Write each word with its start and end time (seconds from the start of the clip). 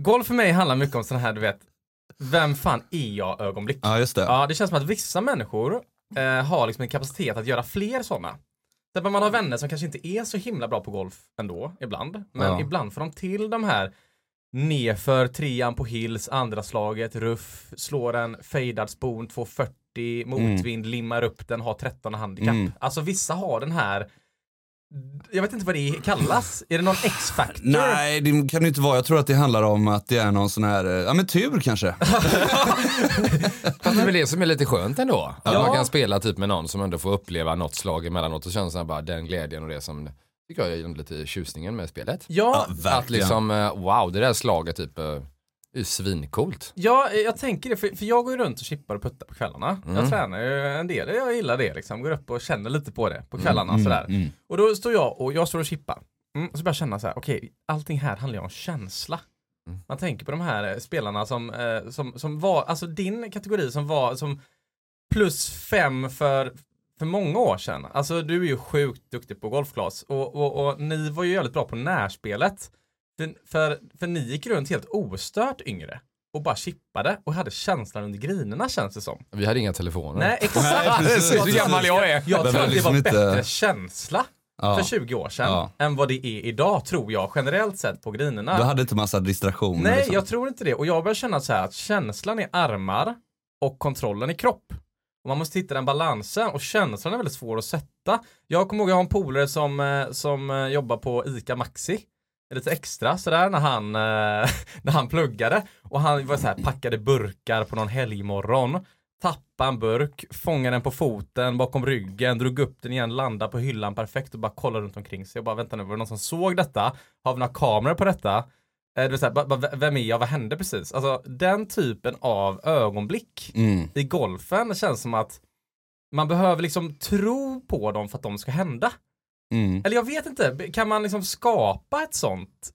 golf 0.00 0.26
för 0.26 0.34
mig 0.34 0.52
handlar 0.52 0.76
mycket 0.76 0.96
om 0.96 1.04
sån 1.04 1.16
här, 1.18 1.32
du 1.32 1.40
vet, 1.40 1.58
vem 2.18 2.54
fan 2.54 2.82
är 2.90 3.08
jag 3.14 3.40
ögonblick. 3.40 3.78
Ja, 3.82 3.98
just 3.98 4.14
det. 4.16 4.22
Ja, 4.22 4.46
det 4.46 4.54
känns 4.54 4.70
som 4.70 4.78
att 4.78 4.84
vissa 4.86 5.20
människor 5.20 5.82
eh, 6.16 6.44
har 6.44 6.66
liksom 6.66 6.82
en 6.82 6.88
kapacitet 6.88 7.36
att 7.36 7.46
göra 7.46 7.62
fler 7.62 8.02
sådana. 8.02 8.38
Därför 8.94 9.10
man 9.10 9.22
har 9.22 9.30
vänner 9.30 9.56
som 9.56 9.68
kanske 9.68 9.86
inte 9.86 10.08
är 10.08 10.24
så 10.24 10.36
himla 10.36 10.68
bra 10.68 10.80
på 10.80 10.90
golf 10.90 11.18
ändå, 11.40 11.72
ibland. 11.80 12.24
Men 12.32 12.46
Ja. 12.52 12.60
ibland 12.60 12.92
får 12.92 13.00
de 13.00 13.12
till 13.12 13.50
de 13.50 13.64
här 13.64 13.92
nerför 14.52 15.26
trean 15.26 15.74
på 15.74 15.84
hills, 15.84 16.28
andra 16.28 16.62
slaget, 16.62 17.16
ruff, 17.16 17.72
slår 17.76 18.16
en 18.16 18.36
fejdad 18.42 18.90
spon 18.90 19.28
240, 19.28 20.26
motvind, 20.26 20.86
limmar 20.86 21.22
upp 21.24 21.48
den, 21.48 21.60
har 21.60 21.74
13 21.74 22.14
handikapp. 22.14 22.54
Mm. 22.54 22.72
Alltså 22.80 23.00
vissa 23.00 23.34
har 23.34 23.60
den 23.60 23.72
här 23.72 24.10
jag 25.32 25.42
vet 25.42 25.52
inte 25.52 25.66
vad 25.66 25.74
det 25.74 25.94
kallas. 26.04 26.62
Är 26.68 26.78
det 26.78 26.84
någon 26.84 26.94
X-factor? 27.04 27.60
Nej, 27.64 28.20
det 28.20 28.48
kan 28.48 28.62
det 28.62 28.68
inte 28.68 28.80
vara. 28.80 28.96
Jag 28.96 29.04
tror 29.04 29.18
att 29.18 29.26
det 29.26 29.34
handlar 29.34 29.62
om 29.62 29.88
att 29.88 30.06
det 30.08 30.16
är 30.18 30.30
någon 30.32 30.50
sån 30.50 30.64
här, 30.64 30.84
eh, 30.84 30.90
ja 30.92 31.14
men 31.14 31.26
tur 31.26 31.60
kanske. 31.60 31.94
Fast 32.00 33.96
det 33.96 34.00
är 34.02 34.04
väl 34.04 34.14
det 34.14 34.26
som 34.26 34.42
är 34.42 34.46
lite 34.46 34.66
skönt 34.66 34.98
ändå. 34.98 35.34
Att 35.44 35.52
Ja. 35.54 35.62
man 35.62 35.74
kan 35.76 35.86
spela 35.86 36.20
typ 36.20 36.38
med 36.38 36.48
någon 36.48 36.68
som 36.68 36.80
ändå 36.80 36.98
får 36.98 37.12
uppleva 37.12 37.54
något 37.54 37.74
slag 37.74 38.06
emellanåt 38.06 38.46
och 38.46 38.52
känna 38.52 38.70
så 38.70 38.78
här 38.78 38.84
bara 38.84 39.02
den 39.02 39.26
glädjen 39.26 39.62
och 39.62 39.68
det 39.68 39.80
som 39.80 40.08
tycker 40.48 40.62
jag 40.62 40.72
är 40.80 40.88
lite 40.96 41.26
tjusningen 41.26 41.76
med 41.76 41.88
spelet. 41.88 42.24
Ja, 42.26 42.66
Att 42.84 43.10
liksom, 43.10 43.50
eh, 43.50 43.74
wow, 43.76 44.12
det 44.12 44.20
där 44.20 44.32
slaget 44.32 44.76
typ 44.76 44.98
eh, 45.76 45.80
är 45.80 45.84
svincoolt. 45.84 46.72
Ja, 46.74 47.10
jag 47.12 47.36
tänker 47.36 47.70
det, 47.70 47.76
för, 47.76 47.96
för 47.96 48.04
jag 48.04 48.24
går 48.24 48.32
ju 48.32 48.38
runt 48.44 48.58
och 48.60 48.64
chippar 48.64 48.94
och 48.94 49.02
puttar 49.02 49.26
på 49.26 49.34
kvällarna. 49.34 49.82
Mm. 49.84 49.96
Jag 49.96 50.08
tränar 50.08 50.40
ju 50.40 50.66
en 50.66 50.86
del, 50.86 51.08
jag 51.14 51.34
gillar 51.36 51.56
det 51.58 51.74
liksom. 51.74 52.02
Går 52.02 52.10
upp 52.10 52.30
och 52.30 52.40
känner 52.40 52.70
lite 52.70 52.92
på 52.92 53.08
det 53.08 53.24
på 53.30 53.38
kvällarna 53.38 53.72
Mm, 53.72 53.84
sådär. 53.84 54.06
mm. 54.08 54.28
Och 54.48 54.56
då 54.56 54.74
står 54.74 54.92
jag 54.92 55.20
och 55.20 55.32
jag 55.32 55.48
står 55.48 55.58
och 55.58 55.66
chippar. 55.66 56.02
Mm, 56.36 56.48
och 56.48 56.58
så 56.58 56.64
börjar 56.64 56.70
jag 56.72 56.76
känna 56.76 56.98
så 56.98 57.06
här, 57.06 57.18
okej, 57.18 57.52
allting 57.68 57.98
här 58.00 58.16
handlar 58.16 58.38
ju 58.38 58.42
om 58.44 58.50
känsla. 58.50 59.20
Mm. 59.68 59.80
Man 59.88 59.98
tänker 59.98 60.24
på 60.24 60.30
de 60.30 60.40
här 60.40 60.72
eh, 60.72 60.78
spelarna 60.78 61.26
som, 61.26 61.50
eh, 61.50 61.90
som, 61.90 62.18
som 62.18 62.40
var, 62.40 62.62
alltså 62.62 62.86
din 62.86 63.30
kategori 63.30 63.70
som 63.70 63.86
var 63.86 64.14
som 64.14 64.40
plus 65.14 65.50
fem 65.50 66.10
för, 66.10 66.52
för 66.98 67.06
många 67.06 67.38
år 67.38 67.58
sedan. 67.58 67.86
Alltså 67.92 68.22
du 68.22 68.42
är 68.42 68.46
ju 68.46 68.56
sjukt 68.56 69.10
duktig 69.10 69.40
på 69.40 69.48
golfglas 69.48 70.02
och, 70.02 70.34
och, 70.34 70.66
och 70.68 70.80
ni 70.80 71.10
var 71.10 71.24
ju 71.24 71.32
jävligt 71.32 71.52
bra 71.52 71.64
på 71.64 71.76
närspelet. 71.76 72.70
För, 73.18 73.34
för, 73.46 73.78
för 73.98 74.06
ni 74.06 74.20
gick 74.20 74.46
runt 74.46 74.70
helt 74.70 74.84
ostört 74.90 75.60
yngre 75.66 76.00
och 76.34 76.42
bara 76.42 76.56
chippade 76.56 77.18
och 77.24 77.34
hade 77.34 77.50
känslan 77.50 78.04
under 78.04 78.18
grinerna 78.18 78.68
känns 78.68 78.94
det 78.94 79.00
som. 79.00 79.24
Vi 79.30 79.46
hade 79.46 79.60
inga 79.60 79.72
telefoner. 79.72 80.18
Nej, 80.20 80.38
exakt. 80.40 80.98
precis. 80.98 81.32
Jag 81.34 81.44
Hur 81.44 81.52
tror- 81.52 81.58
gammal 81.64 81.86
jag 81.86 82.10
är. 82.10 82.22
Jag 82.26 82.40
tror 82.40 82.46
att 82.62 82.68
det 82.68 82.74
liksom 82.74 82.94
var 82.94 83.02
bättre 83.02 83.44
känsla 83.44 84.26
för 84.62 84.82
20 84.82 85.14
år 85.14 85.28
sedan 85.28 85.46
Ja. 85.50 85.70
än 85.78 85.96
vad 85.96 86.08
det 86.08 86.14
är 86.26 86.44
idag 86.44 86.84
tror 86.84 87.12
jag 87.12 87.32
generellt 87.34 87.78
sett 87.78 88.02
på 88.02 88.10
grinerna. 88.10 88.56
Du 88.56 88.62
hade 88.62 88.82
inte 88.82 88.94
massa 88.94 89.20
distraktioner. 89.20 89.82
Nej, 89.82 89.96
liksom. 89.96 90.14
jag 90.14 90.26
tror 90.26 90.48
inte 90.48 90.64
det. 90.64 90.74
Och 90.74 90.86
jag 90.86 91.04
börjar 91.04 91.14
känna 91.14 91.40
så 91.40 91.52
här 91.52 91.64
att 91.64 91.72
känslan 91.74 92.38
är 92.38 92.48
armar 92.52 93.14
och 93.60 93.78
kontrollen 93.78 94.30
är 94.30 94.34
kropp. 94.34 94.64
Och 95.24 95.28
man 95.28 95.38
måste 95.38 95.58
hitta 95.58 95.74
den 95.74 95.84
balansen 95.84 96.48
och 96.48 96.60
känslan 96.60 97.14
är 97.14 97.18
väldigt 97.18 97.34
svår 97.34 97.58
att 97.58 97.64
sätta. 97.64 98.20
Jag 98.46 98.68
kommer 98.68 98.82
ihåg, 98.82 98.90
jag 98.90 98.94
har 98.94 99.02
en 99.02 99.08
polare 99.08 99.48
som, 99.48 99.80
eh, 99.80 100.10
som 100.10 100.50
eh, 100.50 100.66
jobbar 100.66 100.96
på 100.96 101.26
ICA 101.26 101.56
Maxi. 101.56 102.00
Lite 102.54 102.70
extra 102.72 103.18
sådär 103.18 103.50
när 103.50 103.60
han, 103.60 103.84
eh, 103.94 104.50
när 104.82 104.92
han 104.92 105.08
pluggade. 105.08 105.66
Och 105.82 106.00
han 106.00 106.26
var 106.26 106.36
så 106.36 106.46
här, 106.46 106.54
packade 106.54 106.98
burkar 106.98 107.64
på 107.64 107.76
någon 107.76 107.88
helgmorgon. 107.88 108.84
Tappade 109.22 109.68
en 109.68 109.78
burk, 109.78 110.24
fångade 110.30 110.74
den 110.74 110.82
på 110.82 110.90
foten 110.90 111.58
bakom 111.58 111.86
ryggen, 111.86 112.38
drog 112.38 112.58
upp 112.58 112.82
den 112.82 112.92
igen, 112.92 113.16
landade 113.16 113.52
på 113.52 113.58
hyllan 113.58 113.94
perfekt 113.94 114.34
och 114.34 114.40
bara 114.40 114.52
kollade 114.52 114.84
runt 114.84 114.96
omkring 114.96 115.26
sig. 115.26 115.38
Jag 115.38 115.44
bara 115.44 115.54
vänta 115.54 115.76
nu, 115.76 115.82
var 115.82 115.90
det 115.90 115.96
någon 115.96 116.06
som 116.06 116.18
såg 116.18 116.56
detta? 116.56 116.96
Har 117.24 117.32
vi 117.34 117.38
några 117.38 117.52
kameror 117.52 117.94
på 117.94 118.04
detta? 118.04 118.36
Eh, 118.38 118.44
Det 119.02 119.08
vill 119.08 119.18
säga, 119.18 119.30
ba- 119.32 119.44
ba- 119.44 119.68
vem 119.76 119.96
är 119.96 120.00
jag? 120.00 120.18
Vad 120.18 120.28
hände 120.28 120.56
precis? 120.56 120.92
Alltså 120.92 121.22
den 121.26 121.66
typen 121.68 122.16
av 122.20 122.60
ögonblick 122.64 123.52
Mm. 123.54 123.88
i 123.94 124.04
golfen 124.04 124.74
känns 124.74 125.02
som 125.02 125.14
att 125.14 125.40
man 126.12 126.28
behöver 126.28 126.62
liksom 126.62 126.94
tro 126.94 127.60
på 127.68 127.92
dem 127.92 128.08
för 128.08 128.18
att 128.18 128.22
de 128.22 128.38
ska 128.38 128.50
hända. 128.50 128.92
Mm. 129.54 129.82
Eller 129.84 129.96
jag 129.96 130.06
vet 130.06 130.26
inte, 130.26 130.70
kan 130.72 130.88
man 130.88 131.02
liksom 131.02 131.22
skapa 131.22 132.02
ett 132.02 132.14
sånt? 132.14 132.72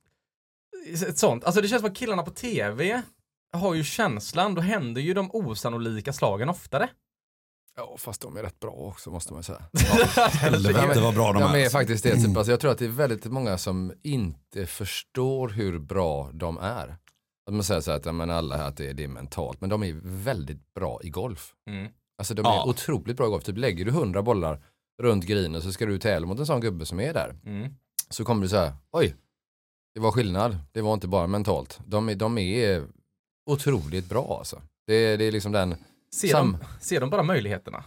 Ett 1.07 1.17
sånt, 1.17 1.43
alltså 1.45 1.61
det 1.61 1.67
känns 1.67 1.81
som 1.81 1.91
att 1.91 1.97
killarna 1.97 2.23
på 2.23 2.31
tv 2.31 3.01
har 3.53 3.73
ju 3.73 3.83
känslan, 3.83 4.55
då 4.55 4.61
händer 4.61 5.01
ju 5.01 5.13
de 5.13 5.29
osannolika 5.33 6.13
slagen 6.13 6.49
oftare. 6.49 6.89
Ja, 7.75 7.95
fast 7.97 8.21
de 8.21 8.37
är 8.37 8.43
rätt 8.43 8.59
bra 8.59 8.71
också 8.71 9.09
måste 9.11 9.33
man 9.33 9.43
säga. 9.43 9.61
Helvete 10.31 10.99
vad 11.01 11.13
bra 11.13 11.33
de 11.33 11.41
De 11.41 11.51
är. 11.51 11.65
är 11.65 11.69
faktiskt 11.69 12.03
det. 12.03 12.15
Typ. 12.15 12.37
Alltså, 12.37 12.51
jag 12.51 12.59
tror 12.59 12.71
att 12.71 12.77
det 12.77 12.85
är 12.85 12.89
väldigt 12.89 13.25
många 13.25 13.57
som 13.57 13.93
inte 14.03 14.65
förstår 14.65 15.49
hur 15.49 15.79
bra 15.79 16.29
de 16.33 16.57
är. 16.57 16.97
Att 17.47 17.53
man 17.53 17.63
säger 17.63 17.81
så 17.81 17.91
här 17.91 17.97
att 17.97 18.05
ja, 18.05 18.11
men 18.11 18.29
alla 18.29 18.57
här 18.57 18.67
att 18.67 18.77
det 18.77 18.89
är, 18.89 18.93
det 18.93 19.03
är 19.03 19.07
mentalt, 19.07 19.61
men 19.61 19.69
de 19.69 19.83
är 19.83 19.99
väldigt 20.03 20.73
bra 20.73 20.99
i 21.03 21.09
golf. 21.09 21.53
Mm. 21.69 21.91
Alltså 22.17 22.33
de 22.33 22.41
Ja. 22.45 22.63
är 22.63 22.69
otroligt 22.69 23.17
bra 23.17 23.27
i 23.27 23.29
golf. 23.29 23.43
Typ 23.43 23.57
lägger 23.57 23.85
du 23.85 23.91
100 23.91 24.21
bollar 24.21 24.63
runt 25.01 25.25
grinen 25.25 25.62
så 25.62 25.72
ska 25.72 25.85
du 25.85 26.00
tävla 26.00 26.28
mot 26.28 26.39
en 26.39 26.45
sån 26.45 26.62
gubbe 26.62 26.85
som 26.85 27.00
är 27.00 27.13
där. 27.13 27.35
Mm. 27.45 27.73
Så 28.09 28.25
kommer 28.25 28.41
du 28.41 28.50
säga, 28.50 28.73
oj, 28.91 29.16
det 29.94 30.00
var 30.00 30.12
skillnad. 30.12 30.57
Det 30.72 30.81
var 30.81 30.94
inte 30.94 31.07
bara 31.07 31.28
mentalt. 31.28 31.79
De 31.85 32.09
är, 32.09 32.16
de 32.16 32.38
är 32.38 32.84
otroligt 33.45 34.09
bra 34.09 34.35
alltså. 34.38 34.61
Det, 34.88 34.94
är- 34.94 35.17
det 35.17 35.23
är 35.25 35.31
liksom 35.31 35.51
den, 35.51 35.75
Ser, 36.16 36.28
Sam- 36.28 36.57
de, 36.59 36.85
ser 36.85 37.00
de 37.01 37.09
bara 37.09 37.23
möjligheterna? 37.23 37.84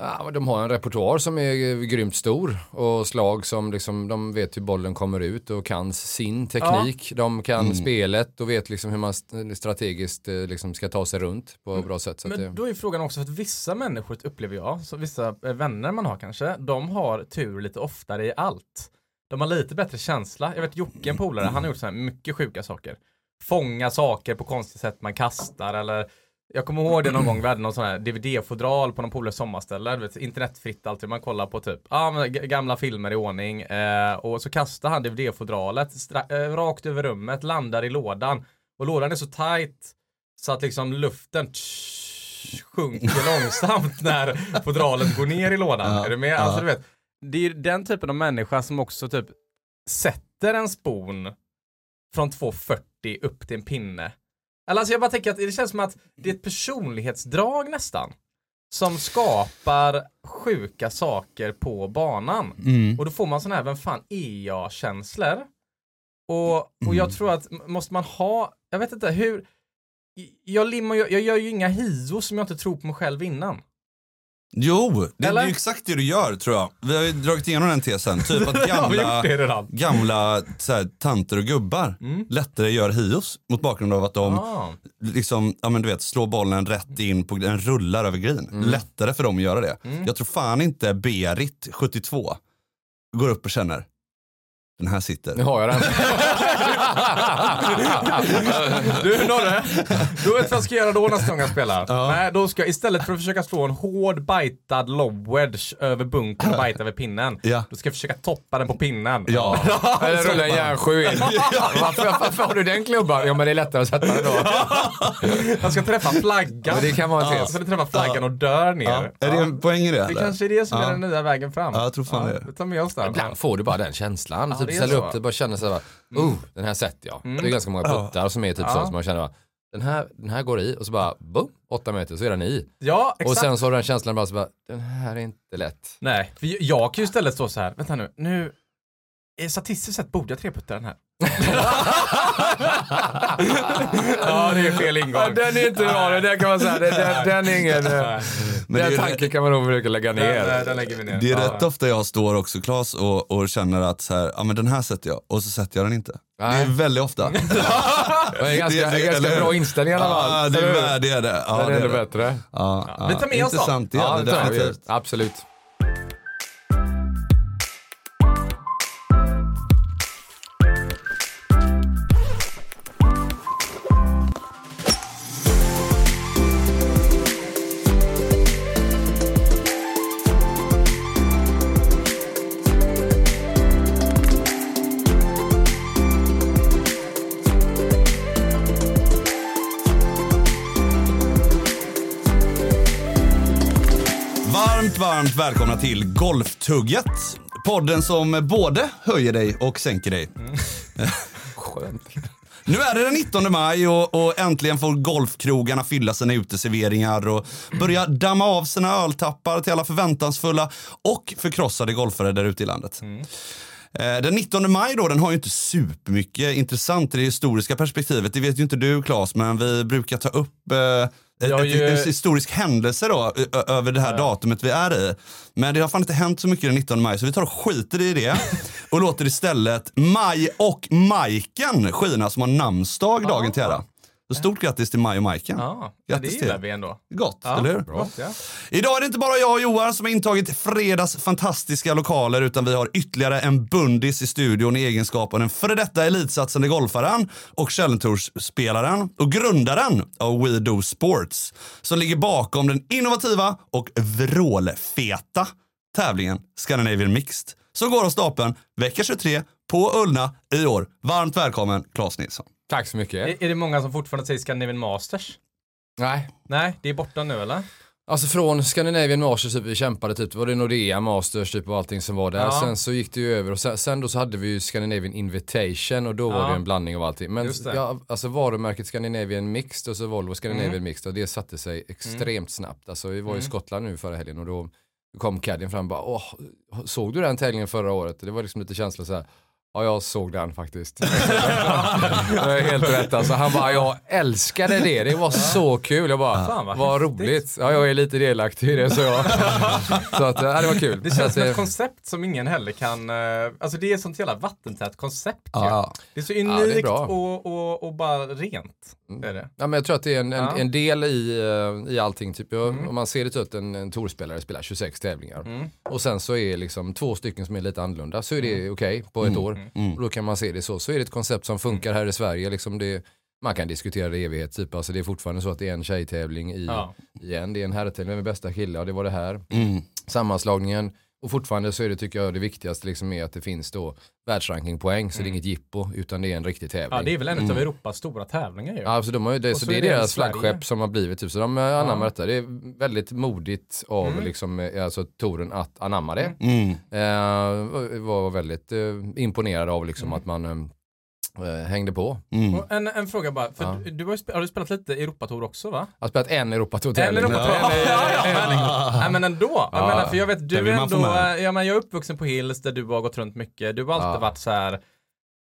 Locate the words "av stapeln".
258.04-258.54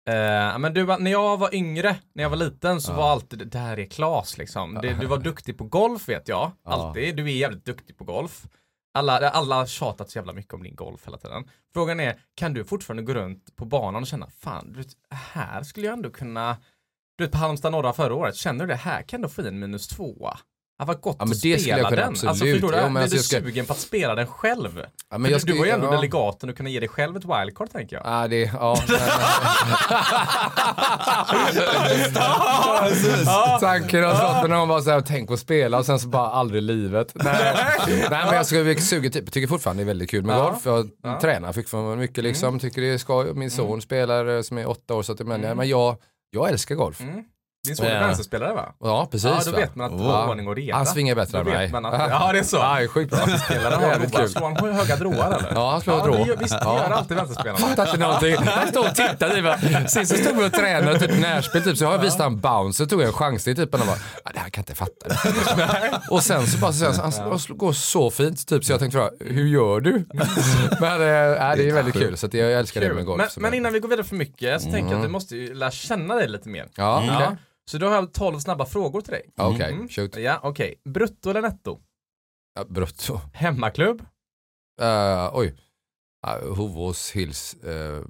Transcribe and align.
Eh, 0.09 0.57
men 0.59 0.73
du, 0.73 0.85
när 0.85 1.11
jag 1.11 1.37
var 1.37 1.55
yngre, 1.55 1.95
när 2.15 2.23
jag 2.23 2.29
var 2.29 2.37
liten 2.37 2.81
så 2.81 2.93
var 2.93 3.11
alltid 3.11 3.39
det 3.39 3.45
där 3.45 3.79
är 3.79 3.85
Klas 3.85 4.37
liksom. 4.37 4.73
Det, 4.81 4.93
du 4.99 5.05
var 5.05 5.17
duktig 5.17 5.57
på 5.57 5.63
golf 5.63 6.09
vet 6.09 6.27
jag. 6.27 6.51
Ja. 6.65 6.71
Alltid. 6.71 7.15
Du 7.15 7.23
är 7.23 7.29
jävligt 7.29 7.65
duktig 7.65 7.97
på 7.97 8.03
golf. 8.03 8.43
Alla, 8.95 9.29
alla 9.29 9.55
har 9.55 9.65
tjatat 9.65 10.09
så 10.09 10.17
jävla 10.17 10.33
mycket 10.33 10.53
om 10.53 10.63
din 10.63 10.75
golf 10.75 11.07
hela 11.07 11.17
tiden. 11.17 11.49
Frågan 11.73 11.99
är, 11.99 12.19
kan 12.35 12.53
du 12.53 12.65
fortfarande 12.65 13.03
gå 13.03 13.13
runt 13.13 13.55
på 13.55 13.65
banan 13.65 14.01
och 14.01 14.07
känna, 14.07 14.29
fan, 14.29 14.71
du 14.71 14.77
vet, 14.79 14.91
här 15.09 15.63
skulle 15.63 15.85
jag 15.85 15.93
ändå 15.93 16.09
kunna, 16.09 16.57
du 17.17 17.23
vet 17.23 17.31
på 17.31 17.37
Halmstad 17.37 17.71
norra 17.71 17.93
förra 17.93 18.15
året, 18.15 18.35
känner 18.35 18.65
du 18.65 18.67
det 18.67 18.75
här 18.75 19.01
kan 19.01 19.21
du 19.21 19.29
få 19.29 19.47
in 19.47 19.59
minus 19.59 19.87
tvåa? 19.87 20.39
Det 20.79 20.86
var 20.86 20.94
gott 20.96 21.15
Ja, 21.20 21.25
men 21.25 21.32
att 21.32 21.38
spela 21.62 21.89
den. 21.89 22.10
absolut. 22.10 22.29
Alltså 22.29 22.46
förstår 22.46 22.72
du, 22.72 22.77
Jo, 22.77 22.84
men 22.84 22.94
blir 22.94 23.01
alltså 23.01 23.17
du 23.17 23.24
ska- 23.24 23.41
sugen 23.41 23.65
på 23.65 23.74
att 23.74 23.79
spela 23.79 24.15
den 24.15 24.27
själv? 24.27 24.82
Ja, 25.12 25.17
Men 25.17 25.32
jag 25.32 25.41
du, 25.41 25.51
du 25.51 25.58
var 25.60 25.65
ju 25.65 25.72
ändå 25.72 25.88
ja. 25.88 25.91
delegaten 25.91 26.50
och 26.50 26.58
kunna 26.58 26.70
ge 26.70 26.79
dig 26.79 26.89
själv 26.89 27.17
ett 27.17 27.24
wildcard 27.25 27.70
tänker 27.72 27.96
jag. 27.96 28.05
Ja, 28.05 28.27
det, 28.27 28.41
ja. 28.53 28.77
Tanken 33.60 34.03
har 34.03 34.15
slått 34.15 34.50
när 34.50 34.58
någon 34.58 34.67
bara 34.67 34.82
såhär, 34.82 35.01
tänk 35.01 35.32
att 35.32 35.39
spela 35.39 35.77
och 35.77 35.86
sen 35.86 36.00
så 36.00 36.08
bara 36.08 36.27
aldrig 36.29 36.62
livet. 36.63 37.12
Nej, 37.15 37.55
Nej 37.88 38.08
men 38.10 38.36
jag 38.36 38.46
skulle 38.46 38.75
suga 38.75 39.10
typ, 39.10 39.32
tycker 39.32 39.48
fortfarande 39.48 39.84
det 39.84 39.84
är 39.84 39.88
väldigt 39.88 40.10
kul 40.10 40.24
med 40.24 40.36
Ja. 40.38 40.44
golf. 40.44 40.65
Jag 40.65 40.89
Ja. 41.03 41.20
tränar 41.22 41.53
fortfarande 41.53 41.96
mycket 41.96 42.24
liksom, 42.24 42.60
tycker 42.60 42.82
det 42.82 42.94
är 42.94 42.98
skoj. 42.98 43.34
Min 43.34 43.51
son 43.51 43.82
spelar 43.82 44.36
eh, 44.36 44.41
som 44.41 44.58
är 44.58 44.70
åtta 44.70 44.94
år 44.94 45.03
så 45.03 45.12
att 45.12 45.20
jag 45.20 45.27
menar, 45.27 45.55
men 45.55 45.70
jag, 45.70 45.98
jag 46.32 46.50
älskar 46.50 46.75
golf. 46.75 47.01
Mm. 47.01 47.24
Din 47.65 47.75
son 47.75 47.86
är 47.86 48.00
vänsterspelare 48.00 48.53
va? 48.53 48.65
Ja, 48.84 49.07
precis. 49.12 49.25
Ja, 49.29 49.41
då 49.45 49.51
va? 49.51 49.57
vet 49.57 49.75
man 49.75 49.91
att 49.93 49.98
du 50.00 50.03
Ja. 50.03 50.12
har 50.12 50.27
ordning 50.29 50.48
och 50.48 50.55
reda. 50.55 50.77
Han 50.77 50.86
svingar 50.86 51.15
bättre 51.15 51.39
än 51.39 51.45
mig. 51.45 51.65
att- 51.74 52.10
ja, 52.10 52.29
det 52.34 52.39
är 52.39 52.43
så. 52.43 52.57
Ja, 52.57 52.75
det 52.77 52.84
är 52.84 52.88
sjukt 52.88 53.10
bra. 53.12 53.19
Vänsterspelare 53.25 53.75
har 53.75 54.19
kul. 54.19 54.29
Slår 54.29 54.41
han 54.65 54.74
höga 54.75 54.95
droar 54.95 55.27
eller? 55.27 55.51
Ja, 55.55 55.72
han 55.72 55.81
slår 55.81 55.98
ja, 55.98 56.03
drå. 56.03 56.13
det 56.25 56.36
Visst, 56.39 56.60
det 56.60 56.65
gör 56.65 56.89
alltid 56.91 57.17
vänsterspelarna. 57.17 57.57
fattar 57.57 57.86
inte 57.86 57.98
någonting. 58.00 58.36
Han 58.45 58.67
stod 58.67 58.86
och 58.86 58.95
tittade. 58.95 59.57
Typ. 59.62 59.89
Sist 59.89 60.12
så 60.17 60.24
stod 60.24 60.38
vi 60.38 60.48
och 60.48 60.53
tränade 60.53 61.00
typ 61.00 61.19
närspel 61.19 61.63
typ, 61.63 61.77
så 61.77 61.84
jag 61.84 61.91
har 61.91 61.98
visat 61.98 62.19
han 62.19 62.39
bounce, 62.39 62.77
så 62.77 62.86
tog 62.89 63.01
jag 63.01 63.07
en 63.07 63.13
chansning 63.13 63.55
typ 63.55 63.74
och 63.74 63.79
han 63.79 63.88
bara, 63.88 63.98
"Ah, 64.24 64.29
det 64.34 64.39
här 64.39 64.50
kan 64.50 64.63
jag 64.67 64.69
inte 64.69 64.75
fatta. 64.75 65.07
Det. 65.07 66.01
och 66.10 66.24
sen 66.24 66.48
så 66.48 66.57
bara, 66.57 66.74
så, 66.74 66.86
han 67.01 67.12
han 67.13 67.39
går 67.50 67.74
så 67.74 68.12
fint 68.12 68.48
typ 68.48 68.65
så 68.65 68.72
jag 68.74 68.79
tänkte 68.79 68.98
fråga, 68.98 69.12
hur 69.19 69.48
gör 69.48 69.79
du? 69.79 70.05
Men 70.79 70.91
äh, 70.93 70.98
det 71.57 71.69
är 71.69 71.74
väldigt 71.74 71.93
kul 71.95 72.17
så 72.17 72.27
jag 72.31 72.53
älskar 72.53 72.81
det 72.81 72.93
med 72.93 73.05
golf. 73.05 73.34
Men, 73.38 73.51
det- 73.51 73.57
innan 73.57 73.74
vi 73.74 73.79
går 73.79 73.89
vidare 73.89 74.05
för 74.05 74.15
mycket 74.15 74.62
så 74.62 74.72
tänker 74.72 74.91
jag 74.91 75.00
att 75.00 75.05
vi 75.05 75.10
måste 75.10 75.36
ju 75.36 75.53
lära 75.53 75.72
känna 75.72 76.15
dig 76.15 76.27
lite 76.27 76.50
mer. 76.50 76.67
Ja. 76.75 77.03
Så 77.72 77.77
då 77.77 77.88
har 77.88 77.95
jag 77.95 78.13
12 78.13 78.39
snabba 78.39 78.65
frågor 78.65 79.01
till 79.01 79.12
dig. 79.12 79.29
Ja, 79.36 79.50
Okej, 79.53 79.74
Mm. 79.74 79.89
shoot. 79.89 80.15
Ja, 80.17 80.39
okej. 80.43 80.81
Brutto 80.84 81.29
eller 81.29 81.41
netto? 81.41 81.79
Ja, 82.55 82.65
brutto. 82.65 83.19
Hemmaklubb? 83.34 84.01
Uh, 84.81 85.29
oj. 85.34 85.55
Uh, 86.27 86.55
Hovås 86.55 87.12
Hills. 87.12 87.55
Uh, 87.63 88.03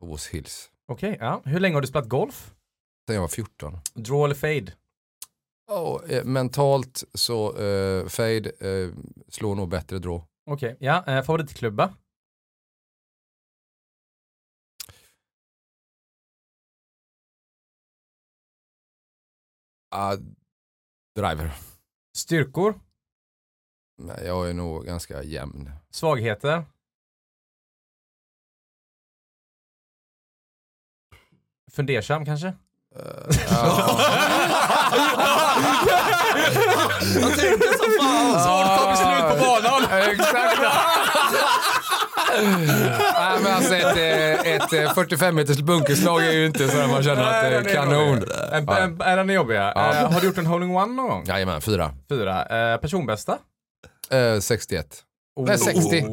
Hovås 0.00 0.26
Hills. 0.28 0.70
Okej, 0.88 1.16
ja. 1.20 1.42
Hur 1.44 1.60
länge 1.60 1.76
har 1.76 1.80
du 1.80 1.86
spelat 1.86 2.08
golf? 2.08 2.54
Sen 3.06 3.14
jag 3.14 3.20
var 3.22 3.28
14. 3.28 3.78
Draw 3.94 4.24
eller 4.24 4.34
fade? 4.34 4.72
Oh, 5.70 6.10
eh, 6.10 6.24
mentalt 6.24 7.04
så 7.14 7.52
uh, 7.58 8.08
fade 8.08 8.50
eh, 8.60 8.90
slår 9.28 9.54
nog 9.54 9.68
bättre 9.68 9.98
draw. 9.98 10.24
Okej, 10.50 10.76
ja. 10.80 11.04
Eh, 11.06 11.22
favoritklubba? 11.22 11.94
Uh, 19.94 20.18
driver. 21.16 21.52
Styrkor? 22.16 22.80
Nej, 23.98 24.26
jag 24.26 24.50
är 24.50 24.54
nog 24.54 24.84
ganska 24.86 25.22
jämn. 25.22 25.70
Svagheter? 25.90 26.64
Fundersam 31.72 32.24
kanske? 32.24 32.46
Uh, 32.46 32.54
ja. 33.50 33.98
Jag 37.14 37.38
tänkte 37.38 37.68
som 37.78 37.90
fan. 38.00 38.40
Snart 38.40 38.90
vi 38.90 38.96
slut 38.96 39.28
på 39.30 39.36
banan! 39.44 39.82
Exakt. 40.10 40.62
Nej, 42.40 43.38
men 43.42 43.52
alltså 43.52 43.74
ett, 43.74 43.96
eh, 43.96 44.52
ett 44.54 44.72
eh, 44.72 44.94
45 44.94 45.34
meters 45.34 45.58
bunkerslag 45.60 46.26
är 46.26 46.32
ju 46.32 46.46
inte 46.46 46.68
så 46.68 46.80
att 46.80 46.90
man 46.90 47.02
känner 47.02 47.22
att 47.22 47.64
det 47.64 47.70
är 47.70 47.74
kanon. 47.74 48.08
jobbig. 48.08 49.02
Är 49.06 49.16
den 49.16 49.28
jobbiga? 49.28 49.72
Ja. 49.74 49.94
Eh, 49.94 50.12
har 50.12 50.20
du 50.20 50.26
gjort 50.26 50.38
en 50.38 50.46
hole-in-one 50.46 50.92
någon 50.94 51.08
gång? 51.08 51.24
Jajamän, 51.26 51.60
fyra. 51.60 51.90
Fyra. 52.08 52.72
Eh, 52.72 52.80
personbästa? 52.80 53.38
Eh, 54.10 54.40
61. 54.40 54.86
Nej, 55.40 55.58
60. 55.58 56.04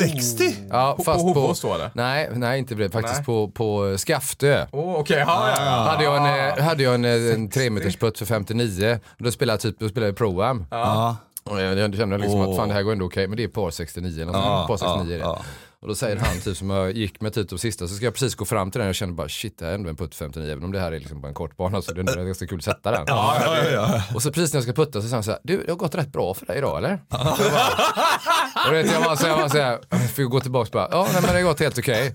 60? 0.00 0.56
Ja, 0.70 0.94
På, 0.96 1.04
fast 1.04 1.20
på 1.34 1.54
på... 1.62 1.74
Eller? 1.74 1.90
Nej, 1.94 2.28
nej, 2.34 2.58
inte 2.58 2.74
det. 2.74 2.90
Faktiskt 2.90 3.16
Nej. 3.16 3.24
på, 3.24 3.50
på 3.50 3.98
Skaftö. 3.98 4.66
Oh, 4.72 5.04
ja, 5.08 5.16
ja, 5.18 5.52
ja. 5.56 5.62
Hade 5.90 6.04
jag 6.04 6.16
en, 6.16 6.48
eh, 6.58 6.64
hade 6.64 6.82
jag 6.82 6.94
en, 6.94 7.04
eh, 7.04 7.34
en 7.34 7.50
3 7.50 7.70
meters 7.70 7.96
putt 7.96 8.18
för 8.18 8.26
59. 8.26 8.98
Då 9.18 9.30
spelade 9.30 9.54
jag 9.54 9.60
typ, 9.60 9.78
då 9.78 9.88
spelade 9.88 10.08
jag 10.08 10.16
Pro-Am. 10.16 10.66
Ja. 10.70 11.16
Och 11.44 11.60
jag, 11.60 11.94
kände 11.96 12.18
liksom 12.18 12.40
Åh. 12.40 12.50
att 12.50 12.56
fan 12.56 12.68
det 12.68 12.74
här 12.74 12.82
går 12.82 12.92
ändå 12.92 13.06
okej, 13.06 13.28
men 13.28 13.36
det 13.36 13.44
är 13.44 13.48
par 13.48 13.70
69 13.70 14.22
eller 14.22 14.32
sånt. 14.32 14.68
Par 14.68 14.76
69 14.76 15.14
är 15.14 15.18
det. 15.18 15.24
ja, 15.24 15.42
Och 15.80 15.88
då 15.88 15.94
säger 15.94 16.16
han 16.16 16.40
typ 16.40 16.56
som 16.56 16.70
jag 16.70 16.92
gick 16.92 17.20
med 17.20 17.34
typ 17.34 17.48
de 17.48 17.58
sista 17.58 17.88
så 17.88 17.94
ska 17.94 18.04
jag 18.04 18.14
precis 18.14 18.34
gå 18.34 18.44
fram 18.44 18.70
till 18.70 18.78
den 18.78 18.86
och 18.86 18.88
jag 18.88 18.96
känner 18.96 19.12
bara 19.14 19.28
shit 19.28 19.58
det 19.58 19.64
här 19.64 19.72
är 19.72 19.74
ändå 19.74 19.88
en 19.90 19.96
putt 19.96 20.14
59 20.14 20.52
även 20.52 20.64
om 20.64 20.72
det 20.72 20.80
här 20.80 20.92
är 20.92 20.98
liksom 21.00 21.20
bara 21.20 21.28
en 21.28 21.34
kort 21.34 21.56
bana 21.56 21.82
så 21.82 21.92
det 21.92 22.00
är 22.00 22.10
ändå 22.10 22.24
ganska 22.24 22.46
kul 22.46 22.58
att 22.58 22.64
sätta 22.64 22.90
den. 22.90 23.04
Ja, 23.06 23.36
ja, 23.44 23.70
ja. 23.70 24.02
Och 24.14 24.22
så 24.22 24.32
precis 24.32 24.52
när 24.52 24.58
jag 24.58 24.64
ska 24.64 24.72
putta 24.72 24.92
så 24.92 25.02
säger 25.02 25.14
han 25.14 25.24
så 25.24 25.30
här, 25.30 25.40
du 25.42 25.62
det 25.66 25.72
har 25.72 25.76
gått 25.76 25.94
rätt 25.94 26.12
bra 26.12 26.34
för 26.34 26.46
dig 26.46 26.58
idag 26.58 26.78
eller? 26.78 26.98
Och 28.66 28.72
vet, 28.74 28.92
jag 28.92 29.02
bara 29.02 29.16
så 29.16 29.26
jag 29.26 29.38
bara 29.38 29.48
så 29.48 29.58
här, 29.58 29.78
jag 29.90 30.10
fick 30.10 30.28
gå 30.30 30.40
tillbaka 30.40 30.66
och 30.68 30.72
bara, 30.72 30.88
ja 30.90 31.08
nej, 31.12 31.22
men 31.22 31.30
det 31.30 31.38
har 31.38 31.42
gått 31.42 31.60
helt 31.60 31.78
okej. 31.78 32.14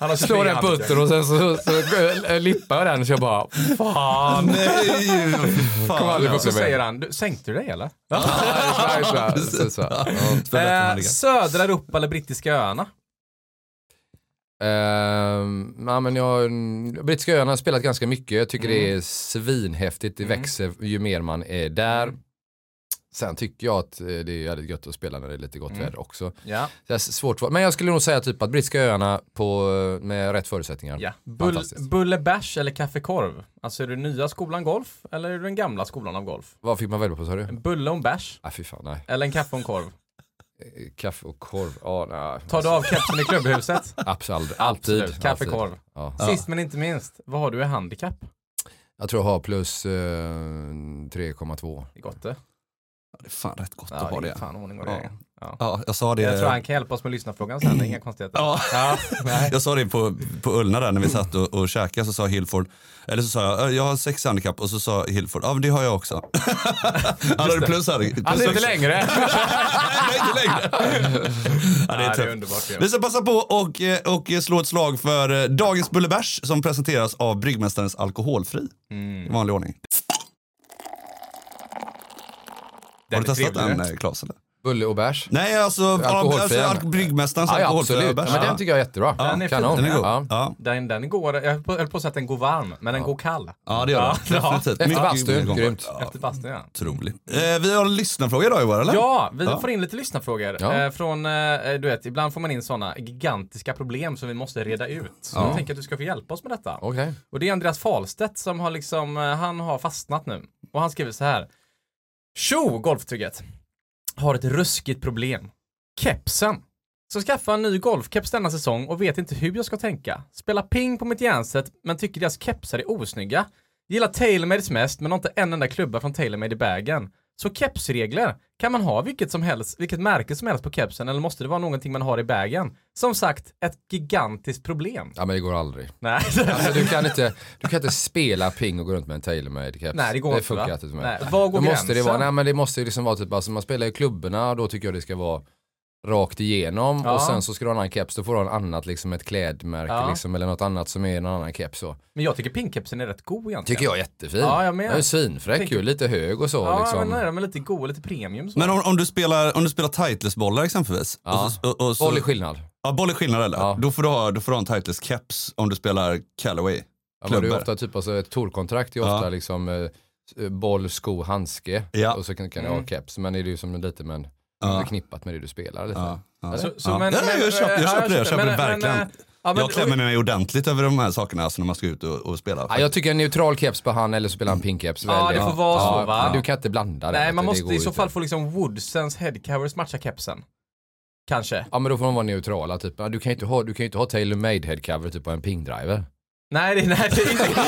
Han 0.00 0.08
har 0.08 0.16
Slår 0.16 0.44
den 0.44 0.56
putten 0.56 0.98
och 1.00 1.08
sen 1.08 1.24
så, 1.24 1.56
så, 1.56 1.56
så 1.56 2.38
lippar 2.38 2.76
jag 2.76 2.86
den 2.86 3.06
så 3.06 3.12
jag 3.12 3.20
bara, 3.20 3.46
fan. 3.78 4.46
Nej, 4.46 5.32
fan. 5.88 6.08
aldrig 6.08 6.30
få 6.30 6.36
Och 6.36 6.42
så 6.42 6.52
säger 6.52 6.78
han, 6.78 7.00
du, 7.00 7.12
sänkte 7.12 7.50
du 7.50 7.58
dig 7.58 7.68
eller? 7.70 7.90
Ja. 8.08 8.22
Eh, 10.52 10.96
södra 11.02 11.64
Europa 11.64 11.96
eller 11.98 12.08
brittiska 12.08 12.54
öarna? 12.54 12.86
Ehm, 14.62 15.74
ja, 15.86 16.00
men 16.00 16.16
jag, 16.16 16.50
Brittiska 17.04 17.36
öarna 17.36 17.52
har 17.52 17.56
spelat 17.56 17.82
ganska 17.82 18.06
mycket. 18.06 18.38
Jag 18.38 18.48
tycker 18.48 18.68
det 18.68 18.92
är 18.92 19.00
svinhäftigt. 19.00 20.16
Det 20.16 20.24
Mm. 20.24 20.38
växer 20.38 20.72
ju 20.80 20.98
mer 20.98 21.20
man 21.20 21.42
är 21.44 21.68
där. 21.68 22.12
Sen 23.14 23.36
tycker 23.36 23.66
jag 23.66 23.78
att 23.78 24.00
eh, 24.00 24.06
det 24.06 24.32
är 24.32 24.42
jävligt 24.42 24.70
gött 24.70 24.86
att 24.86 24.94
spela 24.94 25.18
när 25.18 25.28
det 25.28 25.34
är 25.34 25.38
lite 25.38 25.58
gott 25.58 25.70
Mm. 25.70 25.84
väder 25.84 26.00
också. 26.00 26.32
Ja. 26.44 26.68
Det 26.86 26.94
är 26.94 26.98
svårt. 26.98 27.50
Men 27.50 27.62
jag 27.62 27.72
skulle 27.72 27.90
nog 27.90 28.02
säga 28.02 28.20
typ 28.20 28.42
att 28.42 28.50
Brittiska 28.50 28.80
öarna 28.82 29.20
på, 29.34 29.62
med 30.02 30.32
rätt 30.32 30.48
förutsättningar. 30.48 30.98
ja. 31.00 31.12
Bull, 31.24 31.62
bullebärs 31.90 32.56
eller 32.58 32.70
kaffekorv? 32.70 33.44
Alltså 33.62 33.82
är 33.82 33.86
du 33.86 33.96
nya 33.96 34.28
skolan 34.28 34.64
golf 34.64 35.06
eller 35.12 35.30
är 35.30 35.38
du 35.38 35.44
den 35.44 35.54
gamla 35.54 35.84
skolan 35.84 36.16
av 36.16 36.24
golf? 36.24 36.56
Vad 36.60 36.78
fick 36.78 36.88
man 36.88 37.00
välja 37.00 37.16
på 37.16 37.24
sa 37.24 37.34
du? 37.34 37.42
En 37.42 37.60
bulle 37.60 37.90
och 37.90 37.96
en 37.96 38.02
bärs? 38.02 38.40
Ah, 38.42 38.50
fy 38.50 38.64
fan 38.64 38.80
nej. 38.84 39.04
Eller 39.08 39.26
en 39.26 39.32
kaffe 39.32 39.56
och 39.56 39.58
en 39.58 39.64
korv? 39.64 39.84
Eh, 40.62 40.92
Kaffe 40.96 41.26
och 41.26 41.38
korv. 41.38 41.78
Ja, 41.82 42.06
nej. 42.10 42.48
Tar 42.48 42.62
du 42.62 42.68
av 42.68 42.82
kepsen 42.82 43.20
i 43.20 43.24
klubbhuset? 43.24 43.92
Absolut. 43.96 44.54
Alltid. 44.58 45.02
Absolut. 45.02 45.22
Kaffe, 45.22 45.28
Alltid. 45.30 45.50
korv. 45.50 45.70
Ja. 45.94 46.16
Sist 46.30 46.48
men 46.48 46.58
inte 46.58 46.76
minst, 46.76 47.20
vad 47.26 47.40
har 47.40 47.50
du 47.50 47.60
i 47.60 47.64
handikapp? 47.64 48.24
Jag 49.00 49.08
tror 49.08 49.22
jag 49.24 49.30
har 49.30 49.40
plus 49.40 49.86
eh, 49.86 49.90
3,2. 49.90 51.84
Det 51.94 51.98
är 51.98 52.02
gott 52.02 52.22
det. 52.22 52.36
Ja, 53.12 53.18
det 53.22 53.26
är 53.26 53.30
fan 53.30 53.56
rätt 53.56 53.74
gott 53.76 53.88
Ja, 53.90 53.96
att 53.96 54.10
ha 54.10 54.20
det 54.20 54.30
är 54.30 54.34
fan 54.38 54.56
ordning 54.56 54.80
och 54.80 54.88
Ja. 54.88 55.00
Ja. 55.40 55.56
Ja, 55.58 55.80
jag 55.86 55.96
sa 55.96 56.14
det. 56.14 56.22
Jag 56.22 56.38
tror 56.38 56.48
han 56.48 56.62
kan 56.62 56.72
hjälpa 56.72 56.94
oss 56.94 57.04
med 57.04 57.10
lyssnarfrågan 57.10 57.60
sen, 57.60 57.78
det 57.78 57.84
är 57.84 57.86
inga 57.86 58.00
konstigheter. 58.00 58.38
Ja. 58.38 58.60
Ja. 58.72 58.98
Jag 59.52 59.62
sa 59.62 59.74
det 59.74 59.86
på, 59.86 60.14
på 60.42 60.50
Ullna 60.52 60.80
där 60.80 60.92
när 60.92 61.00
vi 61.00 61.08
satt 61.08 61.34
och, 61.34 61.54
och 61.54 61.68
käkade 61.68 62.04
så 62.06 62.12
sa 62.12 62.26
Hillford, 62.26 62.68
eller 63.06 63.22
så 63.22 63.28
sa 63.28 63.42
jag, 63.42 63.60
"Ja, 63.60 63.70
jag 63.70 63.82
har 63.82 63.96
sex 63.96 64.24
handikapp 64.24 64.60
och 64.60 64.70
så 64.70 64.80
sa 64.80 65.04
Hillford, 65.04 65.44
ja 65.44 65.52
men 65.52 65.62
det 65.62 65.68
har 65.68 65.82
jag 65.82 65.94
också. 65.94 66.22
Han 67.38 67.50
hade 67.50 67.60
plus 67.66 67.86
här. 67.86 67.98
Plus 67.98 68.24
Alltså 68.26 68.48
inte 68.48 68.60
längre. 68.60 68.94
Nej, 70.08 70.20
inte 70.20 70.46
längre. 70.46 70.70
ja, 71.88 71.96
det 71.96 72.04
Ja, 72.04 72.10
är 72.12 72.16
det 72.16 72.22
är 72.22 72.28
underbart. 72.32 72.70
Vi 72.80 72.88
ska 72.88 72.98
passa 73.00 73.22
på 73.22 73.32
och, 73.32 73.80
eh, 73.80 73.98
och 74.14 74.28
slå 74.42 74.60
ett 74.60 74.66
slag 74.68 75.00
för 75.00 75.42
eh, 75.42 75.48
dagens 75.48 75.90
Bullebärs 75.90 76.40
som 76.42 76.62
presenteras 76.62 77.14
av 77.14 77.40
Bryggmästarens 77.40 77.94
Alkoholfri 77.96 78.60
i 78.90 78.94
Mm. 78.94 79.32
vanlig 79.32 79.54
ordning. 79.54 79.74
Den 81.74 82.97
Har 83.16 83.22
du 83.22 83.30
är 83.30 83.34
testat 83.34 83.54
den 83.54 83.80
eh? 83.80 83.86
Eller? 83.86 84.48
Bulle 84.64 84.86
och 84.86 84.94
bärs. 84.94 85.28
Nej, 85.30 85.58
alltså, 85.62 86.00
alltså 86.04 86.54
ja. 86.54 86.74
Bryggmästarens 86.82 87.50
Ja, 87.50 87.60
ja, 87.60 87.66
alkoholfria 87.66 87.98
absolut. 87.98 88.16
bärs. 88.16 88.30
Men 88.32 88.40
den 88.46 88.56
tycker 88.56 88.70
jag 88.72 88.80
är 88.80 88.84
jättebra. 88.84 89.12
Den 89.18 89.42
är. 89.42 89.48
Kanon. 89.48 89.76
Den 89.76 89.84
är 89.84 89.96
god. 89.96 90.04
Ja. 90.06 90.26
Ja. 90.30 90.54
Den, 90.58 90.88
den 90.88 91.08
går, 91.08 91.34
jag 91.34 91.52
höll 91.52 91.62
på, 91.62 91.72
jag 91.72 91.78
höll 91.78 91.88
på 91.88 91.96
att 91.96 92.02
säga 92.02 92.08
att 92.08 92.14
den 92.14 92.26
går 92.26 92.36
varm, 92.36 92.74
men 92.80 92.94
den 92.94 93.02
går 93.02 93.16
kall. 93.16 93.50
Ja, 93.66 93.84
det 93.86 93.92
gör 93.92 94.00
Ja, 94.00 94.16
den. 94.28 94.36
ja. 94.42 94.50
Definitivt. 94.64 94.80
Efter 94.80 95.02
bastun, 95.02 95.56
grymt. 95.56 95.88
Ja, 95.92 96.02
Efter 96.02 96.18
bastun 96.18 96.50
ja. 96.50 96.64
Otroligt. 96.66 97.16
Eh, 97.30 97.38
vi 97.62 97.74
har 97.74 97.84
lyssnarfrågor 97.84 98.46
idag 98.46 98.62
Johan, 98.62 98.80
eller? 98.80 98.94
Ja, 98.94 99.30
vi 99.34 99.44
Ja. 99.44 99.60
får 99.60 99.70
in 99.70 99.80
lite 99.80 99.96
lyssnarfrågor. 99.96 100.56
Ja. 100.60 100.72
Eh, 100.74 100.90
från, 100.90 101.26
eh, 101.26 101.32
du 101.80 101.88
vet, 101.88 102.06
ibland 102.06 102.32
får 102.34 102.40
man 102.40 102.50
in 102.50 102.62
sådana 102.62 102.94
gigantiska 102.98 103.72
problem 103.72 104.16
som 104.16 104.28
vi 104.28 104.34
måste 104.34 104.64
reda 104.64 104.86
ut. 104.88 105.12
Så 105.20 105.38
Ja. 105.38 105.46
jag 105.46 105.56
tänker 105.56 105.72
att 105.72 105.76
du 105.76 105.82
ska 105.82 105.96
få 105.96 106.02
hjälpa 106.02 106.34
oss 106.34 106.42
med 106.42 106.52
detta. 106.52 106.78
Okej. 106.80 107.14
Och 107.32 107.40
det 107.40 107.48
är 107.48 107.52
Andreas 107.52 107.78
Falstedt 107.78 108.38
som 108.38 108.60
har 108.60 108.70
liksom, 108.70 109.16
eh, 109.16 109.22
han 109.22 109.60
har 109.60 109.78
fastnat 109.78 110.26
nu. 110.26 110.42
Och 110.72 110.80
han 110.80 110.90
skriver 110.90 111.12
så 111.12 111.24
här. 111.24 111.46
Tjo, 112.38 112.78
golftugget! 112.78 113.42
Har 114.16 114.34
ett 114.34 114.44
ruskigt 114.44 115.02
problem. 115.02 115.50
Kepsen. 116.00 116.56
Så 117.12 117.20
skaffa 117.20 117.54
en 117.54 117.62
ny 117.62 117.78
golfkeps 117.78 118.30
denna 118.30 118.50
säsong 118.50 118.86
och 118.86 119.02
vet 119.02 119.18
inte 119.18 119.34
hur 119.34 119.56
jag 119.56 119.64
ska 119.64 119.76
tänka. 119.76 120.22
Spela 120.32 120.62
ping 120.62 120.98
på 120.98 121.04
mitt 121.04 121.20
järnset 121.20 121.72
men 121.84 121.96
tycker 121.96 122.20
deras 122.20 122.42
kepsar 122.42 122.78
är 122.78 122.90
osnygga. 122.90 123.46
Gillar 123.88 124.08
TaylorMades 124.08 124.70
mest 124.70 125.00
men 125.00 125.10
har 125.10 125.18
inte 125.18 125.32
en 125.36 125.52
enda 125.52 125.68
klubba 125.68 126.00
från 126.00 126.12
TaylorMade 126.12 126.52
i 126.52 126.56
bagen. 126.56 127.10
Så 127.42 127.50
kepsregler. 127.54 128.36
Kan 128.58 128.72
man 128.72 128.80
ha 128.80 129.02
vilket 129.02 129.30
som 129.30 129.42
helst, 129.42 129.80
vilket 129.80 130.00
märke 130.00 130.36
som 130.36 130.48
helst 130.48 130.64
på 130.64 130.70
kepsen 130.70 131.08
eller 131.08 131.20
måste 131.20 131.44
det 131.44 131.48
vara 131.48 131.58
någonting 131.58 131.92
man 131.92 132.02
har 132.02 132.18
i 132.18 132.24
bagen? 132.24 132.76
Som 132.98 133.14
sagt, 133.14 133.44
ett 133.64 133.72
gigantiskt 133.92 134.64
problem. 134.64 135.12
Ja 135.16 135.24
men 135.26 135.34
det 135.34 135.40
går 135.40 135.54
aldrig. 135.54 135.88
Nej, 135.98 136.14
Alltså, 136.14 136.72
du, 136.74 136.86
kan 136.86 137.06
inte, 137.06 137.34
du 137.60 137.68
kan 137.68 137.76
inte 137.76 137.90
spela 137.94 138.50
ping 138.50 138.80
och 138.80 138.86
gå 138.86 138.92
runt 138.92 139.06
med 139.06 139.14
en 139.14 139.20
TaylorMade 139.20 139.78
keps. 139.78 139.94
Nej 139.94 140.12
det 140.12 140.20
går 140.20 140.30
det 140.30 140.36
inte 140.36 140.46
funkar 140.46 140.66
va? 140.66 140.72
inte 140.74 140.88
för 140.88 140.96
mig. 140.96 141.04
Nej, 141.20 141.28
var 141.30 141.48
går 141.48 141.60
Då 141.60 141.64
måste 141.64 141.86
det 141.86 141.94
gränsen? 141.94 142.06
vara, 142.12 142.18
nej 142.18 142.32
men 142.32 142.46
det 142.46 142.54
måste 142.54 142.80
ju 142.80 142.84
liksom 142.84 143.04
vara 143.04 143.16
typ, 143.16 143.32
alltså 143.32 143.50
man 143.50 143.62
spelar 143.62 143.86
i 143.86 143.92
klubborna 143.92 144.50
och 144.50 144.56
då 144.56 144.68
tycker 144.68 144.88
jag 144.88 144.94
det 144.94 145.02
ska 145.02 145.16
vara 145.16 145.42
rakt 146.06 146.40
igenom 146.40 147.02
Ja. 147.04 147.14
och 147.14 147.20
sen 147.22 147.42
så 147.42 147.54
ska 147.54 147.64
du 147.64 147.68
ha 147.68 147.72
en 147.74 147.78
annan 147.78 147.90
keps, 147.90 148.14
då 148.14 148.24
får 148.24 148.32
du 148.34 148.38
ha 148.40 148.46
en 148.56 148.64
annat 148.64 148.86
liksom 148.86 149.12
ett 149.12 149.24
klädmärke 149.24 149.92
Ja. 149.92 150.08
liksom 150.08 150.34
eller 150.34 150.46
något 150.46 150.60
annat 150.60 150.88
som 150.88 151.04
är 151.04 151.20
någon 151.20 151.32
annan 151.32 151.52
keps 151.52 151.78
så. 151.78 151.96
Men 152.14 152.24
jag 152.24 152.36
tycker 152.36 152.50
pingkepsen 152.50 153.00
är 153.00 153.06
rätt 153.06 153.22
god 153.22 153.38
egentligen. 153.50 153.64
Tycker 153.64 153.84
jag 153.84 153.94
är 153.94 153.98
jättefin. 153.98 154.40
Ja, 154.40 154.64
jag 154.64 154.74
med. 154.76 154.90
Den 154.90 154.98
är 154.98 155.02
svinfräck 155.02 155.58
Tänker- 155.58 155.76
ju, 155.76 155.82
lite 155.82 156.06
hög 156.08 156.40
och 156.42 156.50
så 156.50 156.56
Ja, 156.56 156.78
liksom. 156.80 156.98
men 156.98 157.08
nej, 157.08 157.42
är 157.42 157.46
lite 157.46 157.58
goda, 157.58 157.86
lite 157.86 158.00
premium 158.00 158.50
så. 158.50 158.58
Men 158.58 158.70
om, 158.70 158.82
om 158.84 158.96
du 158.96 159.06
spelar, 159.06 159.56
om 159.56 159.64
du 159.64 159.70
spelar 159.70 159.88
Titleist-bollar 159.88 160.62
exempelvis. 160.64 161.20
Ja. 161.24 161.44
Och 161.44 161.52
så, 161.52 161.60
och, 161.70 161.88
och 161.88 161.96
så, 161.96 162.04
Boll 162.04 162.16
är 162.16 162.20
skillnad. 162.20 162.58
Ja, 162.82 162.92
boll 162.92 163.10
är 163.10 163.14
skillnad 163.14 163.42
eller? 163.42 163.58
Ja. 163.58 163.76
Då, 163.80 163.90
får 163.90 164.02
du 164.02 164.08
ha, 164.08 164.30
då 164.30 164.40
får 164.40 164.52
du 164.52 164.56
ha 164.56 164.60
en 164.60 164.66
Titleist-keps 164.82 165.52
om 165.56 165.68
du 165.68 165.76
spelar 165.76 166.18
Callaway. 166.42 166.80
Ja, 167.24 167.28
men 167.30 167.42
det 167.42 167.48
är 167.48 167.56
ofta 167.58 167.76
typ 167.76 167.96
alltså 167.96 168.18
ett 168.18 168.30
tourkontrakt 168.30 168.96
är 168.96 169.00
ofta 169.00 169.24
Ja. 169.24 169.28
liksom 169.28 169.68
eh, 169.68 170.48
boll, 170.48 170.90
sko, 170.90 171.22
handske 171.22 171.82
Ja. 171.92 172.14
och 172.14 172.26
så 172.26 172.34
kan, 172.34 172.50
kan 172.50 172.64
det 172.64 172.70
ha 172.70 172.86
keps. 172.86 173.18
Men 173.18 173.32
det 173.32 173.38
är 173.38 173.42
ju 173.42 173.56
som 173.56 173.80
lite 173.80 174.04
men 174.04 174.26
Ja. 174.60 174.80
förknippat 174.80 175.24
med 175.24 175.34
det 175.34 175.40
du 175.40 175.48
spelar. 175.48 175.86
Lite. 175.86 176.00
Ja, 176.00 176.20
ja. 176.42 176.58
Så, 176.58 176.70
så, 176.76 176.90
ja. 176.90 176.98
men, 176.98 177.12
ja, 177.12 177.20
men- 177.26 177.40
jag 177.40 177.52
köper, 177.52 177.72
jag 177.72 177.82
ja, 177.82 177.88
köper 177.88 178.08
det, 178.08 178.16
jag 178.16 178.26
köper 178.26 178.44
det 178.46 178.50
men- 178.50 178.56
men, 178.56 178.68
verkligen. 178.80 178.96
eh, 178.96 179.06
ja, 179.42 179.52
men- 179.54 179.56
jag 179.56 179.70
klämmer 179.70 179.96
mig 179.96 180.16
ordentligt 180.16 180.66
över 180.66 180.82
de 180.82 180.98
här 180.98 181.10
sakerna 181.10 181.44
alltså, 181.44 181.62
när 181.62 181.66
man 181.66 181.74
ska 181.74 181.86
ut 181.86 182.04
och, 182.04 182.16
och 182.26 182.38
spela. 182.38 182.66
Ja, 182.68 182.78
jag 182.78 182.92
tycker 182.92 183.10
en 183.10 183.16
neutral 183.18 183.56
keps 183.56 183.80
på 183.80 183.90
han 183.90 184.14
eller 184.14 184.28
så 184.28 184.32
spelar 184.34 184.52
han 184.52 184.60
pink 184.60 184.82
keps. 184.82 185.04
Ja, 185.04 185.30
det 185.32 185.40
får 185.40 185.52
vara 185.52 185.80
så, 185.80 186.06
va? 186.06 186.22
Men 186.24 186.32
du 186.32 186.42
kan 186.42 186.56
inte 186.56 186.70
blanda 186.70 187.12
det. 187.12 187.18
Nej, 187.18 187.32
man 187.32 187.44
det 187.44 187.46
måste 187.50 187.74
i 187.74 187.78
så 187.78 187.92
fall 187.92 188.08
få 188.10 188.20
liksom 188.20 188.50
Woodsens 188.50 189.16
headcovers 189.16 189.76
matcha 189.76 189.98
kepsen. 189.98 190.42
Kanske. 191.28 191.66
Ja 191.72 191.78
men 191.78 191.90
då 191.90 191.98
får 191.98 192.04
de 192.04 192.14
vara 192.14 192.24
neutrala 192.24 192.78
typ. 192.78 192.96
Du 192.96 193.20
kan 193.20 193.30
ju 193.30 193.34
inte 193.34 193.46
ha, 193.46 193.62
du 193.62 193.74
kan 193.74 193.86
inte 193.86 193.98
ha 193.98 194.06
tailor 194.06 194.36
made 194.36 194.66
headcover 194.66 195.10
typ 195.10 195.24
på 195.24 195.30
en 195.30 195.42
pingdriver. 195.42 196.04
Nej, 196.50 196.74
det, 196.74 196.86
nej, 196.86 197.10
det 197.14 197.22
är 197.22 197.30
inte... 197.30 197.44
Ja, 197.56 197.62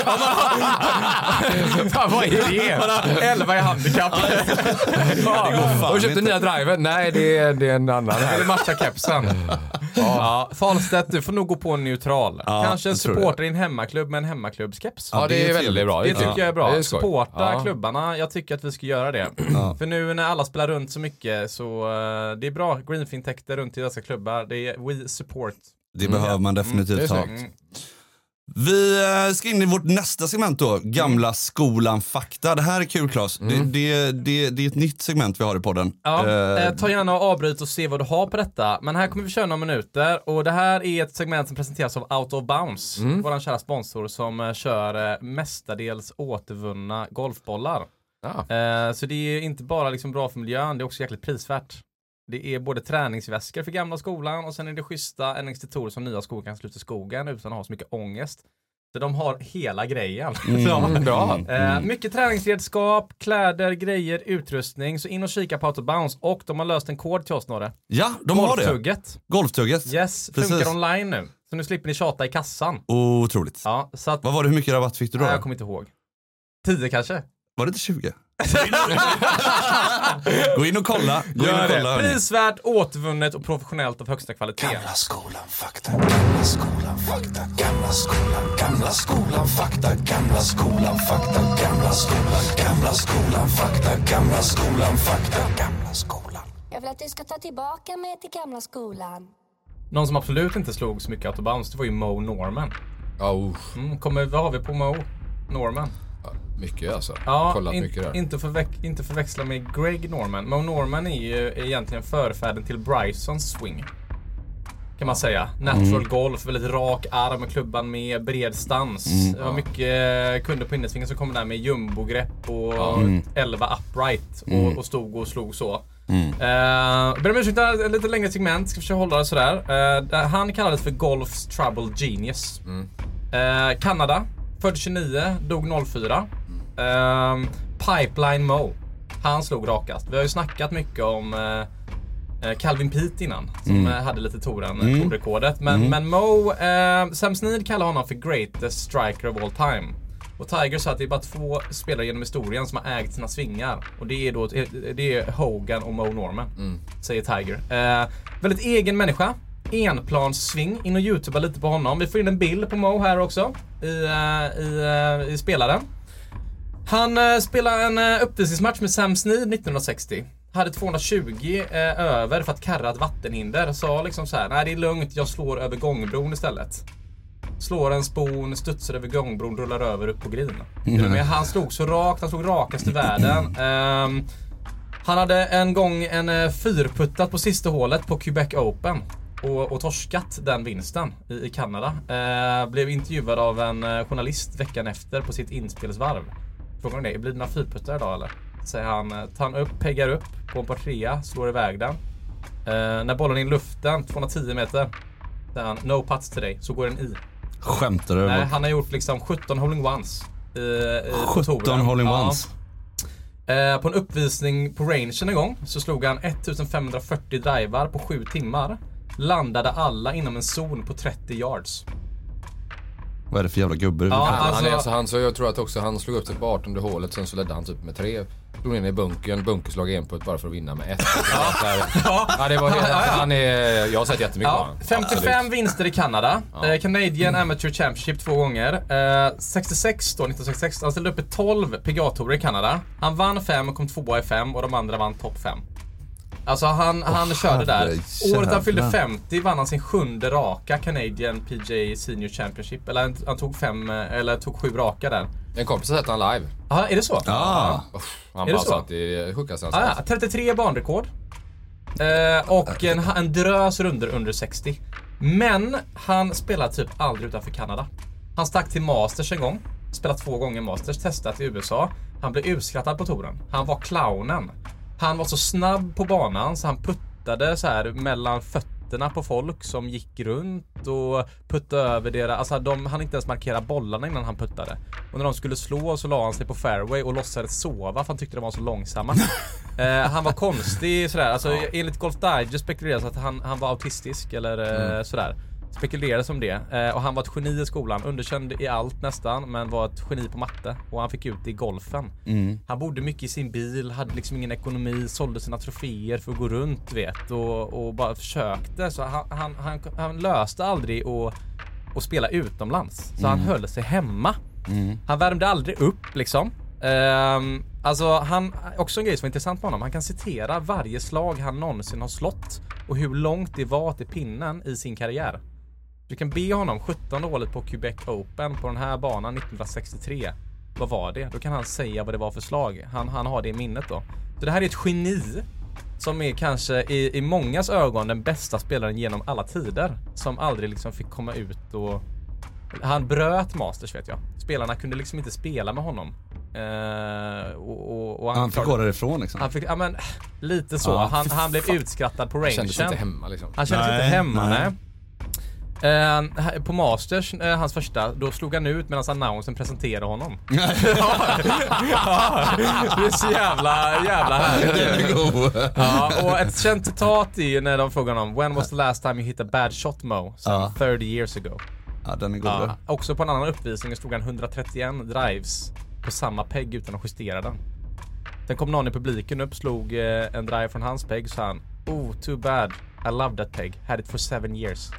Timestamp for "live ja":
256.19-256.89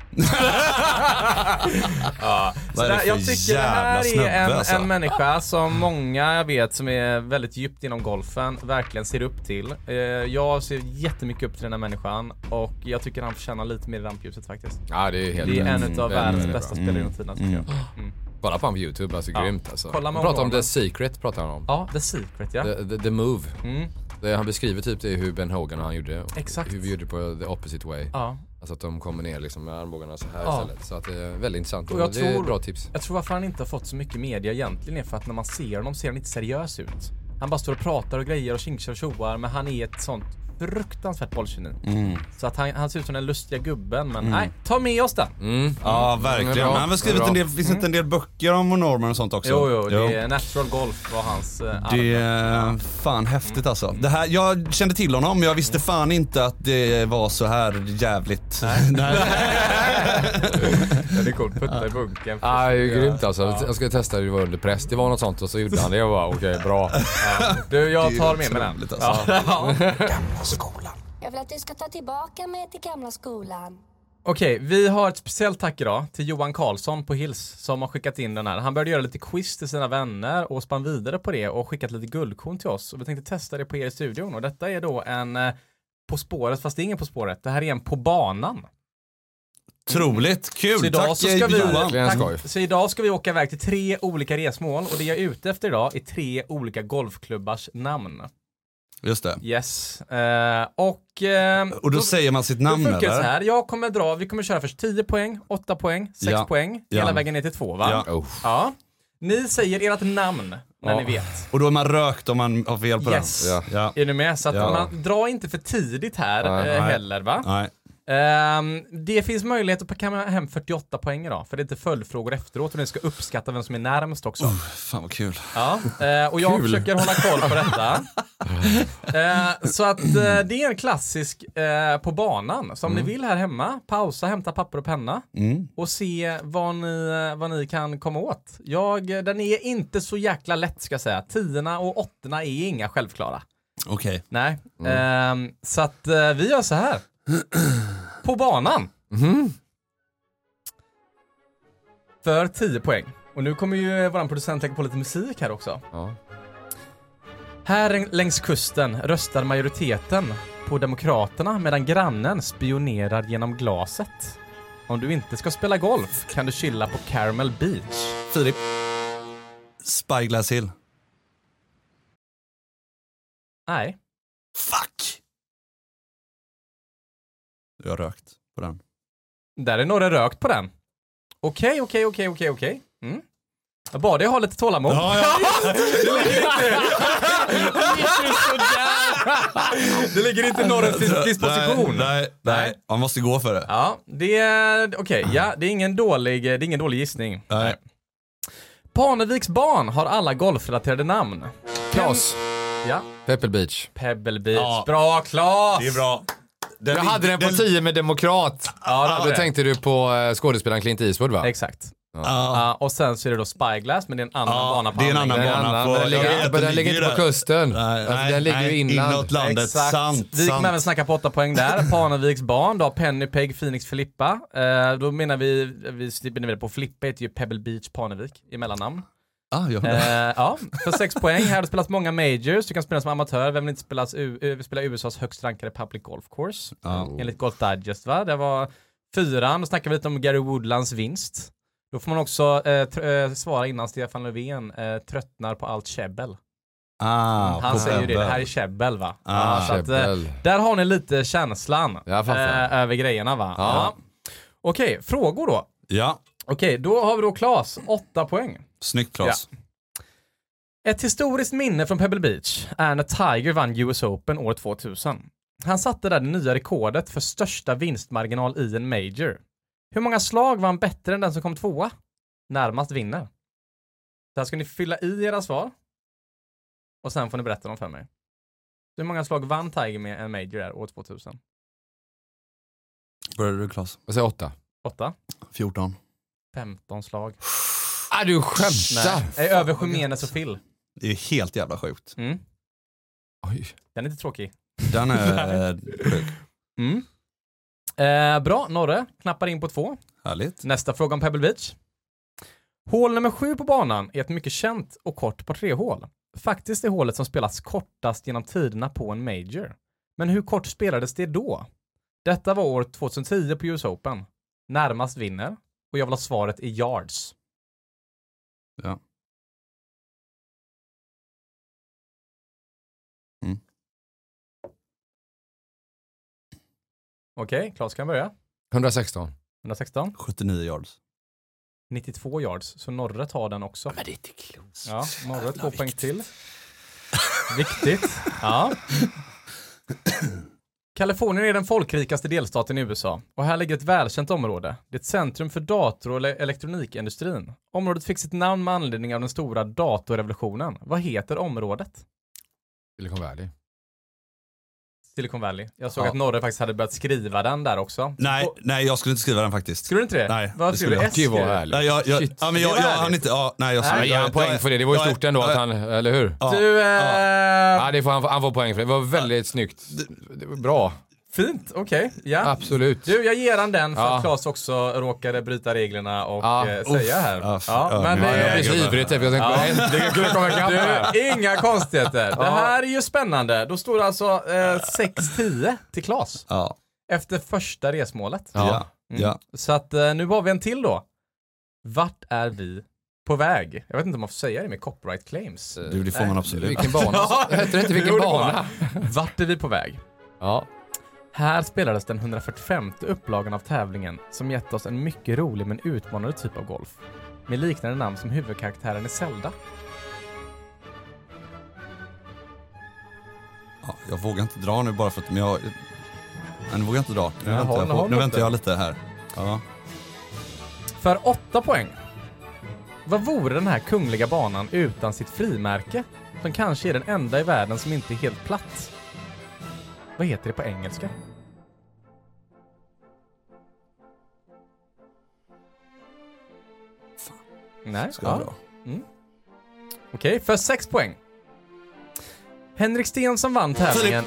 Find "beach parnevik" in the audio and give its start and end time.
227.60-228.32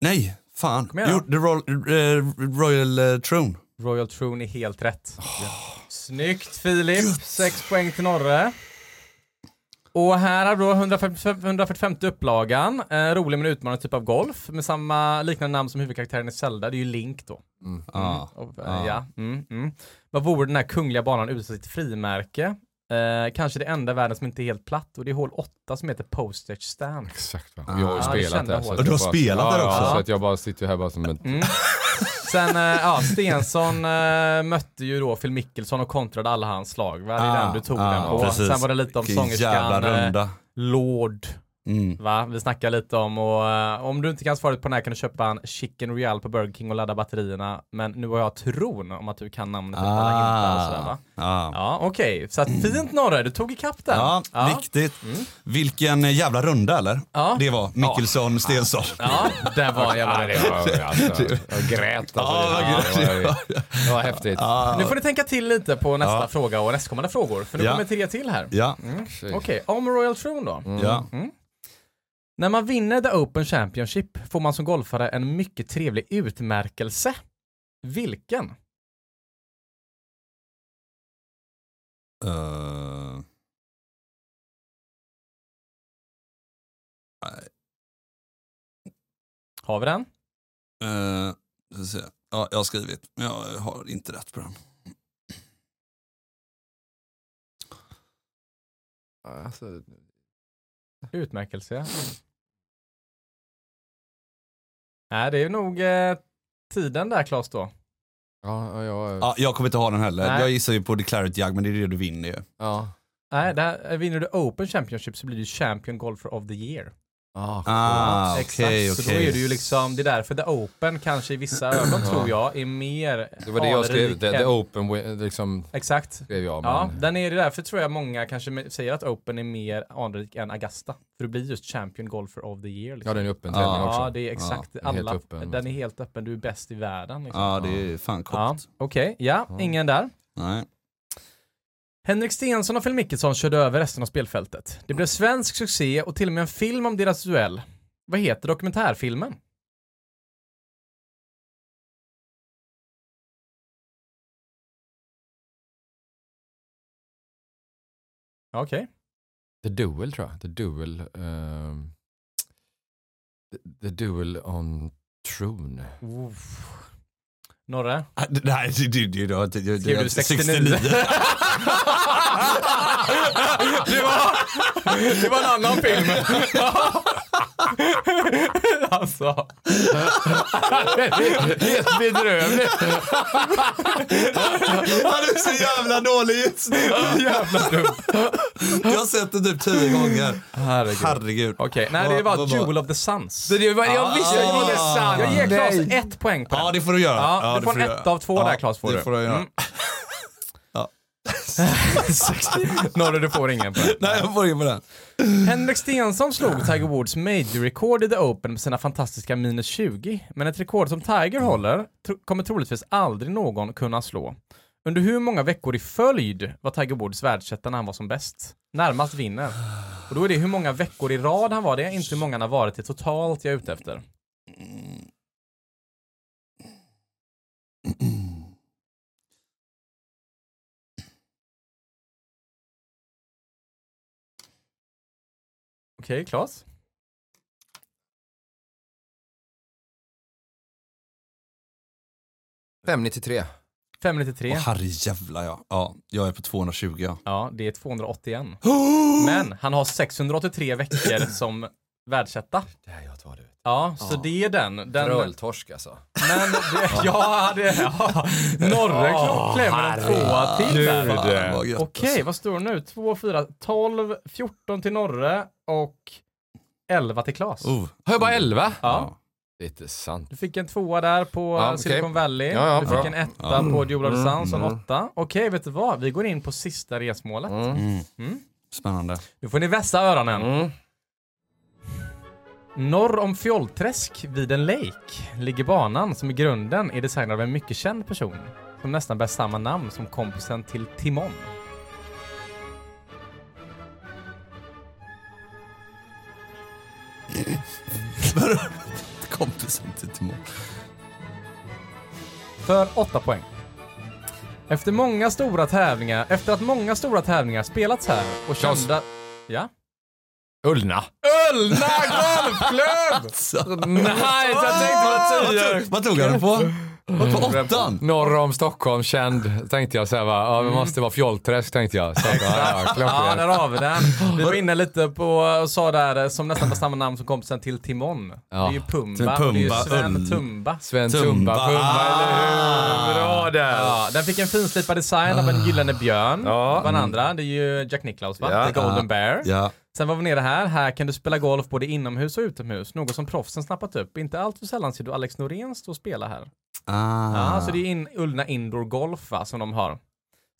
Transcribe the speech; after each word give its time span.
Nej, 0.00 0.36
fan. 0.54 0.90
Jo. 0.94 1.20
The 1.20 1.36
Royal, 1.36 1.62
eh, 1.68 2.58
Royal 2.58 2.98
eh, 2.98 3.18
Throne. 3.18 3.54
Royal 3.82 4.08
Throne 4.08 4.44
är 4.44 4.48
helt 4.48 4.82
rätt. 4.82 5.18
Snyggt 5.88 6.56
Filip, 6.56 7.22
6 7.22 7.68
poäng 7.68 7.92
till 7.92 8.04
Norre. 8.04 8.52
Och 9.98 10.18
här 10.18 10.46
har 10.46 10.56
då 10.56 10.72
145, 10.72 11.36
145 11.44 11.96
upplagan, 12.00 12.82
eh, 12.90 13.14
rolig 13.14 13.38
men 13.38 13.46
utmanande 13.46 13.82
typ 13.82 13.94
av 13.94 14.00
golf 14.02 14.48
med 14.48 14.64
samma 14.64 15.22
liknande 15.22 15.58
namn 15.58 15.68
som 15.68 15.80
huvudkaraktären 15.80 16.28
i 16.28 16.32
Zelda, 16.32 16.70
det 16.70 16.76
är 16.76 16.78
ju 16.78 16.84
Link 16.84 17.26
då. 17.26 17.40
Mm. 17.64 17.82
Ja. 17.92 18.28
Och, 18.34 18.58
eh, 18.58 18.64
Ja. 18.66 18.86
ja. 18.86 19.06
Mm, 19.16 19.46
mm. 19.50 19.72
Vad 20.10 20.24
vore 20.24 20.46
den 20.46 20.56
här 20.56 20.62
kungliga 20.62 21.02
banan 21.02 21.28
utan 21.28 21.42
sitt 21.42 21.66
frimärke? 21.66 22.56
Eh, 22.90 23.32
kanske 23.34 23.58
det 23.58 23.64
enda 23.64 23.92
i 23.92 23.94
världen 23.94 24.16
som 24.16 24.26
inte 24.26 24.42
är 24.42 24.44
helt 24.44 24.64
platt 24.64 24.98
och 24.98 25.04
det 25.04 25.10
är 25.10 25.14
hål 25.14 25.30
8 25.32 25.76
som 25.76 25.88
heter 25.88 26.04
postage 26.04 26.62
stand. 26.62 27.06
Exakt 27.06 27.56
va. 27.56 27.64
Jag 27.68 27.74
har 27.74 27.92
ju 27.92 27.96
det 27.98 28.02
spelat 28.02 28.30
kände 28.30 28.52
där. 28.54 28.62
så 28.62 28.72
att 28.72 28.78
Du 28.78 28.82
har 28.84 28.90
jag 28.90 28.98
bara- 29.00 29.08
spelat 29.08 29.52
där 29.52 29.66
också? 29.66 29.82
Ja, 29.82 29.90
så 29.92 29.98
att 29.98 30.08
jag 30.08 30.20
bara 30.20 30.36
sitter 30.36 30.66
här 30.66 30.76
bara 30.76 30.90
som 30.90 31.04
en... 31.04 31.18
Mm. 31.24 31.42
Sen, 32.32 32.56
eh, 32.56 32.62
ja, 32.62 33.00
Stensson 33.12 33.84
eh, 33.84 34.42
mötte 34.42 34.84
ju 34.84 35.00
då 35.00 35.16
Phil 35.16 35.30
Mickelson 35.30 35.80
och 35.80 35.88
kontrade 35.88 36.30
alla 36.30 36.46
hans 36.46 36.70
slag. 36.70 36.98
Va? 36.98 37.14
Det 37.14 37.20
är 37.20 37.36
Ah, 37.40 37.44
den 37.44 37.52
du 37.54 37.60
tog 37.60 37.80
ah, 37.80 37.92
den 37.92 38.02
på. 38.02 38.18
precis. 38.24 38.48
Sen 38.48 38.60
var 38.60 38.68
det 38.68 38.74
lite 38.74 38.98
om 38.98 39.04
Vilken 39.04 39.24
sångerskan 39.24 39.52
jävla 39.52 39.98
eh, 39.98 40.04
runda. 40.04 40.28
Lord. 40.56 41.26
Mm. 41.68 41.96
Va? 42.00 42.26
Vi 42.26 42.40
snackar 42.40 42.70
lite 42.70 42.96
om 42.96 43.18
och 43.18 43.50
eh, 43.50 43.84
om 43.84 44.02
du 44.02 44.10
inte 44.10 44.24
kan 44.24 44.36
svaret 44.36 44.62
på 44.62 44.68
den 44.68 44.72
här 44.72 44.80
kan 44.80 44.90
du 44.90 44.96
köpa 44.96 45.24
en 45.26 45.40
Chicken 45.44 45.96
Real 45.96 46.20
på 46.20 46.28
Burger 46.28 46.52
King 46.52 46.70
och 46.70 46.76
ladda 46.76 46.94
batterierna. 46.94 47.60
Men 47.72 47.90
nu 47.92 48.08
har 48.08 48.18
jag 48.18 48.34
tron 48.34 48.92
om 48.92 49.08
att 49.08 49.16
du 49.18 49.30
kan 49.30 49.52
namnet 49.52 49.80
utan 49.80 49.88
alla 49.98 50.08
hintar 50.10 50.56
och 50.56 50.62
sådär 50.74 50.86
va? 50.86 50.98
Ah. 51.14 51.50
Ja, 51.54 51.78
okej. 51.82 52.26
Så 52.30 52.40
att 52.42 52.48
fint 52.48 52.92
Norre, 52.92 53.22
du 53.22 53.30
tog 53.30 53.52
ikapp 53.52 53.84
den. 53.84 53.98
Ja, 53.98 54.22
ja. 54.32 54.54
viktigt. 54.56 54.92
Vilken 55.44 56.04
eh, 56.04 56.12
jävla 56.16 56.42
runda 56.42 56.78
eller? 56.78 57.00
Ja. 57.12 57.36
Det 57.38 57.50
var 57.50 57.70
Mickelson, 57.74 58.40
Stensson. 58.40 58.82
Ja, 58.98 59.08
det 59.56 59.72
var 59.72 59.90
en 59.92 59.98
jävla 59.98 60.28
Ja, 60.28 60.40
det 60.42 60.50
var, 60.50 60.56
alltså, 60.56 61.22
jag 61.22 61.68
grät 61.70 62.16
alltså. 62.16 62.34
Ja, 62.34 62.60
det, 62.60 63.06
var, 63.06 63.14
det, 63.14 63.24
var, 63.24 63.36
det 63.86 63.92
var 63.92 64.02
häftigt. 64.02 64.38
Nu 64.78 64.84
får 64.84 64.94
ni 64.94 65.00
tänka 65.00 65.24
till 65.24 65.48
lite 65.48 65.76
på 65.76 65.96
nästa 65.96 66.12
Ja. 66.20 66.28
fråga 66.28 66.60
och 66.60 66.72
nästkommande 66.72 67.08
frågor. 67.08 67.44
För 67.44 67.58
nu 67.58 67.64
Ja. 67.64 67.72
kommer 67.72 67.84
tre 67.84 68.06
till 68.06 68.30
här. 68.30 68.48
Ja, 68.50 68.76
Okej, 69.34 69.62
om 69.66 69.88
Royal 69.88 70.16
Tron 70.16 70.44
då. 70.44 70.62
ja. 70.82 71.04
När 72.38 72.48
man 72.48 72.66
vinner 72.66 73.00
The 73.00 73.08
Open 73.08 73.44
Championship 73.44 74.30
får 74.30 74.40
man 74.40 74.54
som 74.54 74.64
golfare 74.64 75.08
en 75.08 75.36
mycket 75.36 75.68
trevlig 75.68 76.06
utmärkelse. 76.10 77.14
Vilken? 77.82 78.50
Eh. 82.24 83.20
Har 89.62 89.80
vi 89.80 89.86
den? 89.86 90.04
Ska 91.74 91.84
se. 91.84 91.98
ja, 92.30 92.48
jag 92.50 92.58
har 92.58 92.64
skrivit, 92.64 93.10
men 93.14 93.26
jag 93.26 93.58
har 93.58 93.88
inte 93.88 94.12
rätt 94.12 94.32
på 94.32 94.40
den. 94.40 94.52
Alltså, 99.22 99.82
Utmärkelse. 101.12 101.86
Nej, 105.10 105.30
det 105.30 105.38
är 105.38 105.48
nog 105.48 105.80
eh, 105.80 106.16
tiden 106.74 107.08
där 107.08 107.22
Claes 107.22 107.48
då. 107.48 107.70
ja, 108.42 108.84
ja, 108.84 108.84
ja, 108.84 109.18
Ja, 109.20 109.34
jag 109.38 109.54
kommer 109.54 109.68
inte 109.68 109.78
ha 109.78 109.90
den 109.90 110.00
heller. 110.00 110.26
Nej. 110.26 110.40
Jag 110.40 110.50
gissar 110.50 110.72
ju 110.72 110.82
på 110.82 110.94
Declared 110.94 111.38
Jug, 111.38 111.54
men 111.54 111.64
det 111.64 111.70
är 111.70 111.72
det 111.72 111.86
du 111.86 111.96
vinner 111.96 112.28
ju. 112.28 112.36
ja. 112.58 112.88
Nej, 113.32 113.54
där, 113.54 113.92
eh, 113.92 113.98
vinner 113.98 114.20
du 114.20 114.26
Open 114.26 114.66
Championship 114.66 115.16
så 115.16 115.26
blir 115.26 115.36
du 115.36 115.44
Champion 115.44 115.98
Golfer 115.98 116.34
of 116.34 116.48
the 116.48 116.54
Year. 116.54 116.92
Ah, 117.38 117.62
Ah, 117.66 118.38
Exakt, 118.40 118.66
okej, 118.68 118.88
så 118.90 119.02
då 119.02 119.08
okej. 119.08 119.28
är 119.28 119.32
det 119.32 119.38
ju 119.38 119.48
liksom, 119.48 119.96
det 119.96 120.02
är 120.02 120.04
därför 120.04 120.34
The 120.34 120.42
Open 120.42 120.98
kanske 120.98 121.34
i 121.34 121.36
vissa 121.36 121.66
ögon 121.68 122.02
tror 122.10 122.28
jag 122.28 122.56
är 122.56 122.66
mer 122.66 123.28
det 123.46 123.50
var 123.50 123.60
det 123.60 123.68
jag 123.70 123.84
skrev. 123.84 124.18
The, 124.18 124.30
the 124.38 124.44
open, 124.44 125.18
liksom, 125.18 125.64
Exakt. 125.72 126.12
skrev 126.14 126.44
jag. 126.44 126.64
Ja, 126.64 126.88
Men, 126.92 127.00
den 127.00 127.16
är 127.16 127.30
det 127.30 127.36
därför 127.36 127.62
tror 127.62 127.82
jag 127.82 127.90
många 127.90 128.26
kanske 128.26 128.70
säger 128.70 128.92
att 128.92 129.02
Open 129.02 129.38
är 129.38 129.42
mer 129.44 129.84
anrik 129.90 130.36
än 130.36 130.50
Augusta. 130.50 130.92
För 131.16 131.24
det 131.24 131.28
blir 131.28 131.42
just 131.44 131.64
Champion 131.72 132.08
Golfer 132.08 132.44
of 132.44 132.62
the 132.62 132.68
Year. 132.68 132.90
ja, 132.90 132.96
Liksom. 132.96 133.16
den 133.16 133.26
är 133.26 133.30
öppen 133.30 133.52
Ja, 133.54 133.60
tävling 133.60 133.88
också. 133.88 134.00
Ja, 134.00 134.10
det 134.10 134.28
är 134.28 134.32
exakt. 134.32 134.72
den 134.72 134.86
är 134.86 134.92
helt 134.92 135.08
Alla, 135.08 135.16
öppen. 135.18 135.50
Den 135.50 135.66
är 135.66 135.70
helt 135.70 136.00
öppen, 136.00 136.24
du 136.24 136.32
är 136.32 136.36
bäst 136.36 136.70
i 136.70 136.74
världen. 136.74 137.24
Liksom. 137.24 137.42
Ja, 137.42 137.60
det 137.60 137.92
är 137.92 137.96
fan 137.98 138.24
Ja, 138.32 138.48
coolt. 138.48 138.68
Okej, 138.78 139.16
ja, 139.18 139.46
ingen 139.60 139.86
där. 139.86 140.10
Nej. 140.36 140.64
Henrik 142.08 142.32
Stensson 142.32 142.76
och 142.76 142.82
Phil 142.82 142.94
Mickelson 142.94 143.34
körde 143.34 143.56
över 143.56 143.80
resten 143.80 144.02
av 144.02 144.06
spelfältet. 144.06 144.80
Det 144.86 144.94
blev 144.94 145.06
svensk 145.06 145.56
succé 145.56 146.02
och 146.02 146.16
till 146.16 146.28
och 146.28 146.32
med 146.32 146.40
en 146.40 146.48
film 146.48 146.86
om 146.86 146.96
deras 146.96 147.22
duell. 147.22 147.62
Vad 148.04 148.20
heter 148.20 148.48
dokumentärfilmen? 148.48 149.34
Okej. 158.52 158.88
The 159.62 159.68
Duel 159.68 160.12
tror 160.12 160.28
jag. 160.28 160.40
The 160.40 160.48
Duel. 160.48 161.00
ehm, 161.00 161.92
the, 163.52 163.58
the 163.80 163.90
Duel 163.90 164.36
on 164.36 164.90
Tron. 165.36 165.80
Uff. 166.02 166.87
Norre? 167.68 168.04
Ah, 168.14 168.24
Nej, 168.30 168.72
det, 168.76 168.86
det, 168.88 169.06
det, 169.06 169.26
det, 169.26 169.80
Skrev 169.80 170.02
du 170.02 170.08
69? 170.08 170.64
det, 170.64 170.80
var, 174.02 174.36
det 175.22 175.28
var 175.30 175.38
en 175.38 175.64
annan 175.64 175.76
film. 175.82 176.06
alltså. 178.90 179.46
Helt 181.60 181.98
bedrövligt. 181.98 182.70
Han 185.04 185.22
är 185.22 185.38
så 185.38 185.50
jävla 185.62 186.00
dålig 186.00 186.34
just 186.34 186.68
nu. 186.70 186.78
Jävla 187.24 187.70
dum. 187.70 187.86
Jag 188.84 188.98
har 188.98 189.06
sett 189.06 189.32
det 189.32 189.40
typ 189.40 189.60
tio 189.60 189.92
gånger. 189.92 190.40
Herregud. 190.52 190.98
Herregud. 191.04 191.56
Okej, 191.58 191.88
nej 191.90 192.08
det 192.08 192.22
var 192.22 192.46
Jewel 192.46 192.78
of 192.78 192.86
the 192.86 192.94
Suns. 192.94 193.48
Det 193.48 193.74
var, 193.74 193.84
jag 193.84 194.14
visste 194.14 194.38
Ah. 194.38 194.46
det 194.46 194.52
var 194.52 194.70
det 194.70 194.76
sant. 194.76 195.20
Jag 195.20 195.32
ger 195.34 195.46
Claes 195.46 195.74
Nej. 195.88 195.98
ett 195.98 196.18
poäng 196.18 196.46
på 196.46 196.56
den. 196.56 196.64
Ja, 196.66 196.72
det 196.72 196.80
får 196.80 196.92
du 196.92 197.00
göra. 197.00 197.16
Ja, 197.16 197.54
du 197.54 197.60
det 197.60 197.64
får 197.64 197.72
en 197.80 197.88
du 197.88 197.94
ett 197.94 198.06
av 198.06 198.18
två 198.18 198.42
där, 198.44 198.56
Claes, 198.56 198.78
får 198.78 198.90
det 198.90 198.96
du. 198.96 199.02
får 199.02 199.10
du 199.12 199.22
göra. 199.22 199.34
Mm. 199.36 199.46
Norre, 202.94 203.18
du 203.18 203.30
får 203.30 203.50
ingen 203.50 203.72
på 203.74 203.80
den. 203.80 203.88
Nej, 204.00 204.18
jag 204.22 204.34
får 204.34 204.44
ingen 204.46 204.58
på 204.58 204.64
den. 204.64 204.80
Henrik 205.22 205.76
Stensson 205.76 206.32
slog 206.32 206.66
Tiger 206.66 206.88
Woods 206.88 207.16
major-rekord 207.16 208.04
i 208.04 208.08
The 208.08 208.16
Open 208.16 208.50
med 208.52 208.60
sina 208.60 208.78
fantastiska 208.78 209.36
minus 209.36 209.66
20. 209.66 210.28
Men 210.34 210.46
ett 210.46 210.60
rekord 210.60 210.88
som 210.88 211.00
Tiger 211.00 211.40
håller 211.40 211.86
tro- 212.06 212.18
kommer 212.24 212.42
troligtvis 212.42 212.84
aldrig 212.88 213.30
någon 213.32 213.72
kunna 213.72 214.02
slå. 214.02 214.34
Under 214.88 215.00
hur 215.00 215.18
många 215.20 215.42
veckor 215.42 215.76
i 215.76 215.78
följd 215.78 216.52
var 216.60 216.70
Tiger 216.70 216.94
Woods 216.94 217.22
världsetta 217.22 217.70
när 217.70 217.78
han 217.78 217.86
var 217.86 217.92
som 217.92 218.08
bäst? 218.08 218.54
Närmast 218.72 219.14
vinner. 219.14 219.48
Och 220.08 220.14
då 220.14 220.24
är 220.24 220.28
det 220.28 220.36
hur 220.36 220.46
många 220.48 220.72
veckor 220.72 221.12
i 221.12 221.18
rad 221.18 221.52
han 221.52 221.62
var 221.62 221.76
det, 221.76 221.92
inte 221.92 222.14
hur 222.14 222.20
många 222.20 222.34
han 222.34 222.40
har 222.40 222.48
varit 222.48 222.74
det 222.74 222.82
totalt 222.82 223.44
jag 223.44 223.52
är 223.52 223.58
ute 223.58 223.72
efter. 223.72 224.02
Okej, 236.08 236.24
Claes? 236.24 236.64
593. 242.86 243.44
593. 244.02 244.52
Åh, 244.52 244.58
herrejävlar 244.58 245.44
ja. 245.44 245.64
ja. 245.68 245.96
Jag 246.10 246.28
är 246.28 246.32
på 246.32 246.42
220 246.42 246.94
ja. 246.98 247.18
Ja, 247.24 247.50
det 247.52 247.66
är 247.66 247.72
281. 247.72 248.46
Men 249.26 249.54
han 249.60 249.72
har 249.72 249.84
683 249.84 250.74
veckor 250.74 251.26
som 251.26 251.68
världsetta. 252.08 252.62
Det 252.84 252.90
här 252.90 253.02
jag 253.02 253.20
tar 253.20 253.36
det. 253.36 253.42
Ja, 253.62 253.96
så 253.98 254.16
det 254.16 254.44
är 254.44 254.48
den. 254.48 254.76
den 254.76 254.92
Bröltorsk 254.92 255.70
alltså. 255.70 255.98
men 256.28 256.52
det, 256.52 256.90
ja, 257.04 257.52
det, 257.56 257.74
ja. 257.78 258.26
Norre 258.58 259.12
oh, 259.12 259.54
klämmer 259.54 259.98
en 259.98 260.04
tvåa 260.04 260.56
till 260.56 260.84
där. 260.84 261.76
Okej, 261.78 262.08
alltså. 262.08 262.24
vad 262.24 262.34
står 262.34 262.52
det 262.52 262.58
nu? 262.58 262.80
2, 262.80 263.16
4, 263.16 263.44
12, 263.60 264.14
14 264.24 264.82
till 264.82 264.92
Norre 264.92 265.46
och 265.66 265.96
11 266.90 267.22
till 267.22 267.34
Klas. 267.34 267.64
Oh. 267.64 267.88
Har 268.04 268.14
jag 268.14 268.20
bara 268.20 268.34
11? 268.34 268.72
Ja, 268.80 269.18
Det 269.58 269.64
är 269.64 269.68
inte 269.68 269.88
sant. 269.88 270.30
du 270.30 270.36
fick 270.36 270.56
en 270.56 270.66
tvåa 270.66 271.00
där 271.00 271.24
på 271.24 271.56
Ja. 271.56 271.78
Silicon 271.78 272.12
Valley. 272.12 272.52
Ja, 272.52 272.66
ja, 272.66 272.80
du 272.80 272.86
fick 272.86 273.06
en 273.06 273.14
etta 273.14 273.62
på 273.62 273.78
of 273.78 273.88
the 273.88 274.22
Suns 274.22 274.52
och 274.52 274.58
en 274.58 274.64
åtta. 274.64 275.08
Okej, 275.14 275.50
vet 275.50 275.64
du 275.64 275.70
vad? 275.70 276.00
Vi 276.00 276.10
går 276.10 276.26
in 276.26 276.42
på 276.42 276.52
sista 276.52 277.00
resmålet. 277.00 277.50
Mm. 277.50 278.40
Spännande. 278.72 279.16
Nu 279.40 279.48
får 279.48 279.60
ni 279.60 279.66
vässa 279.66 280.02
öronen. 280.02 280.72
Norr 282.78 283.18
om 283.18 283.34
Fjollträsk 283.34 284.24
vid 284.28 284.52
en 284.52 284.66
lake 284.66 285.38
ligger 285.40 285.64
banan 285.64 286.14
som 286.14 286.30
i 286.30 286.32
grunden 286.32 286.90
är 286.90 287.00
designad 287.00 287.30
av 287.30 287.40
en 287.40 287.52
mycket 287.52 287.76
känd 287.76 288.06
person 288.06 288.36
som 288.80 288.92
nästan 288.92 289.18
bär 289.18 289.26
samma 289.26 289.58
namn 289.58 289.90
som 289.90 290.06
kompisen 290.06 290.62
till 290.62 290.86
Timon. 290.86 291.30
Kompisen 299.30 299.92
till 299.98 300.08
Timon. 300.08 300.34
För 302.66 302.88
8 302.94 303.20
poäng. 303.20 303.42
Efter 304.68 304.92
många 304.92 305.30
stora 305.30 305.66
tävlingar, 305.66 306.26
efter 306.28 306.52
att 306.52 306.60
många 306.60 306.96
stora 306.96 307.22
tävlingar 307.22 307.62
spelats 307.62 308.08
här 308.08 308.24
och 308.48 308.56
kända... 308.56 309.02
Ja? 309.46 309.68
Ullna. 310.66 311.04
Ullna 311.52 311.86
golfklubb! 312.10 313.86
Nej, 313.86 314.50
jag 314.54 314.62
tänkte 314.62 315.02
på 315.02 315.90
Vad 315.90 316.04
tog- 316.04 316.16
Vad 316.16 316.16
tog 316.16 316.20
han 316.20 316.40
på? 316.40 316.72
Vad 317.10 317.32
på 317.52 317.58
åttan? 317.58 317.98
Norr 318.02 318.36
om 318.36 318.52
Stockholm, 318.52 319.02
känd, 319.02 319.70
tänkte 319.70 319.96
jag. 319.96 320.08
Så 320.08 320.16
här, 320.16 320.24
va? 320.24 320.44
Ja, 320.44 320.62
det 320.62 320.70
måste 320.70 321.00
vara 321.00 321.10
Fjollträsk, 321.10 321.72
tänkte 321.72 321.96
jag. 321.96 322.20
Så, 322.20 322.28
ja, 322.28 322.34
ja, 322.40 322.94
Ja, 322.98 323.34
där 323.36 323.46
har 323.48 323.68
vi 323.68 323.78
den. 323.78 324.02
Vi 324.36 324.44
var 324.44 324.52
inne 324.52 324.74
lite 324.74 325.08
på 325.08 325.36
och 325.38 325.70
sa 325.70 325.92
där 325.92 326.22
eh, 326.22 326.28
som 326.28 326.48
nästan 326.48 326.68
var 326.68 326.76
samma 326.76 326.96
namn 326.96 327.16
som 327.16 327.26
kompisen 327.26 327.60
till 327.60 327.78
Timon. 327.82 328.28
Det 328.50 328.56
är 328.56 328.70
ju 328.72 328.80
Pumba. 328.80 329.38
Det 329.38 329.44
är 329.48 329.52
ju 329.52 329.70
Sven. 329.70 330.30
Tumba. 330.30 330.78
Sven 330.80 331.10
Tumba. 331.10 331.26
Tumba, 331.54 331.66
Pumba, 331.66 331.80
Ah. 331.82 332.22
eller 332.22 333.08
hur? 333.08 333.14
Bra 333.14 333.50
där. 333.50 333.72
Ja, 333.78 334.08
den 334.12 334.24
fick 334.24 334.38
en 334.38 334.48
finslipad 334.48 334.96
design 334.96 335.38
av 335.38 335.48
en 335.48 335.64
gyllene 335.66 335.94
björn. 335.94 336.42
Ja. 336.46 336.74
Var 336.74 336.82
den 336.92 336.96
andra, 336.96 337.34
det 337.34 337.42
är 337.42 337.44
ju 337.44 337.88
Jack 337.90 338.02
Nicklaus 338.02 338.40
va? 338.40 338.48
Ja. 338.52 338.66
The 338.66 338.72
Golden 338.80 339.08
Bear. 339.08 339.42
Ja. 339.44 339.70
Sen 339.96 340.08
var 340.08 340.16
vi 340.16 340.22
nere 340.22 340.40
här, 340.40 340.66
här 340.66 340.90
kan 340.90 341.06
du 341.06 341.12
spela 341.12 341.38
golf 341.38 341.68
både 341.68 341.86
inomhus 341.86 342.38
och 342.38 342.42
utomhus. 342.42 342.94
Något 342.94 343.14
som 343.14 343.26
proffsen 343.26 343.62
snappat 343.62 343.96
upp. 343.96 344.18
Inte 344.18 344.40
allt 344.40 344.58
för 344.58 344.66
sällan 344.66 344.92
ser 344.92 345.04
du 345.04 345.12
Alex 345.12 345.38
Norén 345.38 345.74
stå 345.74 345.90
och 345.90 345.96
spela 345.96 346.28
här. 346.28 346.50
Ah. 346.84 347.54
Ja, 347.54 347.60
så 347.60 347.70
det 347.70 347.78
är 347.78 347.84
in, 347.84 348.08
Ullna 348.14 348.46
Indoor 348.46 348.84
Golf 348.84 349.30
va, 349.30 349.44
som 349.44 349.60
de 349.60 349.72
har. 349.72 349.98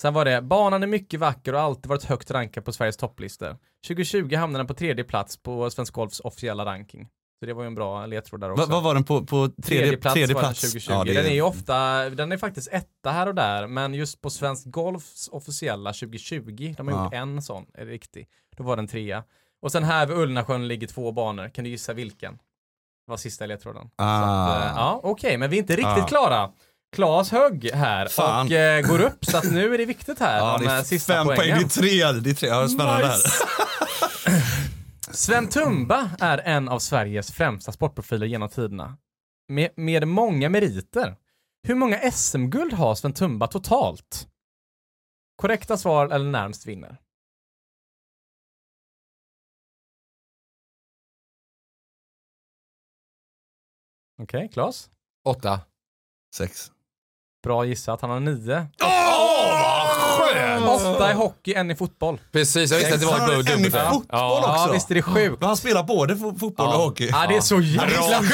Sen 0.02 0.14
var 0.14 0.24
det, 0.24 0.42
banan 0.42 0.82
är 0.82 0.86
mycket 0.86 1.20
vacker 1.20 1.52
och 1.52 1.60
har 1.60 1.66
alltid 1.66 1.86
varit 1.86 2.04
högt 2.04 2.30
rankad 2.30 2.64
på 2.64 2.72
Sveriges 2.72 2.96
topplistor. 2.96 3.56
2020 3.88 4.34
hamnade 4.36 4.60
den 4.60 4.66
på 4.66 4.74
tredje 4.74 5.04
plats 5.04 5.36
på 5.36 5.70
Svensk 5.70 5.94
Golfs 5.94 6.20
officiella 6.20 6.64
ranking. 6.64 7.08
Så 7.40 7.46
det 7.46 7.52
var 7.52 7.62
ju 7.62 7.66
en 7.66 7.74
bra 7.74 8.06
ledtråd 8.06 8.40
där 8.40 8.50
också. 8.50 8.66
Va, 8.66 8.74
vad 8.74 8.82
var 8.82 8.94
den 8.94 9.04
på, 9.04 9.26
på 9.26 9.48
tredje, 9.62 9.96
plats 9.96 10.14
tredje 10.14 10.34
var 10.34 10.42
den 10.42 10.48
plats? 10.50 10.60
2020. 10.60 10.92
Ja, 10.92 11.04
det 11.04 11.12
Den 11.12 11.26
är 11.26 11.34
ju 11.34 11.42
ofta, 11.42 12.10
den 12.10 12.32
är 12.32 12.36
faktiskt 12.36 12.68
etta 12.72 13.10
här 13.10 13.26
och 13.26 13.34
där, 13.34 13.66
men 13.66 13.94
just 13.94 14.20
på 14.20 14.30
Svensk 14.30 14.66
Golfs 14.66 15.28
officiella 15.32 15.92
2020, 15.92 16.74
de 16.76 16.88
har 16.88 16.94
Ja. 16.94 17.04
gjort 17.04 17.14
en 17.14 17.42
sån, 17.42 17.66
är 17.74 17.84
det 17.84 17.90
riktigt. 17.92 18.28
Då 18.56 18.64
var 18.64 18.76
den 18.76 18.86
trea. 18.88 19.24
Och 19.62 19.72
sen 19.72 19.84
här 19.84 20.06
vid 20.06 20.16
Ullnasjön 20.16 20.68
ligger 20.68 20.86
två 20.86 21.12
banor, 21.12 21.48
kan 21.48 21.64
du 21.64 21.70
gissa 21.70 21.92
vilken? 21.92 22.38
Var 23.06 23.16
sista 23.16 23.46
ledtråden. 23.46 23.90
Ah. 23.96 24.20
Så 24.20 24.52
att, 24.52 24.60
eh, 24.70 24.72
ja, 24.76 25.00
okej, 25.02 25.36
men 25.38 25.50
vi 25.50 25.56
är 25.56 25.60
inte 25.60 25.72
riktigt 25.76 26.04
Ah. 26.04 26.06
klara. 26.08 26.50
Klas 26.96 27.30
högg 27.30 27.70
här 27.74 28.06
Fan. 28.06 28.46
och 28.46 28.52
eh, 28.52 28.82
går 28.86 29.00
upp, 29.00 29.24
så 29.24 29.36
att 29.38 29.50
nu 29.52 29.74
är 29.74 29.78
det 29.78 29.84
viktigt 29.84 30.18
här. 30.18 30.38
Ja, 30.46 30.56
de 30.58 30.64
det 30.64 30.70
eh, 30.72 30.78
är 30.78 30.82
sista 30.82 31.12
fem 31.12 31.26
poäng. 31.26 31.36
poängen. 31.36 31.58
Det 31.58 31.64
är 31.64 31.68
tre. 31.68 32.20
Det 32.20 32.30
är 32.30 32.34
tre. 32.34 32.48
Ja, 32.48 32.68
spännande 32.68 33.08
Nice. 33.08 33.28
här. 34.26 34.42
Sven 35.12 35.48
Tumba 35.48 36.10
är 36.20 36.38
en 36.38 36.68
av 36.68 36.78
Sveriges 36.78 37.32
främsta 37.32 37.72
sportprofiler 37.72 38.26
genom 38.26 38.48
tiderna. 38.48 38.98
Med, 39.48 39.70
med 39.76 40.08
många 40.08 40.48
meriter. 40.48 41.16
Hur 41.62 41.74
många 41.74 42.10
SM-guld 42.10 42.72
har 42.72 42.94
Sven 42.94 43.14
Tumba 43.14 43.46
totalt? 43.46 44.28
Korrekta 45.36 45.76
svar 45.76 46.08
eller 46.08 46.30
närmst 46.30 46.66
vinner. 46.66 46.96
Okej, 54.22 54.48
Klas. 54.52 54.90
Åtta. 55.24 55.60
Sex. 56.34 56.72
Bra 57.42 57.64
gissat, 57.64 58.00
han 58.00 58.10
har 58.10 58.20
nio. 58.20 58.66
Åtta 60.64 61.10
i 61.10 61.14
hockey, 61.14 61.54
en 61.54 61.70
i 61.70 61.74
fotboll. 61.76 62.20
Precis, 62.32 62.70
jag 62.70 62.78
visste 62.78 62.94
att 62.94 63.00
det 63.00 63.06
var 63.06 63.40
ett 63.40 63.50
en 63.50 63.60
i 63.60 63.62
dubbelt. 63.64 63.74
fotboll 63.88 64.06
Ja. 64.18 64.38
också. 64.38 64.66
Ja, 64.66 64.72
visst 64.72 64.90
är 64.90 64.94
det 64.94 65.02
sjukt. 65.02 65.40
Men 65.40 65.46
han 65.48 65.56
spelar 65.56 65.82
både 65.82 66.14
fo- 66.14 66.38
fotboll 66.38 66.66
och 66.66 66.72
hockey. 66.72 67.08
Ja, 67.12 67.26
det 67.28 67.36
är 67.36 67.40
så 67.40 67.60
jäkla 67.60 67.88
sjukt. 68.18 68.32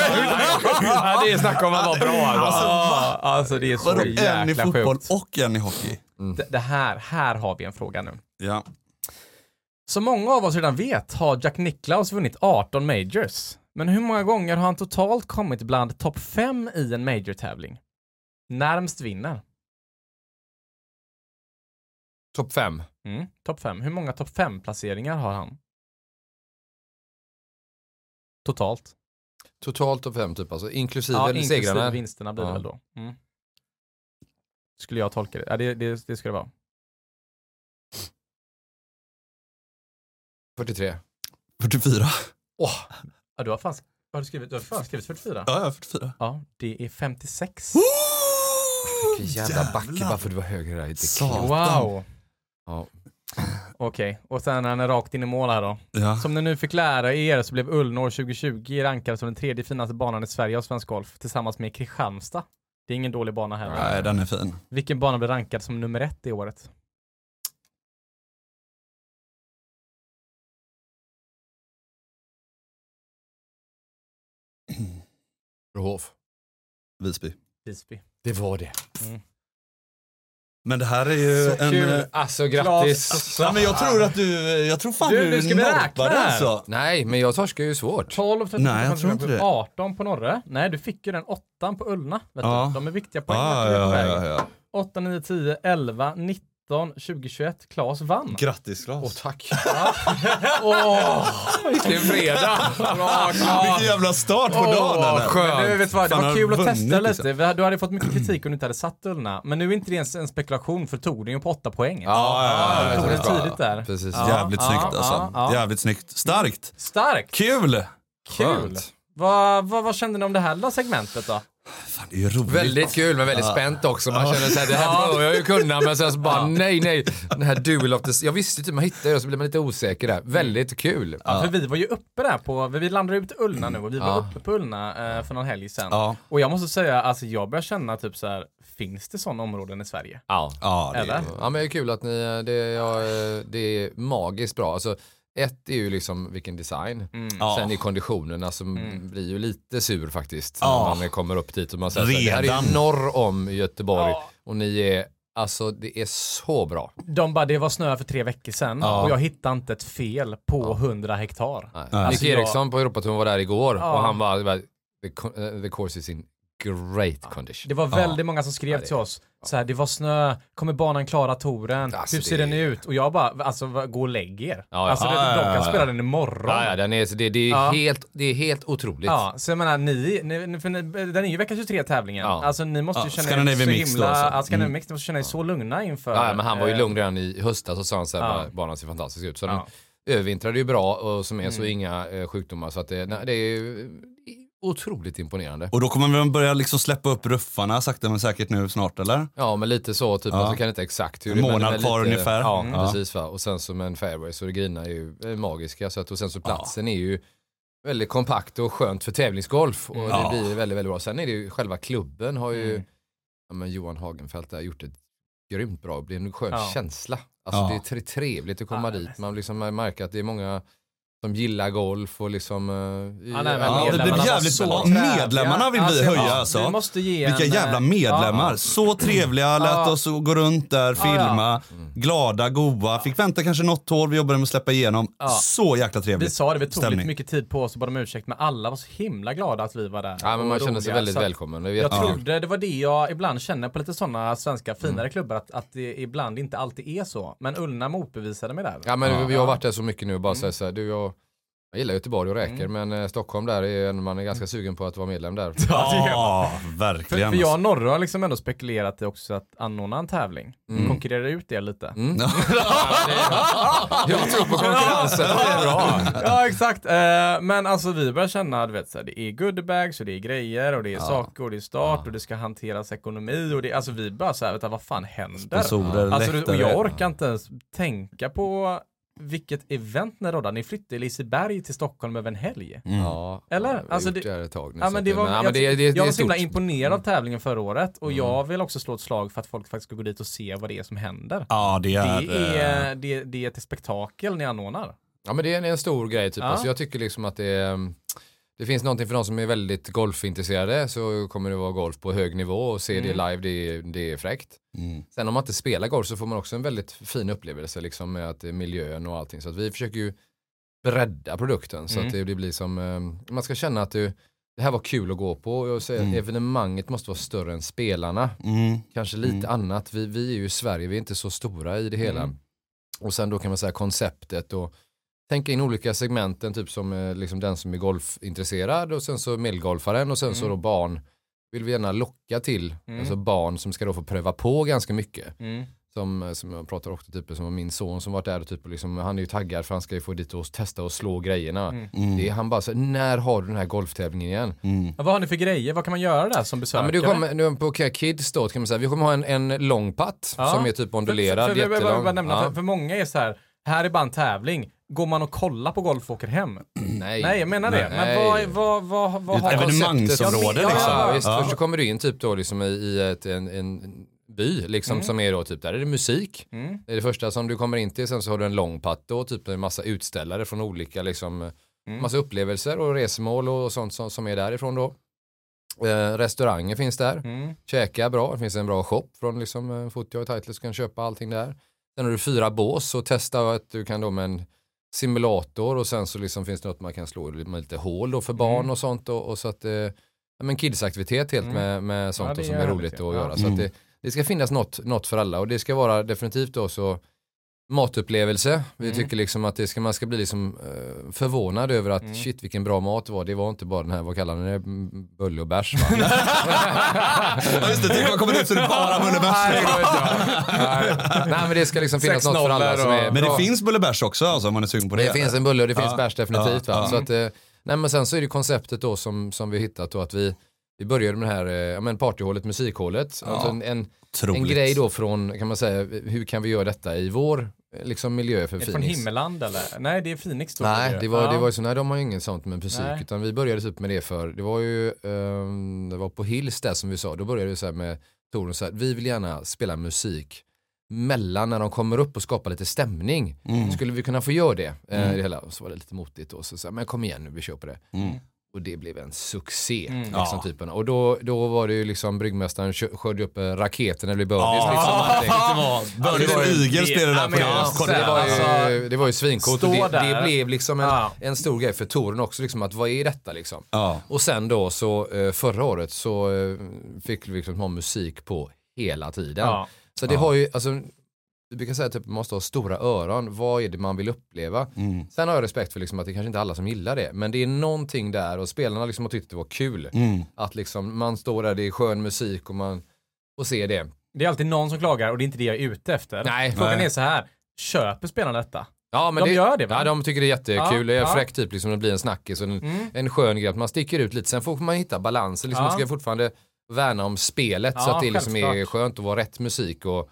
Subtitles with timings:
[0.83, 2.27] Ja, det är snack om att vara bra.
[2.27, 2.65] Alltså.
[2.65, 4.13] Ja, Alltså det är så Vadå, en i
[4.51, 5.11] jäkla fotboll sjukt.
[5.11, 5.99] och en i hockey?
[6.37, 8.11] Det, det här, här har vi en fråga nu.
[8.43, 8.63] Ja.
[9.91, 13.59] Som många av oss redan vet har Jack Nicklaus vunnit 18 majors.
[13.75, 17.79] Men hur många gånger har han totalt kommit bland topp 5 i en major-tävling?
[18.49, 19.41] Närmst vinner.
[22.37, 22.83] Topp fem.
[23.05, 23.81] Mm, topp 5.
[23.81, 25.59] Hur många topp 5-placeringar har han?
[28.45, 28.97] Totalt.
[29.65, 31.91] Totalt topp fem typ alltså, inklusive Ja, inklusive segrarna.
[31.91, 32.53] vinsterna blir det Ja.
[32.53, 32.81] väl då.
[32.97, 33.15] Mm.
[34.81, 35.45] Skulle jag tolka det.
[35.49, 36.51] Ja, det, det, det ska det vara.
[40.59, 40.97] 43.
[41.63, 42.05] 44.
[43.37, 43.75] Ja, du har fan,
[44.13, 45.45] har du skrivit, du har fan skrivit 44?
[45.47, 46.13] Ja, ja, 44.
[46.19, 47.73] Ja, det är 56.
[49.19, 50.89] Vilken jävla backe bara för du var högre där.
[50.89, 51.49] Det.
[51.49, 52.05] Wow.
[52.67, 52.87] Ja.
[53.79, 55.79] Okej, och sen är den rakt in i mål här då.
[55.91, 56.17] Ja.
[56.17, 59.95] Som ni nu fick lära er så blev Ullnår 2020 rankad som den tredje finaste
[59.95, 62.45] banan i Sverige av Svensk Golf tillsammans med Kristianstad.
[62.87, 63.75] Det är ingen dålig bana heller.
[63.75, 64.57] Nej, den är fin.
[64.69, 66.71] Vilken bana blev rankad som nummer ett i året?
[75.75, 76.13] Brohof.
[76.99, 77.33] Visby.
[77.65, 78.01] Visby.
[78.23, 78.73] Det var det.
[80.67, 81.71] Men det här är ju Så en...
[81.71, 81.93] kul.
[81.93, 83.37] eh, Alltså grattis.
[83.41, 84.33] Ja, men jag tror att du,
[84.67, 86.27] jag tror fan Du, du, ska norpade här.
[86.27, 86.65] alltså.
[86.67, 88.15] Nej, men jag torskar ju svårt.
[88.15, 89.41] 12, 13, Nej, jag tror inte det.
[89.41, 90.43] 18 på Norre.
[90.47, 91.43] Nej, du fick ju den 8
[91.79, 92.21] på Ullna.
[92.35, 92.65] Vet Ja.
[92.69, 92.75] du.
[92.75, 93.39] De är viktiga poäng.
[93.41, 94.07] Ah, ja, väg.
[94.11, 94.47] ja, ja.
[94.73, 96.47] 8, 9, 10, 11, 19,
[96.97, 97.69] 20, 21.
[97.69, 98.37] Klas vann.
[98.39, 99.05] Grattis Claes.
[99.05, 99.51] Åh tack.
[100.63, 101.29] Åh,
[101.71, 102.59] vilken fredag.
[102.79, 103.31] Bra
[103.65, 105.27] Vilken jävla start på dagen eller?
[105.29, 105.55] skönt.
[105.61, 107.01] Men du, vet vad, det Fan, var kul att testa lite.
[107.01, 107.37] liksom.
[107.37, 109.41] Vi hade- Du hade fått mycket kritik om du inte hade satt Ullna.
[109.45, 112.03] Men nu är inte det ens en spekulation för tog den ju på 8 poäng.
[112.03, 113.41] Ja, ja, ja, tog ja, ja.
[113.43, 113.85] tidigt där.
[113.85, 114.15] Precis.
[114.15, 114.29] Ja.
[114.29, 115.01] Jävligt snyggt alltså.
[115.13, 115.53] ja, ja.
[115.53, 116.11] Jävligt snyggt.
[116.19, 116.73] Starkt.
[116.77, 117.31] Starkt!
[117.35, 117.85] Kul!
[118.37, 118.77] Kul!
[119.17, 121.41] Vad, vad, vad kände ni om det här segmentet då?
[121.69, 122.51] Fan, det är ju roligt.
[122.55, 124.11] Väldigt kul men väldigt spänt också.
[124.11, 127.05] Man känner såhär, det här bör jag ju kunna men sen så bara nej, nej.
[127.31, 128.27] Den här duel of the...
[128.27, 130.21] Jag visste inte, man hittar ju det så blir man lite osäker där.
[130.25, 131.17] Väldigt kul.
[131.25, 133.99] Ja, för vi var ju uppe där på, vi landade ut Ullna nu och vi
[133.99, 134.29] var Ja.
[134.31, 135.89] uppe på Ullna eh, för någon helg sedan.
[135.91, 136.17] Ja.
[136.29, 138.45] Och jag måste säga, alltså jag börjar känna typ så här,
[138.79, 140.21] finns det sådana områden i Sverige?
[140.27, 140.53] Ja.
[140.61, 141.15] Ja, det Eller?
[141.15, 141.23] är...
[141.41, 142.99] Ja men det är kul att ni, det, ja,
[143.49, 144.73] det är magiskt bra.
[144.75, 144.97] Alltså,
[145.39, 147.09] ett är ju liksom vilken design.
[147.41, 147.57] Ja.
[147.61, 148.75] Sen är konditionerna som
[149.11, 150.59] blir ju lite sur faktiskt.
[150.61, 150.89] Ja.
[150.95, 152.65] När man kommer upp dit och man säger här, det här är Redan.
[152.75, 154.25] norr om Göteborg Ja.
[154.47, 155.05] och ni är,
[155.35, 156.93] alltså det är så bra.
[157.05, 159.03] De bara, det var snö för tre veckor sedan Ja.
[159.03, 161.71] och jag hittade inte ett fel på 100 hektar.
[161.75, 161.85] Nej.
[161.91, 162.01] Nej.
[162.03, 163.93] Nick Alltså, jag- Eriksson på Europatouren var där igår Ja.
[163.93, 166.25] och han var, bara, the, eh, the course is in
[166.65, 167.69] great condition.
[167.69, 170.73] Det var väldigt många som skrev det- till oss, så här, det var snö, kommer
[170.73, 172.85] banan klara touren, Alltså, hur ser det- den ut?
[172.85, 174.57] Och jag bara, alltså gå och lägg er.
[174.57, 174.91] Ja, ja.
[174.91, 175.65] Alltså Ja, det, ja, de ja, kan ja.
[175.69, 176.45] spela den imorgon.
[176.51, 177.71] Ja, ja, den är, så det, det, är Ja.
[177.71, 179.05] helt, det är helt otroligt.
[179.07, 182.27] Ja, så jag menar ni, ni, för ni den är ju vecka 23 tävlingen.
[182.27, 182.45] Ja.
[182.45, 184.53] Alltså ni måste ju Ja, känna er så Mix himla, alltså.
[184.53, 184.73] ja, Mm.
[184.73, 186.15] Mix, ni måste känna er så lugna inför.
[186.15, 188.25] Ja, men han var ju eh, lugn redan i höstas och sa han så här,
[188.45, 188.51] Ja.
[188.53, 189.39] banan ser fantastisk ut.
[189.39, 189.67] Så Ja.
[190.07, 191.73] den övervintrade ju bra och som är så Mm.
[191.73, 193.91] inga eh, sjukdomar så att det, nej, det är ju
[194.65, 195.69] otroligt imponerande.
[195.73, 199.29] Och då kommer vi börja liksom släppa upp ruffarna sakta men säkert nu snart eller?
[199.35, 200.39] Ja men lite så, typ, Ja.
[200.39, 202.41] alltså, kan inte exakt hur En det men- månad men kvar ungefär.
[202.41, 202.73] Ja, Mm.
[202.73, 203.25] precis va.
[203.27, 205.91] Och sen med en fairway så det grina är ju är magiska.
[205.91, 207.19] Så att, och sen så platsen är ju
[207.87, 209.91] väldigt kompakt och skönt för tävlingsgolf.
[209.91, 210.31] Och Ja.
[210.33, 210.99] det blir väldigt, väldigt bra.
[210.99, 212.85] Sen är det ju själva klubben har ju, Mm.
[213.49, 214.95] ja, men Johan Hagenfeldt där gjort ett
[215.53, 216.71] grymt bra, det blir en skön Ja.
[216.75, 217.19] känsla.
[217.45, 217.69] Alltså Ja.
[217.69, 219.19] det är tre- trevligt att komma Ja, dit.
[219.19, 220.63] Man liksom märker att det är många
[221.25, 222.71] som gillar golf och liksom...
[222.71, 224.85] eh, Ja, nej, men Ja, det blir jävligt så bra.
[224.87, 226.59] Medlemmarna vill vi höja, ja, alltså.
[226.65, 228.51] Vi måste ge Vilka en, jävla eh, medlemmar.
[228.51, 228.57] ja.
[228.57, 229.91] Så trevliga, lät Ja.
[229.91, 231.63] oss gå runt där, filma,
[231.95, 232.99] glada, goa.
[232.99, 235.09] Fick vänta kanske något år, vi jobbade med att släppa igenom.
[235.19, 235.29] Ja.
[235.29, 236.33] Så jäkla Vi trevligt.
[236.33, 236.97] sa det, vi tog stämning.
[236.99, 239.65] lite mycket tid på oss och bad om ursäkt, men alla var så himla glada
[239.65, 240.17] att vi var där.
[240.23, 241.77] Ja men man känner sig väldigt välkommen.
[241.77, 244.91] Jag trodde, det var det jag ibland känner på lite sådana svenska Mm.
[244.91, 247.37] finare klubbar, att, att det ibland inte alltid är så.
[247.41, 248.79] Men Ullna motbevisade mig där.
[248.85, 249.25] Ja men Ja.
[249.27, 250.41] vi har varit där så mycket nu och bara Mm.
[250.41, 251.13] säga så här, du jag,
[251.75, 254.87] jag gillar Göteborg och räker men eh, Stockholm där är man är ganska sugen på
[254.87, 255.53] att vara medlem där.
[255.69, 257.31] Ja, För, verkligen.
[257.33, 260.55] för jag och Norre har liksom ändå spekulerat i också att anordna en tävling.
[260.89, 261.87] Konkurrera ut det lite.
[261.97, 262.17] Mm.
[264.09, 266.01] jag tror på konkurrensen, det är bra.
[266.25, 270.01] ja exakt, Eh, men alltså vi börjar känna, du vet, så här, det är goodiebags
[270.01, 272.35] och det är grejer och det är saker och det är start och det ska
[272.37, 275.39] hanteras ekonomi och det, alltså vi bara såhär, vad fan händer?
[275.39, 278.79] Sponsorer, Alltså, det- och jag orkar inte ens tänka på
[279.21, 280.53] vilket event ni rådde.
[280.53, 282.81] Ni flyttade Liseberg till Stockholm över en helg.
[282.85, 283.75] Ja, Eller?
[283.75, 284.81] Ja, vi Alltså det- det ett tag nu.
[284.81, 286.93] Ja, men det var, ja, jag, men det, det, jag var är så himla imponerad
[286.93, 289.89] av tävlingen förra året och jag vill också slå ett slag för att folk faktiskt
[289.89, 291.47] ska gå dit och se vad det är som händer.
[291.49, 292.23] Ja, det är...
[292.23, 294.95] Det eh, är, det, det är ett spektakel ni anordnar.
[295.27, 296.43] Ja men det är en, en stor grej typ.
[296.45, 296.49] Ja.
[296.49, 297.79] Alltså, jag tycker liksom att det är,
[298.59, 302.13] det finns någonting för de som är väldigt golfintresserade så kommer det vara golf på
[302.13, 304.57] hög nivå och se det live det är, det är fräckt.
[304.79, 305.05] Mm.
[305.11, 308.13] Sen om man inte spelar golf så får man också en väldigt fin upplevelse liksom
[308.13, 309.41] med att är miljön och allting.
[309.41, 310.13] Så att vi försöker ju
[310.85, 312.07] bredda produkten så Mm.
[312.07, 314.13] att det, det blir som, eh, man ska känna att det,
[314.57, 317.63] det här var kul att gå på och säga att evenemanget måste vara större än
[317.63, 318.31] spelarna.
[318.45, 318.79] Mm.
[318.95, 321.89] Kanske lite annat, vi, vi är ju i Sverige, vi är inte så stora i
[321.89, 322.23] det hela.
[322.23, 322.39] Mm.
[323.01, 324.75] Och sen då kan man säga konceptet och
[325.29, 329.37] tänka in olika segmenten, typ som eh, liksom den som är golfintresserad och sen så
[329.37, 331.01] medelgolfaren och sen så då barn.
[331.53, 333.01] Vill vi gärna locka till, Mm.
[333.01, 335.41] alltså barn som ska då få pröva på ganska mycket.
[335.41, 335.65] Mm.
[335.95, 338.69] Som, eh, som jag pratar också typ som min son som varit där och typ
[338.69, 341.21] liksom, han är ju taggad för han ska ju få dit och testa och slå
[341.21, 341.69] grejerna.
[341.69, 342.17] Mm.
[342.17, 344.55] Det är han bara så när har du den här golftävlingen igen?
[344.99, 345.73] Ja, vad har ni för grejer?
[345.73, 346.83] Vad kan man göra där som Ja, besökare?
[346.87, 349.69] men du kommer, nu på Kids då kan man säga, vi kommer ha en, en
[349.69, 350.47] lång putt Ja.
[350.47, 352.05] som är typ ondulerad, för, för, för, för, jättelång.
[352.05, 352.43] för, nämna, Ja.
[352.43, 354.71] för, för många är så här, här är bara en tävling.
[354.89, 356.59] Går man och kollar på golf och åker hem?
[356.99, 357.23] Nej.
[357.23, 357.87] Nej, jag menar det.
[357.91, 358.47] Men Nej.
[358.47, 360.91] vad, vad, vad, vad, ett har evenemangsområde Ja, liksom.
[360.91, 361.39] Ja, visst, Ja.
[361.39, 365.03] Först så kommer du in typ då liksom i, i ett, en, en by liksom
[365.03, 366.47] som är då typ, där är det musik.
[366.53, 366.79] Mm.
[366.87, 368.81] Det är det första som du kommer in till, sen så har du en lång
[368.81, 371.51] putt då, typ en massa utställare från olika liksom,
[371.89, 372.03] Mm.
[372.03, 374.95] massa upplevelser och resmål och sånt som, som är därifrån då.
[375.87, 377.55] Eh, restauranger finns där, Mm.
[377.67, 380.75] käka bra, det finns en bra shop från liksom Footio och Titles, så kan du
[380.75, 381.57] köpa allting där.
[381.97, 384.43] Sen har du fyra bås och testa att du kan då med en
[384.95, 388.21] simulator och sen så liksom finns det något man kan slå med lite hål då
[388.21, 388.71] för barn Mm.
[388.71, 389.91] och sånt och, och så att eh, ja,
[390.45, 391.55] men kidsaktivitet helt Mm.
[391.57, 393.15] med, med sånt Ja, som är roligt att Ja.
[393.15, 393.37] göra.
[393.37, 393.53] Så Mm.
[393.53, 393.71] att det,
[394.03, 396.99] det ska finnas något, något för alla och det ska vara definitivt då så
[397.75, 398.63] matupplevelse.
[398.77, 398.97] Vi Mm.
[398.99, 402.15] tycker liksom att det ska, man ska bli liksom eh, förvånad över att Mm.
[402.15, 403.25] shit vilken bra mat det var.
[403.25, 405.81] Det var inte bara den här, vad kallar ni det, Mm, bulle och bärs va?
[407.61, 409.21] Ja, just det, tänk man kommer ut så det är bara det går inte.
[410.59, 410.97] Nej.
[411.27, 413.37] Nej men det ska liksom finnas något för alla som är och- Men det bra.
[413.37, 415.03] finns bullebärs också alltså, om man är sugen på det.
[415.05, 415.97] Det finns en bulle och det finns Ja.
[415.97, 416.63] bärs definitivt.
[416.69, 416.81] Ja, Va?
[416.83, 416.89] ja.
[416.89, 417.27] Så att, eh,
[417.63, 420.35] nej, men sen så är det konceptet då som, som vi hittat då att vi,
[420.79, 423.23] vi började med det här eh, ja, men partyhålet, musikhålet.
[423.27, 424.53] Alltså en, en, en Otroligt.
[424.53, 427.51] grej då från, kan man säga, hur kan vi göra detta i vår
[427.83, 428.99] liksom, miljö för Är det från Phoenix?
[428.99, 429.63] Himmeland eller?
[429.79, 430.65] Nej, det är Phoenix då.
[430.65, 431.33] Nej, det var, Ja.
[431.33, 433.01] det var ju så, nej de har ju inget sånt med musik Nej.
[433.03, 436.61] utan vi började typ med det för, det var ju, ehm, det var på Hills
[436.61, 437.99] där som vi sa, då började vi så här med
[438.33, 440.43] Torun så här, vi vill gärna spela musik
[440.91, 443.37] mellan när de kommer upp och skapa lite stämning.
[443.45, 443.71] Mm.
[443.71, 444.67] Skulle vi kunna få göra det?
[444.67, 444.75] Eh,
[445.13, 445.39] det hela.
[445.39, 447.41] Och så var det lite motigt då, så, så här, men kom igen nu, vi
[447.43, 447.79] kör på det.
[447.93, 448.15] Mm.
[448.55, 449.87] Och det blev en succé.
[449.89, 450.01] Mm.
[450.03, 450.43] Liksom, Ja.
[450.45, 450.69] typen.
[450.71, 454.45] Och då, då var det ju liksom bryggmästaren kö- sköt upp eh, raketen blev birdies.
[454.47, 457.99] Ja, liksom, det var ju- Igel spelade Ja, där på det.
[457.99, 460.87] ja, det, var ju, det var ju svincoolt och Stå det, det blev liksom en,
[460.87, 461.13] Ja.
[461.21, 463.65] en stor grej för touren också, liksom att vad är detta liksom?
[463.71, 464.01] Ja.
[464.09, 466.57] Och sen då så eh, förra året så eh,
[467.05, 469.47] fick vi liksom ha musik på hela tiden.
[469.47, 469.69] Ja.
[470.01, 470.21] Så det Ja.
[470.21, 470.81] har ju, alltså,
[471.51, 474.09] vi brukar säga att typ, man måste ha stora öron, vad är det man vill
[474.09, 474.67] uppleva?
[474.77, 475.11] Mm.
[475.11, 477.11] Sen har jag respekt för liksom att det kanske inte är alla som gillar det,
[477.13, 479.91] men det är någonting där och spelarna liksom har tyckt det var kul.
[479.93, 480.23] Mm.
[480.37, 482.83] Att liksom man står där, det är skön musik och man
[483.39, 483.87] får se det.
[484.19, 486.25] Det är alltid någon som klagar och det är inte det jag är ute efter.
[486.25, 486.53] Nej.
[486.53, 486.87] Frågan Nej.
[486.87, 487.27] är så här,
[487.61, 488.67] köper spelarna detta?
[488.93, 489.77] Ja, men De det, gör det, va?
[489.79, 490.59] Ja, de tycker det är jättekul.
[490.79, 491.07] Ja, det är ja.
[491.15, 492.87] fräck typ, liksom, det blir en snackis och en, Mm.
[492.95, 494.29] en skön grej man sticker ut lite.
[494.29, 495.51] Sen får man hitta balansen.
[495.51, 495.71] Liksom, Ja.
[495.71, 496.31] Man ska fortfarande
[496.73, 500.09] värna om spelet så Ja, att det liksom är skönt att vara rätt musik och,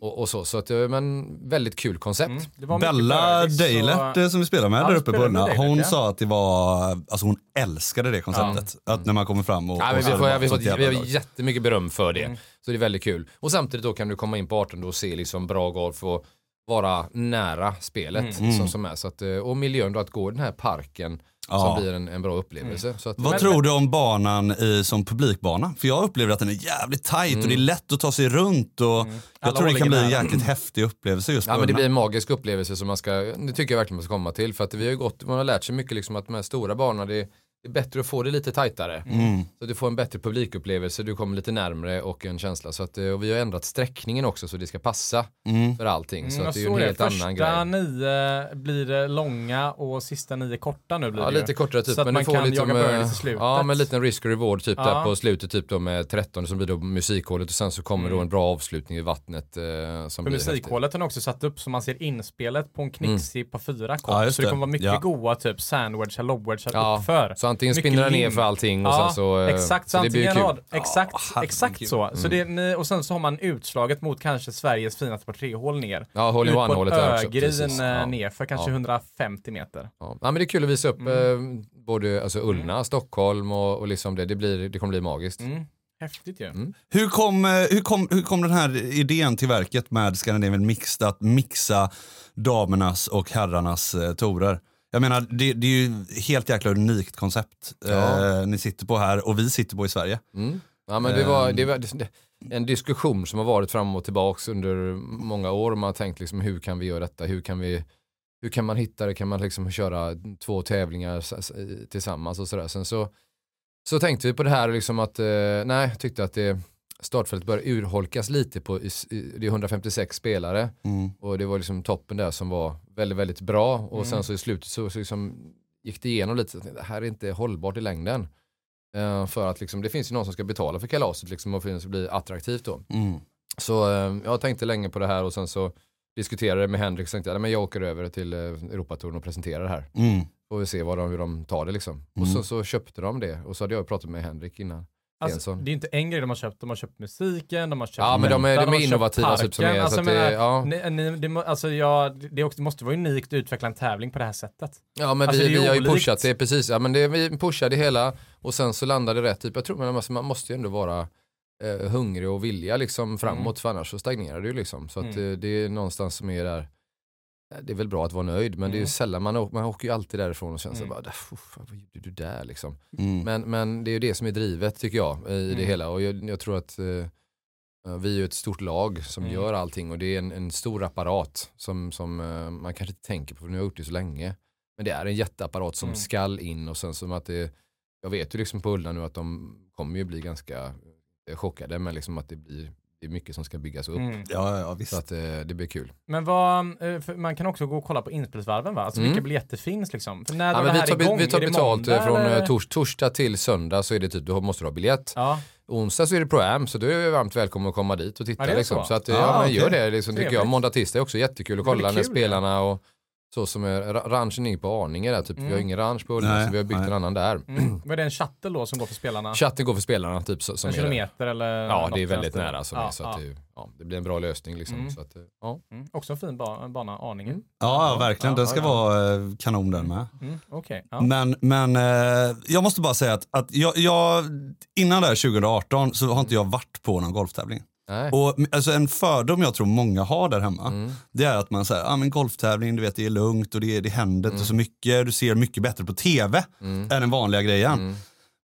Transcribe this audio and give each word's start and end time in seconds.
och, 0.00 0.18
och 0.18 0.28
så. 0.28 0.44
Så 0.44 0.58
att, 0.58 0.70
eh, 0.70 0.88
men 0.88 1.26
väldigt 1.48 1.76
kul 1.76 1.98
koncept. 1.98 2.30
Mm. 2.30 2.42
Det 2.56 2.66
Bella 2.66 3.42
så- 3.50 3.62
Deilert 3.62 4.16
eh, 4.16 4.28
som 4.28 4.40
vi 4.40 4.46
spelar 4.46 4.68
med 4.68 4.80
Ja, 4.80 4.84
där 4.86 4.92
vi 4.94 4.98
uppe 5.00 5.12
på 5.12 5.22
Deilert, 5.22 5.56
hon 5.56 5.78
ja. 5.78 5.84
sa 5.84 6.08
att 6.08 6.18
det 6.18 6.26
var, 6.26 6.90
alltså 6.90 7.26
hon 7.26 7.36
älskade 7.58 8.10
det 8.10 8.20
konceptet. 8.20 8.76
Att 8.86 9.06
när 9.06 9.12
man 9.12 9.26
kommer 9.26 9.42
fram 9.42 9.70
och... 9.70 9.78
Ja, 9.80 9.88
och 9.88 9.94
men 9.94 10.02
så 10.02 10.08
vi, 10.08 10.12
det 10.12 10.18
får, 10.18 10.24
bara 10.24 10.38
vi, 10.38 10.48
får, 10.48 10.58
vi 10.58 10.84
har 10.86 10.92
jättemycket 11.04 11.62
beröm 11.62 11.90
för 11.90 12.12
det. 12.12 12.22
Mm. 12.24 12.36
Så 12.64 12.70
det 12.70 12.76
är 12.76 12.78
väldigt 12.78 13.02
kul. 13.04 13.28
Och 13.40 13.50
samtidigt 13.52 13.84
då 13.84 13.92
kan 13.92 14.08
du 14.08 14.16
komma 14.16 14.38
in 14.38 14.46
på 14.46 14.56
18 14.60 14.84
och 14.84 14.94
se 14.94 15.16
liksom 15.16 15.46
bra 15.46 15.70
golf 15.70 16.04
och 16.04 16.24
vara 16.66 17.06
nära 17.12 17.74
spelet 17.80 18.38
Mm. 18.40 18.52
som, 18.52 18.68
som 18.68 18.84
är. 18.84 18.94
Så 18.94 19.08
att, 19.08 19.22
eh, 19.22 19.28
och 19.28 19.56
miljön 19.56 19.92
då 19.92 20.00
att 20.00 20.10
gå 20.10 20.30
i 20.30 20.32
den 20.34 20.40
här 20.42 20.52
parken 20.52 21.22
Ja. 21.48 21.58
som 21.60 21.82
blir 21.82 21.92
en, 21.92 22.08
en 22.08 22.22
bra 22.22 22.34
upplevelse. 22.36 22.94
Så 22.98 23.08
att, 23.10 23.16
Vad 23.18 23.30
Men- 23.30 23.40
tror 23.40 23.62
du 23.62 23.70
om 23.70 23.90
banan 23.90 24.50
i, 24.50 24.82
som 24.84 25.04
publikbana? 25.04 25.74
För 25.78 25.88
jag 25.88 26.04
upplever 26.04 26.32
att 26.32 26.38
den 26.38 26.48
är 26.48 26.64
jävligt 26.64 27.04
tight 27.04 27.36
och 27.42 27.48
det 27.48 27.54
är 27.54 27.58
lätt 27.58 27.92
att 27.92 28.00
ta 28.00 28.12
sig 28.12 28.28
runt 28.28 28.80
och 28.80 28.86
jag 28.86 29.06
Mm. 29.06 29.20
Alla 29.40 29.56
tror 29.56 29.68
det 29.68 29.74
kan 29.78 29.88
bli 29.88 29.98
en 29.98 30.10
jäkligt 30.10 30.42
häftig 30.42 30.82
upplevelse 30.82 31.32
just 31.32 31.46
Ja 31.46 31.58
men 31.58 31.66
det 31.66 31.74
blir 31.74 31.84
en 31.84 31.92
magisk 31.92 32.30
upplevelse 32.30 32.76
som 32.76 32.86
man 32.86 32.96
ska, 32.96 33.10
det 33.12 33.52
tycker 33.52 33.74
jag 33.74 33.78
verkligen 33.78 33.96
man 33.96 34.02
ska 34.04 34.14
komma 34.14 34.32
till. 34.32 34.54
För 34.54 34.64
att 34.64 34.74
vi 34.74 34.84
har 34.84 34.90
ju 34.90 34.96
gått, 34.96 35.24
man 35.24 35.36
har 35.36 35.44
lärt 35.44 35.64
sig 35.64 35.74
mycket 35.74 35.92
liksom 35.92 36.16
att 36.16 36.26
de 36.26 36.34
här 36.34 36.42
stora 36.42 36.74
banorna, 36.74 37.04
det, 37.06 37.28
det 37.66 37.70
är 37.78 37.82
bättre 37.82 38.00
att 38.00 38.06
få 38.06 38.22
det 38.22 38.30
lite 38.30 38.52
tajtare. 38.52 39.02
Mm. 39.06 39.42
Så 39.58 39.64
att 39.64 39.68
du 39.68 39.74
får 39.74 39.86
en 39.86 39.96
bättre 39.96 40.18
publikupplevelse, 40.18 41.02
du 41.02 41.16
kommer 41.16 41.36
lite 41.36 41.52
närmre 41.52 42.02
och 42.02 42.26
en 42.26 42.38
känsla. 42.38 42.72
Så 42.72 42.82
att, 42.82 42.98
eh, 42.98 43.04
och 43.06 43.22
vi 43.22 43.32
har 43.32 43.38
ändrat 43.38 43.64
sträckningen 43.64 44.24
också 44.24 44.48
så 44.48 44.56
det 44.56 44.66
ska 44.66 44.78
passa 44.78 45.26
Mm. 45.48 45.76
för 45.76 45.86
allting. 45.86 46.30
Så 46.30 46.36
Mm, 46.36 46.48
att 46.48 46.54
det 46.54 46.60
är 46.60 46.62
ju 46.62 46.74
en 46.74 46.78
helt 46.78 46.98
Första 46.98 47.24
annan 47.24 47.34
grej. 47.36 47.82
nio 47.82 48.54
blir 48.54 48.86
det 48.86 49.08
långa 49.08 49.72
och 49.72 50.02
sista 50.02 50.36
nio 50.36 50.56
korta 50.56 50.98
nu 50.98 51.10
blir 51.10 51.22
Ja 51.22 51.28
det 51.30 51.34
ju. 51.34 51.40
lite 51.40 51.54
kortare 51.54 51.82
typ. 51.82 51.94
Så 51.94 52.00
att 52.00 52.06
men 52.06 52.14
man 52.14 52.24
får 52.24 52.32
kan 52.32 52.44
lite 52.44 52.56
jaga 52.56 52.84
som, 52.86 52.94
eh, 52.94 53.06
i 53.06 53.08
slutet. 53.08 53.40
Ja 53.40 53.62
men 53.62 53.78
lite 53.78 53.96
en 53.96 54.02
risk 54.02 54.24
och 54.24 54.30
reward 54.30 54.62
typ 54.62 54.78
Ja. 54.78 54.84
där 54.84 55.04
på 55.04 55.16
slutet 55.16 55.50
typ 55.50 55.68
då 55.68 55.78
med 55.78 56.08
13 56.08 56.46
som 56.46 56.56
blir 56.58 56.66
då 56.66 56.76
musikhålet 56.78 57.48
och 57.48 57.54
sen 57.54 57.72
så 57.72 57.82
kommer 57.82 58.10
då 58.10 58.20
en 58.20 58.28
bra 58.28 58.44
avslutning 58.44 58.98
i 58.98 59.00
vattnet 59.02 59.56
eh, 59.56 59.62
som 59.62 59.66
Mm. 59.66 60.08
För 60.08 60.30
musikhålet 60.30 60.92
har 60.92 60.98
ni 61.00 61.04
också 61.06 61.20
satt 61.20 61.44
upp 61.44 61.60
så 61.60 61.70
man 61.70 61.82
ser 61.82 62.02
inspelet 62.02 62.72
på 62.74 62.82
en 62.82 62.90
knixig 62.90 63.50
på 63.50 63.58
fyra 63.58 63.98
kort. 63.98 64.24
Ja, 64.24 64.30
så 64.32 64.42
det 64.42 64.48
kommer 64.48 64.60
vara 64.60 64.70
mycket 64.70 64.86
Ja. 64.86 64.98
goa 64.98 65.34
typ 65.34 65.60
sandwich, 65.60 66.18
lobwedge 66.18 66.68
Ja, 66.72 66.96
uppför. 67.00 67.34
Så 67.56 67.66
antingen 67.68 67.76
Mycket 67.76 67.92
spinner 67.92 68.02
den 68.04 68.12
ner 68.12 68.30
för 68.30 68.42
allting 68.42 68.86
och 68.86 68.92
Ja, 68.92 69.06
sen 69.08 69.14
så... 69.14 69.40
eh, 69.40 69.54
exakt, 69.54 69.88
så, 69.90 70.02
det 70.02 70.10
blir 70.10 70.22
ju 70.22 70.28
antingen 70.28 70.48
kul. 70.48 70.56
rad, 70.56 70.80
exakt, 70.80 71.12
Ja, 71.34 71.44
exakt 71.44 71.88
så. 71.88 72.10
så 72.14 72.28
det, 72.28 72.76
och 72.76 72.86
sen 72.86 73.04
så 73.04 73.14
har 73.14 73.18
man 73.18 73.38
utslaget 73.38 74.02
mot 74.02 74.20
kanske 74.20 74.52
Sveriges 74.52 74.96
finaste 74.96 75.26
par 75.26 75.32
tre-hål 75.32 75.80
ner. 75.80 76.06
Ja, 76.12 76.28
in 76.46 76.52
på 76.52 76.60
one-hålet 76.60 76.94
där 76.94 77.14
också. 77.14 77.26
ögrin 77.26 77.80
eh, 77.80 77.86
Ja. 77.86 78.06
nerför 78.06 78.46
kanske 78.46 78.70
Ja. 78.70 78.74
150 78.74 79.50
meter. 79.50 79.88
Ja. 80.00 80.18
ja 80.20 80.30
men 80.30 80.34
det 80.34 80.42
är 80.44 80.46
kul 80.46 80.64
att 80.64 80.70
visa 80.70 80.88
upp 80.88 81.00
Mm. 81.00 81.58
eh, 81.58 81.64
både 81.86 82.22
alltså 82.22 82.38
Ullna, 82.40 82.84
Stockholm 82.84 83.52
och, 83.52 83.78
och 83.78 83.88
liksom 83.88 84.14
det. 84.16 84.24
Det, 84.24 84.36
blir, 84.36 84.68
det 84.68 84.78
kommer 84.78 84.90
bli 84.90 85.00
magiskt. 85.00 85.40
Mm. 85.40 85.64
Häftigt 86.00 86.40
ju. 86.40 86.46
Mm. 86.46 86.74
Hur 86.90 87.08
kom, 87.08 87.44
hur, 87.70 87.80
kom, 87.80 88.08
hur 88.10 88.22
kom 88.22 88.42
den 88.42 88.50
här 88.50 88.76
idén 88.94 89.36
till 89.36 89.48
verket 89.48 89.90
med 89.90 90.16
Scandinavian 90.18 90.66
Mixed 90.66 91.08
att 91.08 91.20
mixa 91.20 91.90
damernas 92.34 93.08
och 93.08 93.30
herrarnas 93.30 93.94
eh, 93.94 94.12
torer? 94.14 94.60
Jag 94.96 95.00
menar, 95.00 95.20
det, 95.30 95.52
det 95.52 95.66
är 95.66 95.70
ju 95.70 96.04
helt 96.20 96.48
jäkla 96.48 96.70
unikt 96.70 97.16
koncept 97.16 97.74
Ja. 97.86 98.40
eh, 98.40 98.46
ni 98.46 98.58
sitter 98.58 98.86
på 98.86 98.96
här 98.98 99.28
och 99.28 99.38
vi 99.38 99.50
sitter 99.50 99.76
på 99.76 99.86
i 99.86 99.88
Sverige. 99.88 100.20
Mm. 100.34 100.60
Ja 100.86 101.00
men 101.00 101.14
det 101.16 101.24
var, 101.24 101.48
Ehm. 101.50 101.56
det 101.56 101.64
var 101.64 101.78
det, 101.78 102.08
en 102.50 102.66
diskussion 102.66 103.26
som 103.26 103.38
har 103.38 103.46
varit 103.46 103.70
fram 103.70 103.96
och 103.96 104.04
tillbaks 104.04 104.48
under 104.48 104.74
många 105.24 105.50
år. 105.50 105.74
Man 105.74 105.82
har 105.88 105.92
tänkt 105.92 106.20
liksom 106.20 106.40
hur 106.40 106.58
kan 106.60 106.78
vi 106.78 106.86
göra 106.86 107.00
detta? 107.00 107.24
Hur 107.24 107.40
kan 107.40 107.58
vi 107.58 107.84
hur 108.42 108.48
kan 108.48 108.64
man 108.64 108.76
hitta 108.76 109.06
det? 109.06 109.14
Kan 109.14 109.28
man 109.28 109.40
liksom 109.40 109.70
köra 109.70 110.14
två 110.44 110.62
tävlingar 110.62 111.86
tillsammans 111.86 112.38
och 112.38 112.48
sådär. 112.48 112.68
Sen 112.68 112.84
så, 112.84 113.08
så 113.88 113.98
tänkte 113.98 114.26
vi 114.26 114.32
på 114.32 114.42
det 114.42 114.50
här 114.50 114.68
liksom 114.68 114.98
att, 114.98 115.18
eh, 115.18 115.24
nej, 115.64 115.88
jag 115.88 115.98
tyckte 115.98 116.24
att 116.24 116.32
det 116.32 116.58
startfältet 117.00 117.46
började 117.46 117.70
urholkas 117.70 118.30
lite 118.30 118.60
på, 118.60 118.78
det 118.78 119.46
är 119.46 119.48
156 119.48 120.16
spelare 120.16 120.68
Mm. 120.84 121.10
och 121.20 121.38
det 121.38 121.46
var 121.46 121.58
liksom 121.58 121.82
toppen 121.82 122.16
där 122.16 122.30
som 122.30 122.48
var 122.48 122.76
väldigt, 122.96 123.18
väldigt 123.18 123.40
bra 123.40 123.78
och 123.78 123.92
Mm. 123.92 124.04
sen 124.04 124.22
så 124.24 124.32
i 124.32 124.38
slutet 124.38 124.68
så, 124.68 124.90
så 124.90 124.98
liksom 124.98 125.52
gick 125.82 126.02
det 126.02 126.08
igenom 126.08 126.36
lite, 126.36 126.52
tänkte, 126.52 126.72
det 126.72 126.82
här 126.82 127.02
är 127.02 127.06
inte 127.06 127.30
hållbart 127.30 127.76
i 127.76 127.80
längden. 127.80 128.28
Eh, 128.96 129.26
för 129.26 129.46
att 129.46 129.60
liksom, 129.60 129.82
det 129.82 129.88
finns 129.88 130.10
ju 130.10 130.14
någon 130.14 130.24
som 130.24 130.32
ska 130.32 130.44
betala 130.44 130.80
för 130.80 130.86
kalaset 130.86 131.30
liksom, 131.30 131.54
och 131.54 131.58
att 131.58 131.64
det 131.72 131.80
ska 131.80 131.88
bli 131.88 132.08
attraktivt 132.08 132.64
då. 132.64 132.82
Mm. 132.88 133.20
Så 133.58 133.90
eh, 133.92 134.16
jag 134.24 134.40
tänkte 134.40 134.64
länge 134.64 134.88
på 134.88 134.98
det 134.98 135.06
här 135.06 135.24
och 135.24 135.32
sen 135.32 135.48
så 135.48 135.72
diskuterade 136.16 136.60
jag 136.60 136.70
med 136.70 136.80
Henrik 136.80 137.06
och 137.06 137.10
tänkte 137.10 137.30
jag, 137.30 137.34
"Nej, 137.34 137.40
men 137.42 137.50
jag 137.50 137.62
åker 137.62 137.80
över 137.80 138.08
till 138.08 138.32
eh, 138.32 138.38
Europatouren 138.38 139.16
och 139.16 139.22
presenterar 139.24 139.62
det 139.62 139.68
här. 139.68 139.84
Mm. 139.94 140.20
Får 140.48 140.58
vi 140.58 140.66
se 140.66 140.82
vad 140.82 140.98
de, 140.98 141.10
hur 141.10 141.18
de 141.18 141.44
tar 141.44 141.64
det 141.66 141.72
liksom. 141.72 142.02
Och 142.12 142.16
Mm. 142.16 142.28
så, 142.28 142.42
så 142.42 142.64
köpte 142.64 143.00
de 143.00 143.20
det 143.20 143.40
och 143.46 143.56
så 143.56 143.64
hade 143.64 143.74
jag 143.74 143.86
pratat 143.86 144.10
med 144.10 144.22
Henrik 144.22 144.60
innan. 144.60 144.86
Alltså, 145.18 145.54
det 145.54 145.70
är 145.70 145.72
inte 145.72 145.86
en 145.92 146.10
grej 146.10 146.20
de 146.20 146.30
har 146.30 146.34
köpt, 146.36 146.60
de 146.60 146.68
har 146.68 146.76
köpt 146.76 146.98
musiken, 146.98 147.70
de 147.70 147.80
har 147.80 147.86
köpt 147.86 147.98
Ja 147.98 148.18
men 148.18 148.30
de 148.30 148.44
är, 148.44 148.56
de 148.66 148.74
är 148.74 148.84
innovativa 148.84 149.36
typ 149.36 149.54
som 149.54 149.64
är. 149.64 149.80
Alltså, 149.80 149.94
så 149.94 150.00
att 150.00 150.06
det, 150.06 150.32
ja. 150.32 150.64
Ni, 150.64 150.90
ni, 150.90 151.16
det, 151.16 151.40
alltså, 151.46 151.70
ja, 151.70 152.08
det, 152.32 152.44
också, 152.44 152.56
det 152.56 152.62
måste 152.62 152.84
vara 152.84 152.94
unikt 152.94 153.26
att 153.26 153.32
utveckla 153.32 153.68
en 153.68 153.74
tävling 153.74 154.10
på 154.10 154.18
det 154.18 154.24
här 154.24 154.32
sättet. 154.32 154.70
Ja 154.98 155.14
men 155.14 155.28
Alltså, 155.28 155.42
vi, 155.42 155.48
vi 155.48 155.66
har 155.66 155.74
ju 155.74 155.84
pushat 155.84 156.22
det 156.22 156.34
precis, 156.34 156.70
ja 156.70 156.78
men 156.78 156.92
det, 156.92 157.08
vi 157.08 157.38
pushade 157.38 157.76
hela 157.76 158.12
och 158.40 158.54
sen 158.54 158.74
så 158.74 158.86
landade 158.86 159.20
det 159.20 159.28
rätt 159.28 159.40
typ. 159.40 159.56
Jag 159.56 159.64
tror 159.64 159.76
men 159.76 160.02
man 160.08 160.24
måste 160.24 160.52
ju 160.52 160.56
ändå 160.56 160.68
vara 160.68 161.08
eh, 161.64 161.90
hungrig 161.90 162.30
och 162.30 162.44
vilja 162.44 162.76
liksom 162.76 163.18
framåt 163.18 163.40
Mm. 163.46 163.54
för 163.56 163.68
annars 163.68 163.90
så 163.90 163.98
stagnerar 163.98 164.40
det 164.40 164.48
ju 164.48 164.54
liksom. 164.54 164.88
Så 164.88 165.00
att 165.00 165.16
Mm. 165.16 165.32
eh, 165.32 165.38
det 165.38 165.48
är 165.48 165.68
någonstans 165.68 166.14
som 166.16 166.30
är 166.30 166.44
där, 166.44 166.68
det 167.62 167.72
är 167.72 167.74
väl 167.74 167.88
bra 167.88 168.06
att 168.06 168.12
vara 168.12 168.22
nöjd 168.26 168.58
men 168.58 168.70
det 168.70 168.74
är 168.74 168.78
ju 168.78 168.82
Mm. 168.82 168.86
sällan 168.88 169.22
man, 169.22 169.36
åker- 169.36 169.54
man 169.54 169.64
åker 169.64 169.88
ju 169.88 169.94
alltid 169.94 170.20
därifrån 170.20 170.52
och 170.52 170.60
känner 170.60 170.76
sig 170.76 170.86
Mm. 170.86 170.96
bara, 171.02 171.08
"Uff, 171.10 171.56
vad 171.56 171.70
gjorde 171.70 172.00
du 172.00 172.10
där 172.10 172.44
liksom. 172.44 172.78
Mm. 172.98 173.24
Men, 173.24 173.42
men 173.50 173.84
det 173.84 173.90
är 173.90 173.92
ju 173.92 173.98
det 173.98 174.14
som 174.14 174.26
är 174.26 174.30
drivet 174.32 174.76
tycker 174.78 174.96
jag 174.98 175.18
i 175.18 175.46
det 175.48 175.52
Mm. 175.52 175.66
hela 175.66 175.88
och 175.88 176.02
jag, 176.02 176.24
jag 176.30 176.40
tror 176.40 176.56
att 176.56 176.78
eh, 176.78 177.06
vi 177.98 178.14
är 178.14 178.18
ju 178.18 178.24
ett 178.24 178.32
stort 178.32 178.60
lag 178.60 179.04
som 179.04 179.22
Mm. 179.24 179.34
gör 179.34 179.52
allting 179.52 179.90
och 179.90 179.98
det 179.98 180.06
är 180.14 180.18
en, 180.18 180.32
en 180.32 180.50
stor 180.50 180.84
apparat 180.84 181.52
som, 181.56 181.92
som 181.92 182.20
eh, 182.20 182.50
man 182.50 182.74
kanske 182.74 182.90
inte 182.92 183.02
tänker 183.06 183.34
på 183.34 183.38
för 183.40 183.46
nu 183.46 183.52
har 183.52 183.58
jag 183.58 183.64
gjort 183.64 183.76
det 183.76 183.84
så 183.84 183.92
länge. 183.92 184.36
Men 184.76 184.84
det 184.84 184.90
är 184.90 185.06
en 185.06 185.14
jätteapparat 185.14 185.76
som 185.76 185.88
Mm. 185.88 185.96
skall 185.96 186.40
in 186.40 186.68
och 186.68 186.76
sen 186.76 186.94
som 186.94 187.12
att 187.12 187.24
det, 187.24 187.52
jag 188.02 188.10
vet 188.10 188.34
ju 188.34 188.38
liksom 188.38 188.62
på 188.62 188.70
Ullna 188.74 188.92
nu 188.92 189.02
att 189.04 189.14
de 189.14 189.56
kommer 189.72 189.98
ju 189.98 190.04
bli 190.04 190.20
ganska 190.20 190.74
eh, 191.30 191.36
chockade 191.36 191.78
men 191.78 191.94
liksom 191.94 192.18
att 192.18 192.28
det 192.28 192.36
blir 192.36 192.72
det 193.06 193.10
är 193.10 193.12
mycket 193.12 193.34
som 193.34 193.44
ska 193.44 193.58
byggas 193.58 193.88
upp. 193.88 193.96
Mm. 193.96 194.22
Ja, 194.28 194.60
ja 194.60 194.74
visst. 194.74 194.90
Så 194.90 194.98
att 194.98 195.12
eh, 195.12 195.18
det 195.44 195.54
blir 195.54 195.66
kul. 195.66 195.92
Men 196.08 196.24
vad, 196.24 196.58
eh, 196.58 197.16
man 197.16 197.36
kan 197.36 197.46
också 197.46 197.66
gå 197.66 197.76
och 197.78 197.84
kolla 197.84 198.02
på 198.02 198.10
inspelsvarven 198.10 198.74
va? 198.74 198.82
Alltså 198.82 199.00
Mm. 199.00 199.10
vilka 199.12 199.22
biljetter 199.22 199.56
finns 199.56 199.92
liksom? 199.92 200.24
För 200.24 200.34
när 200.34 200.52
Ja, 200.52 200.62
men 200.62 200.66
det 200.66 200.72
vi, 200.72 200.78
här 200.78 200.86
tar, 200.86 201.00
igång? 201.02 201.18
vi 201.18 201.26
tar 201.26 201.40
betalt 201.40 201.56
måndag, 201.64 201.96
eh, 201.96 202.04
från 202.04 202.16
eller? 202.20 202.40
eh, 202.40 202.46
tors, 202.46 202.66
torsdag 202.68 203.10
till 203.10 203.38
söndag 203.38 203.82
så 203.82 203.94
är 203.94 203.98
det 203.98 204.08
typ, 204.08 204.26
du 204.26 204.32
måste 204.40 204.64
ha 204.64 204.70
biljett. 204.70 205.12
Ja, 205.16 205.40
Onsdag 205.68 206.06
så 206.06 206.14
är 206.16 206.20
det 206.20 206.26
Pro-Am 206.26 206.66
så 206.66 206.78
då 206.78 206.86
är 206.86 207.10
varmt 207.10 207.36
välkomna 207.36 207.68
att 207.68 207.74
komma 207.74 207.96
dit 207.96 208.20
och 208.20 208.26
titta. 208.26 208.48
Ja, 208.50 208.56
liksom. 208.56 208.76
så. 208.82 208.84
så 208.84 208.94
att, 208.94 209.08
Ah, 209.08 209.12
ja, 209.12 209.40
men 209.44 209.52
gör 209.52 209.70
det 209.70 209.90
liksom, 209.90 210.16
tycker 210.16 210.32
jag. 210.32 210.46
Måndag, 210.46 210.70
tisdag 210.70 210.98
är 210.98 211.02
också 211.02 211.18
jättekul 211.18 211.58
att 211.60 211.64
kolla 211.64 211.88
när 211.88 211.94
kul, 211.94 212.04
spelarna 212.04 212.60
och 212.60 212.82
så 213.34 213.46
som 213.46 213.64
är, 213.64 213.82
ra- 213.82 214.08
ranchen 214.08 214.46
är 214.46 214.56
på 214.56 214.84
Arninge 214.84 215.10
där 215.10 215.22
typ. 215.22 215.38
Vi 215.38 215.42
har 215.42 215.48
Mm. 215.50 215.60
ingen 215.62 215.78
ranch 215.78 216.06
på 216.06 216.20
Nej, 216.20 216.46
så 216.46 216.50
vi 216.52 216.56
har 216.56 216.64
byggt 216.64 216.78
nej. 216.80 216.86
en 216.86 216.92
annan 216.92 217.14
där. 217.14 217.40
mm. 217.48 217.80
Vad 217.84 217.92
är 217.92 217.96
det 217.96 218.02
en 218.02 218.10
shuttle 218.10 218.50
då 218.50 218.66
som 218.66 218.78
går 218.78 218.86
för 218.86 218.94
spelarna? 218.94 219.34
Chatten 219.34 219.66
går 219.66 219.74
för 219.74 219.80
spelarna 219.80 220.20
typ. 220.22 220.42
Så, 220.42 220.56
som 220.56 220.68
en 220.68 220.74
kilometer 220.74 221.26
eller? 221.26 221.46
Ja 221.64 221.90
det 221.94 222.02
är 222.02 222.06
väldigt 222.06 222.34
nära 222.34 222.64
som 222.64 222.78
ja, 222.78 222.86
är, 222.86 222.90
så 222.90 223.04
att 223.04 223.20
ja. 223.20 223.26
det, 223.26 223.36
ja, 223.56 223.68
det 223.78 223.84
blir 223.84 223.98
en 223.98 224.04
bra 224.04 224.18
lösning 224.18 224.56
liksom. 224.56 224.78
Mm. 224.78 224.90
Så 224.90 225.00
att, 225.00 225.16
eh, 225.16 225.22
ja. 225.42 225.58
Mm. 225.72 225.86
Också 225.92 226.12
en 226.12 226.16
fin 226.18 226.36
ba 226.36 226.68
bana, 226.68 226.98
Arninge. 226.98 227.30
Mm. 227.30 227.42
Ja, 227.60 227.90
ja, 227.92 227.98
verkligen. 227.98 228.36
Den 228.36 228.46
ska 228.46 228.58
ja, 228.60 228.64
ja. 228.64 228.68
vara 228.74 229.14
eh, 229.14 229.20
kanon 229.38 229.70
den 229.70 229.88
med. 229.88 230.06
Mm. 230.22 230.38
Ja. 230.90 231.00
Men, 231.00 231.36
men 231.40 231.76
eh, 231.76 232.36
jag 232.48 232.62
måste 232.62 232.80
bara 232.80 232.94
säga 232.94 233.14
att, 233.14 233.26
att 233.30 233.46
jag, 233.52 233.76
jag, 233.76 234.24
innan 234.76 235.02
det 235.02 235.08
här 235.08 235.22
2018 235.30 235.94
så 235.94 236.06
har 236.12 236.20
inte 236.20 236.34
jag 236.34 236.44
varit 236.50 236.82
på 236.82 237.00
någon 237.00 237.12
golftävling. 237.12 237.62
Nej. 237.88 238.10
Och 238.12 238.36
alltså, 238.52 238.72
en 238.72 238.88
fördom 238.88 239.42
jag 239.42 239.54
tror 239.54 239.66
många 239.66 240.02
har 240.02 240.28
där 240.28 240.40
hemma, 240.40 240.66
Mm. 240.66 240.92
det 241.12 241.24
är 241.24 241.36
att 241.36 241.50
man 241.50 241.64
säger, 241.64 241.84
ah, 241.84 241.96
men 241.96 242.10
golftävling, 242.10 242.76
du 242.76 242.82
vet 242.82 242.96
det 242.96 243.06
är 243.06 243.10
lugnt 243.10 243.54
och 243.54 243.60
det, 243.60 243.80
det 243.80 243.88
händer 243.88 244.30
inte 244.30 244.44
så 244.44 244.54
mycket, 244.54 245.06
du 245.06 245.12
ser 245.12 245.34
mycket 245.34 245.62
bättre 245.62 245.84
på 245.84 245.92
tv 245.94 246.44
Mm. 246.60 246.82
än 246.82 246.88
den 247.00 247.10
vanliga 247.10 247.42
grejen. 247.42 247.72
Mm. 247.72 247.94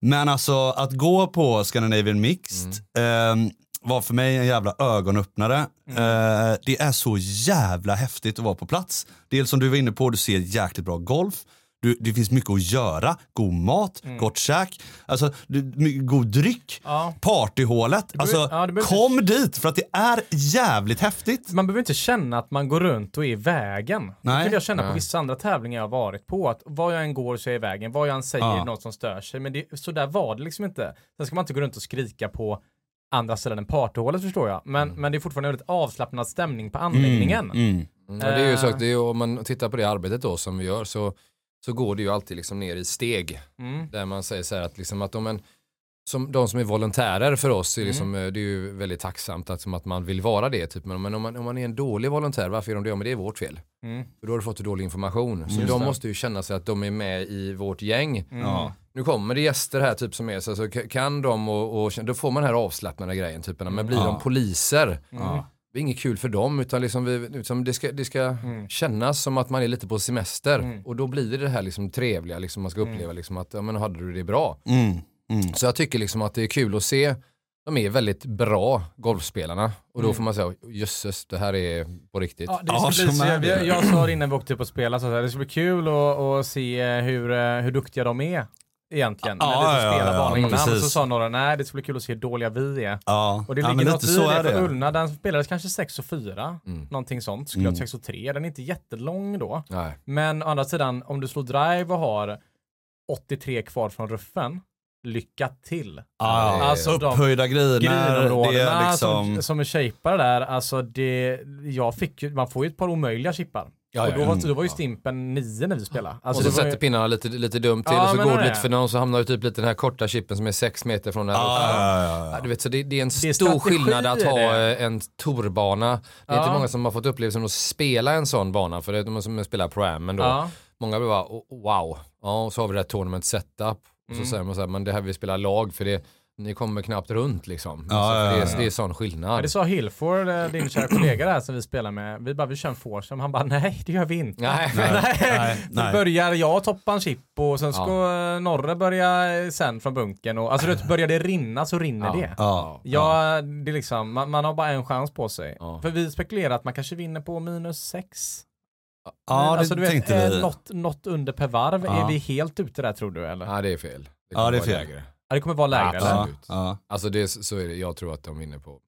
Men 0.01 0.29
alltså 0.29 0.69
att 0.69 0.91
gå 0.93 1.27
på 1.27 1.63
Scandinavian 1.63 2.21
Mixed 2.21 2.73
Mm. 2.97 3.41
ehm, 3.47 3.51
var 3.83 4.01
för 4.01 4.13
mig 4.13 4.37
en 4.37 4.45
jävla 4.45 4.75
ögonöppnare. 4.79 5.65
Mm. 5.89 5.97
Eh, 6.51 6.57
det 6.65 6.81
är 6.81 6.91
så 6.91 7.17
jävla 7.19 7.95
häftigt 7.95 8.39
att 8.39 8.45
vara 8.45 8.55
på 8.55 8.65
plats. 8.65 9.07
Dels 9.29 9.49
som 9.49 9.59
du 9.59 9.69
var 9.69 9.77
inne 9.77 9.91
på, 9.91 10.09
du 10.09 10.17
ser 10.17 10.37
jäkligt 10.39 10.85
bra 10.85 10.97
golf. 10.97 11.35
Du, 11.81 11.97
det 11.99 12.13
finns 12.13 12.31
mycket 12.31 12.49
att 12.49 12.61
göra, 12.71 13.17
god 13.33 13.53
mat, 13.53 14.01
gott 14.19 14.37
käk, 14.37 14.81
alltså, 15.05 15.33
du, 15.47 15.61
god 16.01 16.27
dryck. 16.27 16.81
Mm. 16.83 16.93
Ja. 16.93 17.13
Partyhålet, 17.21 18.05
alltså 18.17 18.47
ja, 18.51 18.67
det 18.67 18.81
kom 18.81 19.25
dit 19.25 19.57
för 19.57 19.69
att 19.69 19.75
det 19.75 19.89
är 19.93 20.21
jävligt 20.29 20.99
häftigt. 20.99 21.51
Man 21.53 21.67
behöver 21.67 21.79
inte 21.79 21.93
känna 21.93 22.37
att 22.37 22.51
man 22.51 22.67
går 22.67 22.79
runt 22.79 23.17
och 23.17 23.25
är 23.25 23.29
i 23.29 23.35
vägen. 23.35 24.07
Det 24.07 24.13
Nej. 24.21 24.43
kan 24.43 24.53
jag 24.53 24.63
känna 24.63 24.81
på 24.81 24.87
Nej. 24.87 24.95
vissa 24.95 25.19
andra 25.19 25.35
tävlingar 25.35 25.77
jag 25.77 25.83
har 25.83 25.89
varit 25.89 26.27
på. 26.27 26.49
Att 26.49 26.61
vad 26.65 26.95
jag 26.95 27.03
än 27.03 27.13
går 27.13 27.37
så 27.37 27.49
är 27.49 27.53
jag 27.53 27.59
i 27.59 27.61
vägen. 27.61 27.91
Vad 27.91 28.07
jag 28.07 28.15
än 28.15 28.23
säger 28.23 28.45
Ja. 28.45 28.61
är 28.61 28.65
något 28.65 28.81
som 28.81 28.93
stör 28.93 29.21
sig. 29.21 29.39
Men 29.39 29.53
det, 29.53 29.65
så 29.79 29.91
där 29.91 30.07
var 30.07 30.35
det 30.35 30.43
liksom 30.43 30.65
inte. 30.65 30.95
Sen 31.17 31.25
ska 31.25 31.35
man 31.35 31.43
inte 31.43 31.53
gå 31.53 31.61
runt 31.61 31.75
och 31.75 31.81
skrika 31.81 32.29
på 32.29 32.61
andra 33.11 33.37
ställen 33.37 33.57
än 33.57 33.65
partyhålet 33.65 34.21
förstår 34.21 34.49
jag. 34.49 34.61
Men, 34.65 34.89
men 34.89 35.11
det 35.11 35.17
är 35.17 35.19
fortfarande 35.19 35.49
en 35.49 35.53
väldigt 35.53 35.69
avslappnad 35.69 36.27
stämning 36.27 36.71
på 36.71 36.77
anläggningen. 36.79 37.51
Mm. 37.51 37.85
Mm, 38.09 38.21
och 38.21 38.31
det 38.31 38.45
är 38.45 38.49
ju 38.51 38.57
så 38.57 38.67
Eh. 38.67 38.73
att 38.73 38.79
det 38.79 38.91
är, 38.91 38.99
om 38.99 39.17
man 39.17 39.43
tittar 39.43 39.69
på 39.69 39.77
det 39.77 39.83
arbetet 39.83 40.21
då 40.21 40.37
som 40.37 40.57
vi 40.57 40.65
gör 40.65 40.83
så, 40.83 41.13
så 41.65 41.73
går 41.73 41.95
det 41.95 42.01
ju 42.03 42.09
alltid 42.09 42.37
liksom 42.37 42.59
ner 42.59 42.75
i 42.75 42.85
steg. 42.85 43.39
Mm. 43.59 43.89
Där 43.91 44.05
man 44.05 44.23
säger 44.23 44.43
så 44.43 44.55
här 44.55 44.61
att, 44.61 44.77
liksom 44.77 45.01
att 45.01 45.15
om 45.15 45.27
en, 45.27 45.41
som, 46.09 46.31
de 46.31 46.47
som 46.47 46.59
är 46.59 46.63
volontärer 46.63 47.35
för 47.35 47.49
oss, 47.49 47.77
är 47.77 47.85
liksom, 47.85 48.15
eh, 48.15 48.27
det 48.27 48.39
är 48.39 48.41
ju 48.41 48.71
väldigt 48.71 48.99
tacksamt 48.99 49.49
att, 49.49 49.61
som 49.61 49.73
att 49.73 49.85
man 49.85 50.05
vill 50.05 50.21
vara 50.21 50.49
det. 50.49 50.67
Typ. 50.67 50.85
Men, 50.85 51.05
om, 51.15 51.21
man, 51.21 51.37
om 51.37 51.45
man 51.45 51.57
är 51.57 51.65
en 51.65 51.75
dålig 51.75 52.11
volontär, 52.11 52.49
varför 52.49 52.71
är 52.71 52.75
de 52.75 52.83
det? 52.83 52.95
Men 52.95 53.05
det 53.05 53.11
är 53.11 53.15
vårt 53.15 53.37
fel. 53.39 53.59
Mm. 53.83 54.03
För 54.19 54.27
då 54.27 54.33
har 54.33 54.37
du 54.37 54.43
fått 54.43 54.59
dålig 54.59 54.83
information. 54.83 55.49
Så 55.49 55.55
Just 55.55 55.67
de 55.67 55.79
det. 55.79 55.85
måste 55.85 56.07
ju 56.07 56.13
känna 56.13 56.43
sig 56.43 56.55
att 56.55 56.65
de 56.65 56.83
är 56.83 56.91
med 56.91 57.21
i 57.23 57.53
vårt 57.53 57.81
gäng. 57.81 58.25
Ja. 58.31 58.73
Nu 58.93 59.03
kommer 59.03 59.35
det 59.35 59.41
gäster 59.41 59.79
här 59.81 59.93
typ 59.93 60.15
som 60.15 60.29
är 60.29 60.39
så, 60.39 60.55
så 60.55 60.69
kan 60.69 61.21
de 61.21 61.49
och, 61.49 61.83
och 61.83 61.91
då 62.03 62.13
får 62.13 62.31
man 62.31 62.43
den 62.43 62.47
här 62.53 62.59
avslappnade 62.59 63.15
grejen. 63.15 63.41
Typ, 63.41 63.59
men 63.59 63.87
blir 63.87 63.97
Ja. 63.97 64.03
de 64.05 64.19
poliser, 64.19 64.99
Ja. 65.09 65.47
Det 65.73 65.79
är 65.79 65.81
inget 65.81 65.99
kul 65.99 66.17
för 66.17 66.29
dem 66.29 66.59
utan 66.59 66.81
liksom 66.81 67.05
vi, 67.05 67.19
liksom 67.29 67.63
det 67.63 67.73
ska, 67.73 67.91
det 67.91 68.05
ska 68.05 68.21
Mm. 68.21 68.67
kännas 68.69 69.21
som 69.21 69.37
att 69.37 69.49
man 69.49 69.63
är 69.63 69.67
lite 69.67 69.87
på 69.87 69.99
semester. 69.99 70.59
Mm. 70.59 70.85
Och 70.85 70.95
då 70.95 71.07
blir 71.07 71.31
det 71.31 71.37
det 71.37 71.49
här 71.49 71.61
liksom 71.61 71.89
trevliga, 71.89 72.39
liksom 72.39 72.63
man 72.63 72.71
ska 72.71 72.81
uppleva 72.81 73.13
liksom 73.13 73.37
att 73.37 73.53
ja, 73.53 73.61
men 73.61 73.75
hade 73.75 73.99
du 73.99 74.13
det 74.13 74.23
bra. 74.23 74.57
Mm. 74.65 74.97
Mm. 75.31 75.53
Så 75.53 75.65
jag 75.65 75.75
tycker 75.75 75.99
liksom 75.99 76.21
att 76.21 76.33
det 76.33 76.43
är 76.43 76.47
kul 76.47 76.75
att 76.75 76.83
se, 76.83 77.15
de 77.65 77.77
är 77.77 77.89
väldigt 77.89 78.25
bra 78.25 78.83
golfspelarna. 78.97 79.71
Och 79.93 80.01
då 80.01 80.07
Mm. 80.07 80.15
får 80.15 80.23
man 80.23 80.33
säga, 80.33 80.53
jösses 80.67 81.25
det 81.25 81.37
här 81.37 81.55
är 81.55 81.85
på 82.11 82.19
riktigt. 82.19 82.49
Ja, 82.49 82.59
det 82.63 82.71
Ja, 82.73 82.91
ska 82.91 83.03
bli 83.05 83.13
som 83.17 83.27
så, 83.27 83.47
jag, 83.47 83.65
jag 83.65 83.85
sa 83.85 84.05
det 84.05 84.11
innan 84.11 84.29
vi 84.29 84.35
åkte 84.35 84.53
upp 84.53 84.59
och 84.59 84.67
spelade, 84.67 85.01
så 85.01 85.07
att 85.13 85.23
det 85.23 85.29
ska 85.29 85.37
bli 85.37 85.47
kul 85.47 85.87
att, 85.87 85.93
att 86.19 86.45
se 86.45 86.83
hur, 87.01 87.31
eh, 87.31 87.61
hur 87.61 87.71
duktiga 87.71 88.03
de 88.03 88.21
är 88.21 88.45
egentligen. 88.91 89.37
Ja, 89.39 89.61
när 89.63 89.85
ja, 89.85 89.93
spelar 89.93 90.13
ja, 90.13 90.19
banan 90.19 90.41
ja, 90.41 90.47
innan 90.47 90.59
så 90.59 90.89
sa 90.89 91.05
några, 91.05 91.29
nej 91.29 91.57
det 91.57 91.65
ska 91.65 91.75
bli 91.75 91.83
kul 91.83 91.97
att 91.97 92.03
se 92.03 92.13
hur 92.13 92.19
dåliga 92.21 92.49
vi 92.49 92.85
är. 92.85 92.99
Ja. 93.05 93.45
Och 93.47 93.55
det 93.55 93.61
ja, 93.61 93.67
ligger 93.67 93.85
men 93.85 93.93
något 93.93 94.03
i 94.03 94.07
det, 94.43 94.51
för. 94.53 94.63
Ullna 94.63 94.91
den 94.91 95.09
spelades 95.09 95.47
kanske 95.47 95.69
6 95.69 95.99
och 95.99 96.05
4, 96.05 96.59
Mm. 96.65 96.87
någonting 96.91 97.21
sånt. 97.21 97.49
Skulle 97.49 97.63
Mm. 97.63 97.73
ha 97.73 97.77
6 97.79 97.93
och 97.93 98.03
3, 98.03 98.33
den 98.33 98.43
är 98.45 98.47
inte 98.47 98.61
jättelång 98.61 99.39
då. 99.39 99.63
Nej. 99.69 99.97
Men 100.05 100.43
å 100.43 100.45
andra 100.47 100.63
sidan, 100.65 101.03
om 101.05 101.21
du 101.21 101.27
slår 101.27 101.43
drive 101.43 101.93
och 101.93 101.99
har 101.99 102.37
83 103.11 103.61
kvar 103.61 103.89
från 103.89 104.07
ruffen, 104.09 104.61
lycka 105.03 105.49
till. 105.63 105.95
Ja, 106.19 106.57
Ja, 106.59 106.63
alltså 106.63 106.97
de 106.97 107.13
upphöjda 107.13 107.47
griner. 107.47 107.79
Det 107.79 107.87
Grinområdena 107.87 108.89
liksom... 108.91 109.35
som, 109.35 109.43
som 109.43 109.59
är 109.59 109.63
shapade 109.63 110.17
där, 110.17 110.41
alltså 110.41 110.81
det, 110.81 111.39
jag 111.63 111.95
fick 111.95 112.23
ju, 112.23 112.33
man 112.33 112.47
får 112.47 112.65
ju 112.65 112.71
ett 112.71 112.77
par 112.77 112.87
omöjliga 112.89 113.33
chippar. 113.33 113.67
Ja, 113.93 114.07
och 114.07 114.13
då, 114.13 114.25
var, 114.25 114.35
då 114.47 114.53
var 114.53 114.63
ju 114.63 114.69
stimpen 114.69 115.33
9 115.33 115.67
när 115.67 115.75
vi 115.75 115.85
spelade. 115.85 116.15
Alltså 116.23 116.41
och 116.41 116.45
så 116.45 116.51
sätter 116.57 116.71
ju, 116.71 116.77
pinnarna 116.77 117.07
lite, 117.07 117.27
lite 117.29 117.59
dumt 117.59 117.83
till 117.83 117.93
Ja, 117.95 118.03
och 118.11 118.17
så 118.17 118.23
går 118.23 118.37
det 118.37 118.43
lite 118.47 118.59
för 118.59 118.69
någon 118.69 118.89
så 118.89 118.97
hamnar 118.97 119.19
det 119.19 119.25
typ 119.25 119.43
lite 119.43 119.61
den 119.61 119.67
här 119.67 119.73
korta 119.73 120.07
chippen 120.07 120.37
som 120.37 120.47
är 120.47 120.51
6 120.51 120.85
meter 120.85 121.11
från 121.11 121.27
den 121.27 121.35
här. 121.35 121.43
Ja, 121.43 122.31
ja, 122.31 122.39
du 122.43 122.49
vet, 122.49 122.61
så 122.61 122.69
det, 122.69 122.83
det 122.83 122.97
är 122.97 123.01
en 123.01 123.09
Det 123.21 123.29
är 123.29 123.33
stor 123.33 123.59
skillnad 123.59 124.05
att 124.05 124.23
ha 124.23 124.39
det. 124.39 124.77
eh, 124.77 124.83
en 124.85 125.01
torbana. 125.23 125.99
Det 126.27 126.33
är 126.33 126.37
inte 126.39 126.51
många 126.53 126.67
som 126.67 126.85
har 126.85 126.91
fått 126.91 127.05
upplevelsen 127.05 127.45
att 127.45 127.51
spela 127.51 128.13
en 128.13 128.25
sån 128.25 128.51
bana, 128.51 128.81
för 128.81 128.93
det 128.93 128.99
är 128.99 129.03
de 129.03 129.21
som 129.21 129.43
spelar 129.43 129.67
Pro-Am, 129.67 130.05
men 130.05 130.15
då, 130.15 130.49
många 130.79 130.99
blir 130.99 131.07
bara 131.07 131.23
oh, 131.23 131.63
wow, 131.63 131.97
ja, 132.23 132.43
och 132.43 132.53
så 132.53 132.61
har 132.61 132.67
vi 132.67 132.73
det 132.73 132.79
här 132.79 132.83
tournament 132.83 133.25
setup, 133.25 133.59
och 133.59 133.77
så 134.09 134.13
Mm. 134.13 134.25
säger 134.25 134.43
man 134.43 134.55
så 134.55 134.61
här, 134.61 134.67
men 134.67 134.83
det 134.83 134.91
här 134.91 135.01
vi 135.01 135.13
spelar 135.13 135.37
lag, 135.37 135.73
för 135.73 135.85
det, 135.85 136.05
ni 136.43 136.53
kommer 136.53 136.81
knappt 136.81 137.11
runt 137.11 137.47
liksom. 137.47 137.87
Ja, 137.89 137.95
alltså, 137.95 138.15
ja, 138.15 138.23
det, 138.23 138.37
ja, 138.37 138.45
är, 138.45 138.51
ja. 138.51 138.57
det 138.57 138.65
är 138.65 138.69
sån 138.69 138.93
skillnad. 138.93 139.37
Ja, 139.37 139.41
det 139.41 139.49
sa 139.49 139.63
Hillford, 139.63 140.27
eh, 140.27 140.45
din 140.45 140.69
kära 140.69 140.87
kollega 140.97 141.25
där 141.25 141.39
som 141.39 141.55
vi 141.55 141.61
spelar 141.61 141.91
med. 141.91 142.21
Vi 142.23 142.33
bara, 142.33 142.47
vi 142.47 142.55
kör 142.55 142.69
en 142.69 142.75
foursome. 142.75 143.21
Han 143.21 143.31
bara, 143.31 143.43
nej 143.43 143.81
det 143.85 143.91
gör 143.91 144.05
vi 144.05 144.15
inte. 144.15 144.41
Nej. 144.41 144.71
nej. 144.75 145.17
nej, 145.21 145.57
nej. 145.71 145.93
börjar 145.93 146.33
jag 146.33 146.63
toppa 146.63 146.93
en 146.93 146.99
chip 146.99 147.19
och 147.37 147.59
sen 147.59 147.73
ska 147.73 147.91
ja. 147.91 148.39
Norre 148.39 148.75
börja 148.75 149.39
eh, 149.43 149.49
sen 149.49 149.79
från 149.79 149.93
bunkern. 149.93 150.37
Och, 150.37 150.51
alltså 150.51 150.67
du 150.67 150.73
vet, 150.75 150.87
börjar 150.87 151.07
det 151.07 151.19
rinna 151.19 151.65
så 151.65 151.79
rinner 151.79 152.07
Ja. 152.07 152.13
det. 152.13 152.35
Ja. 152.37 152.81
Ja, 152.83 153.41
det 153.41 153.71
är 153.71 153.73
liksom, 153.73 154.13
man, 154.13 154.29
man 154.29 154.45
har 154.45 154.53
bara 154.53 154.69
en 154.69 154.85
chans 154.85 155.11
på 155.13 155.29
sig. 155.29 155.57
Ja. 155.59 155.81
För 155.81 155.89
vi 155.89 156.11
spekulerar 156.11 156.55
att 156.55 156.63
man 156.63 156.73
kanske 156.73 156.95
vinner 156.95 157.21
på 157.21 157.39
minus 157.39 157.79
sex. 157.79 158.43
Ja, 159.29 159.35
det 159.53 159.59
alltså, 159.59 159.75
du 159.75 159.81
vet, 159.81 159.91
tänkte 159.91 160.15
eh, 160.15 160.29
vi. 160.29 160.41
Något, 160.41 160.69
något 160.73 161.07
under 161.07 161.33
per 161.33 161.47
varv. 161.47 161.85
Ja. 161.85 162.03
Är 162.03 162.07
vi 162.07 162.17
helt 162.17 162.59
ute 162.59 162.81
där 162.81 162.93
tror 162.93 163.11
du 163.11 163.27
eller? 163.27 163.45
Ja, 163.45 163.61
det 163.61 163.73
är 163.73 163.77
fel. 163.77 164.03
Det 164.03 164.09
Ja, 164.35 164.51
det 164.51 164.57
är 164.57 164.61
fel. 164.61 164.73
lägre. 164.87 165.03
Det 165.35 165.41
kommer 165.41 165.55
vara 165.55 165.67
lägre 165.67 165.97
Absolut. 165.97 166.49
eller? 166.49 166.59
Ja, 166.59 166.65
ja. 166.67 166.77
Alltså 166.87 167.09
det, 167.09 167.27
så 167.27 167.57
är 167.57 167.67
det, 167.67 167.75
jag 167.75 167.95
tror 167.95 168.13
att 168.13 168.23
de 168.23 168.37
vinner 168.37 168.59
på, 168.59 168.79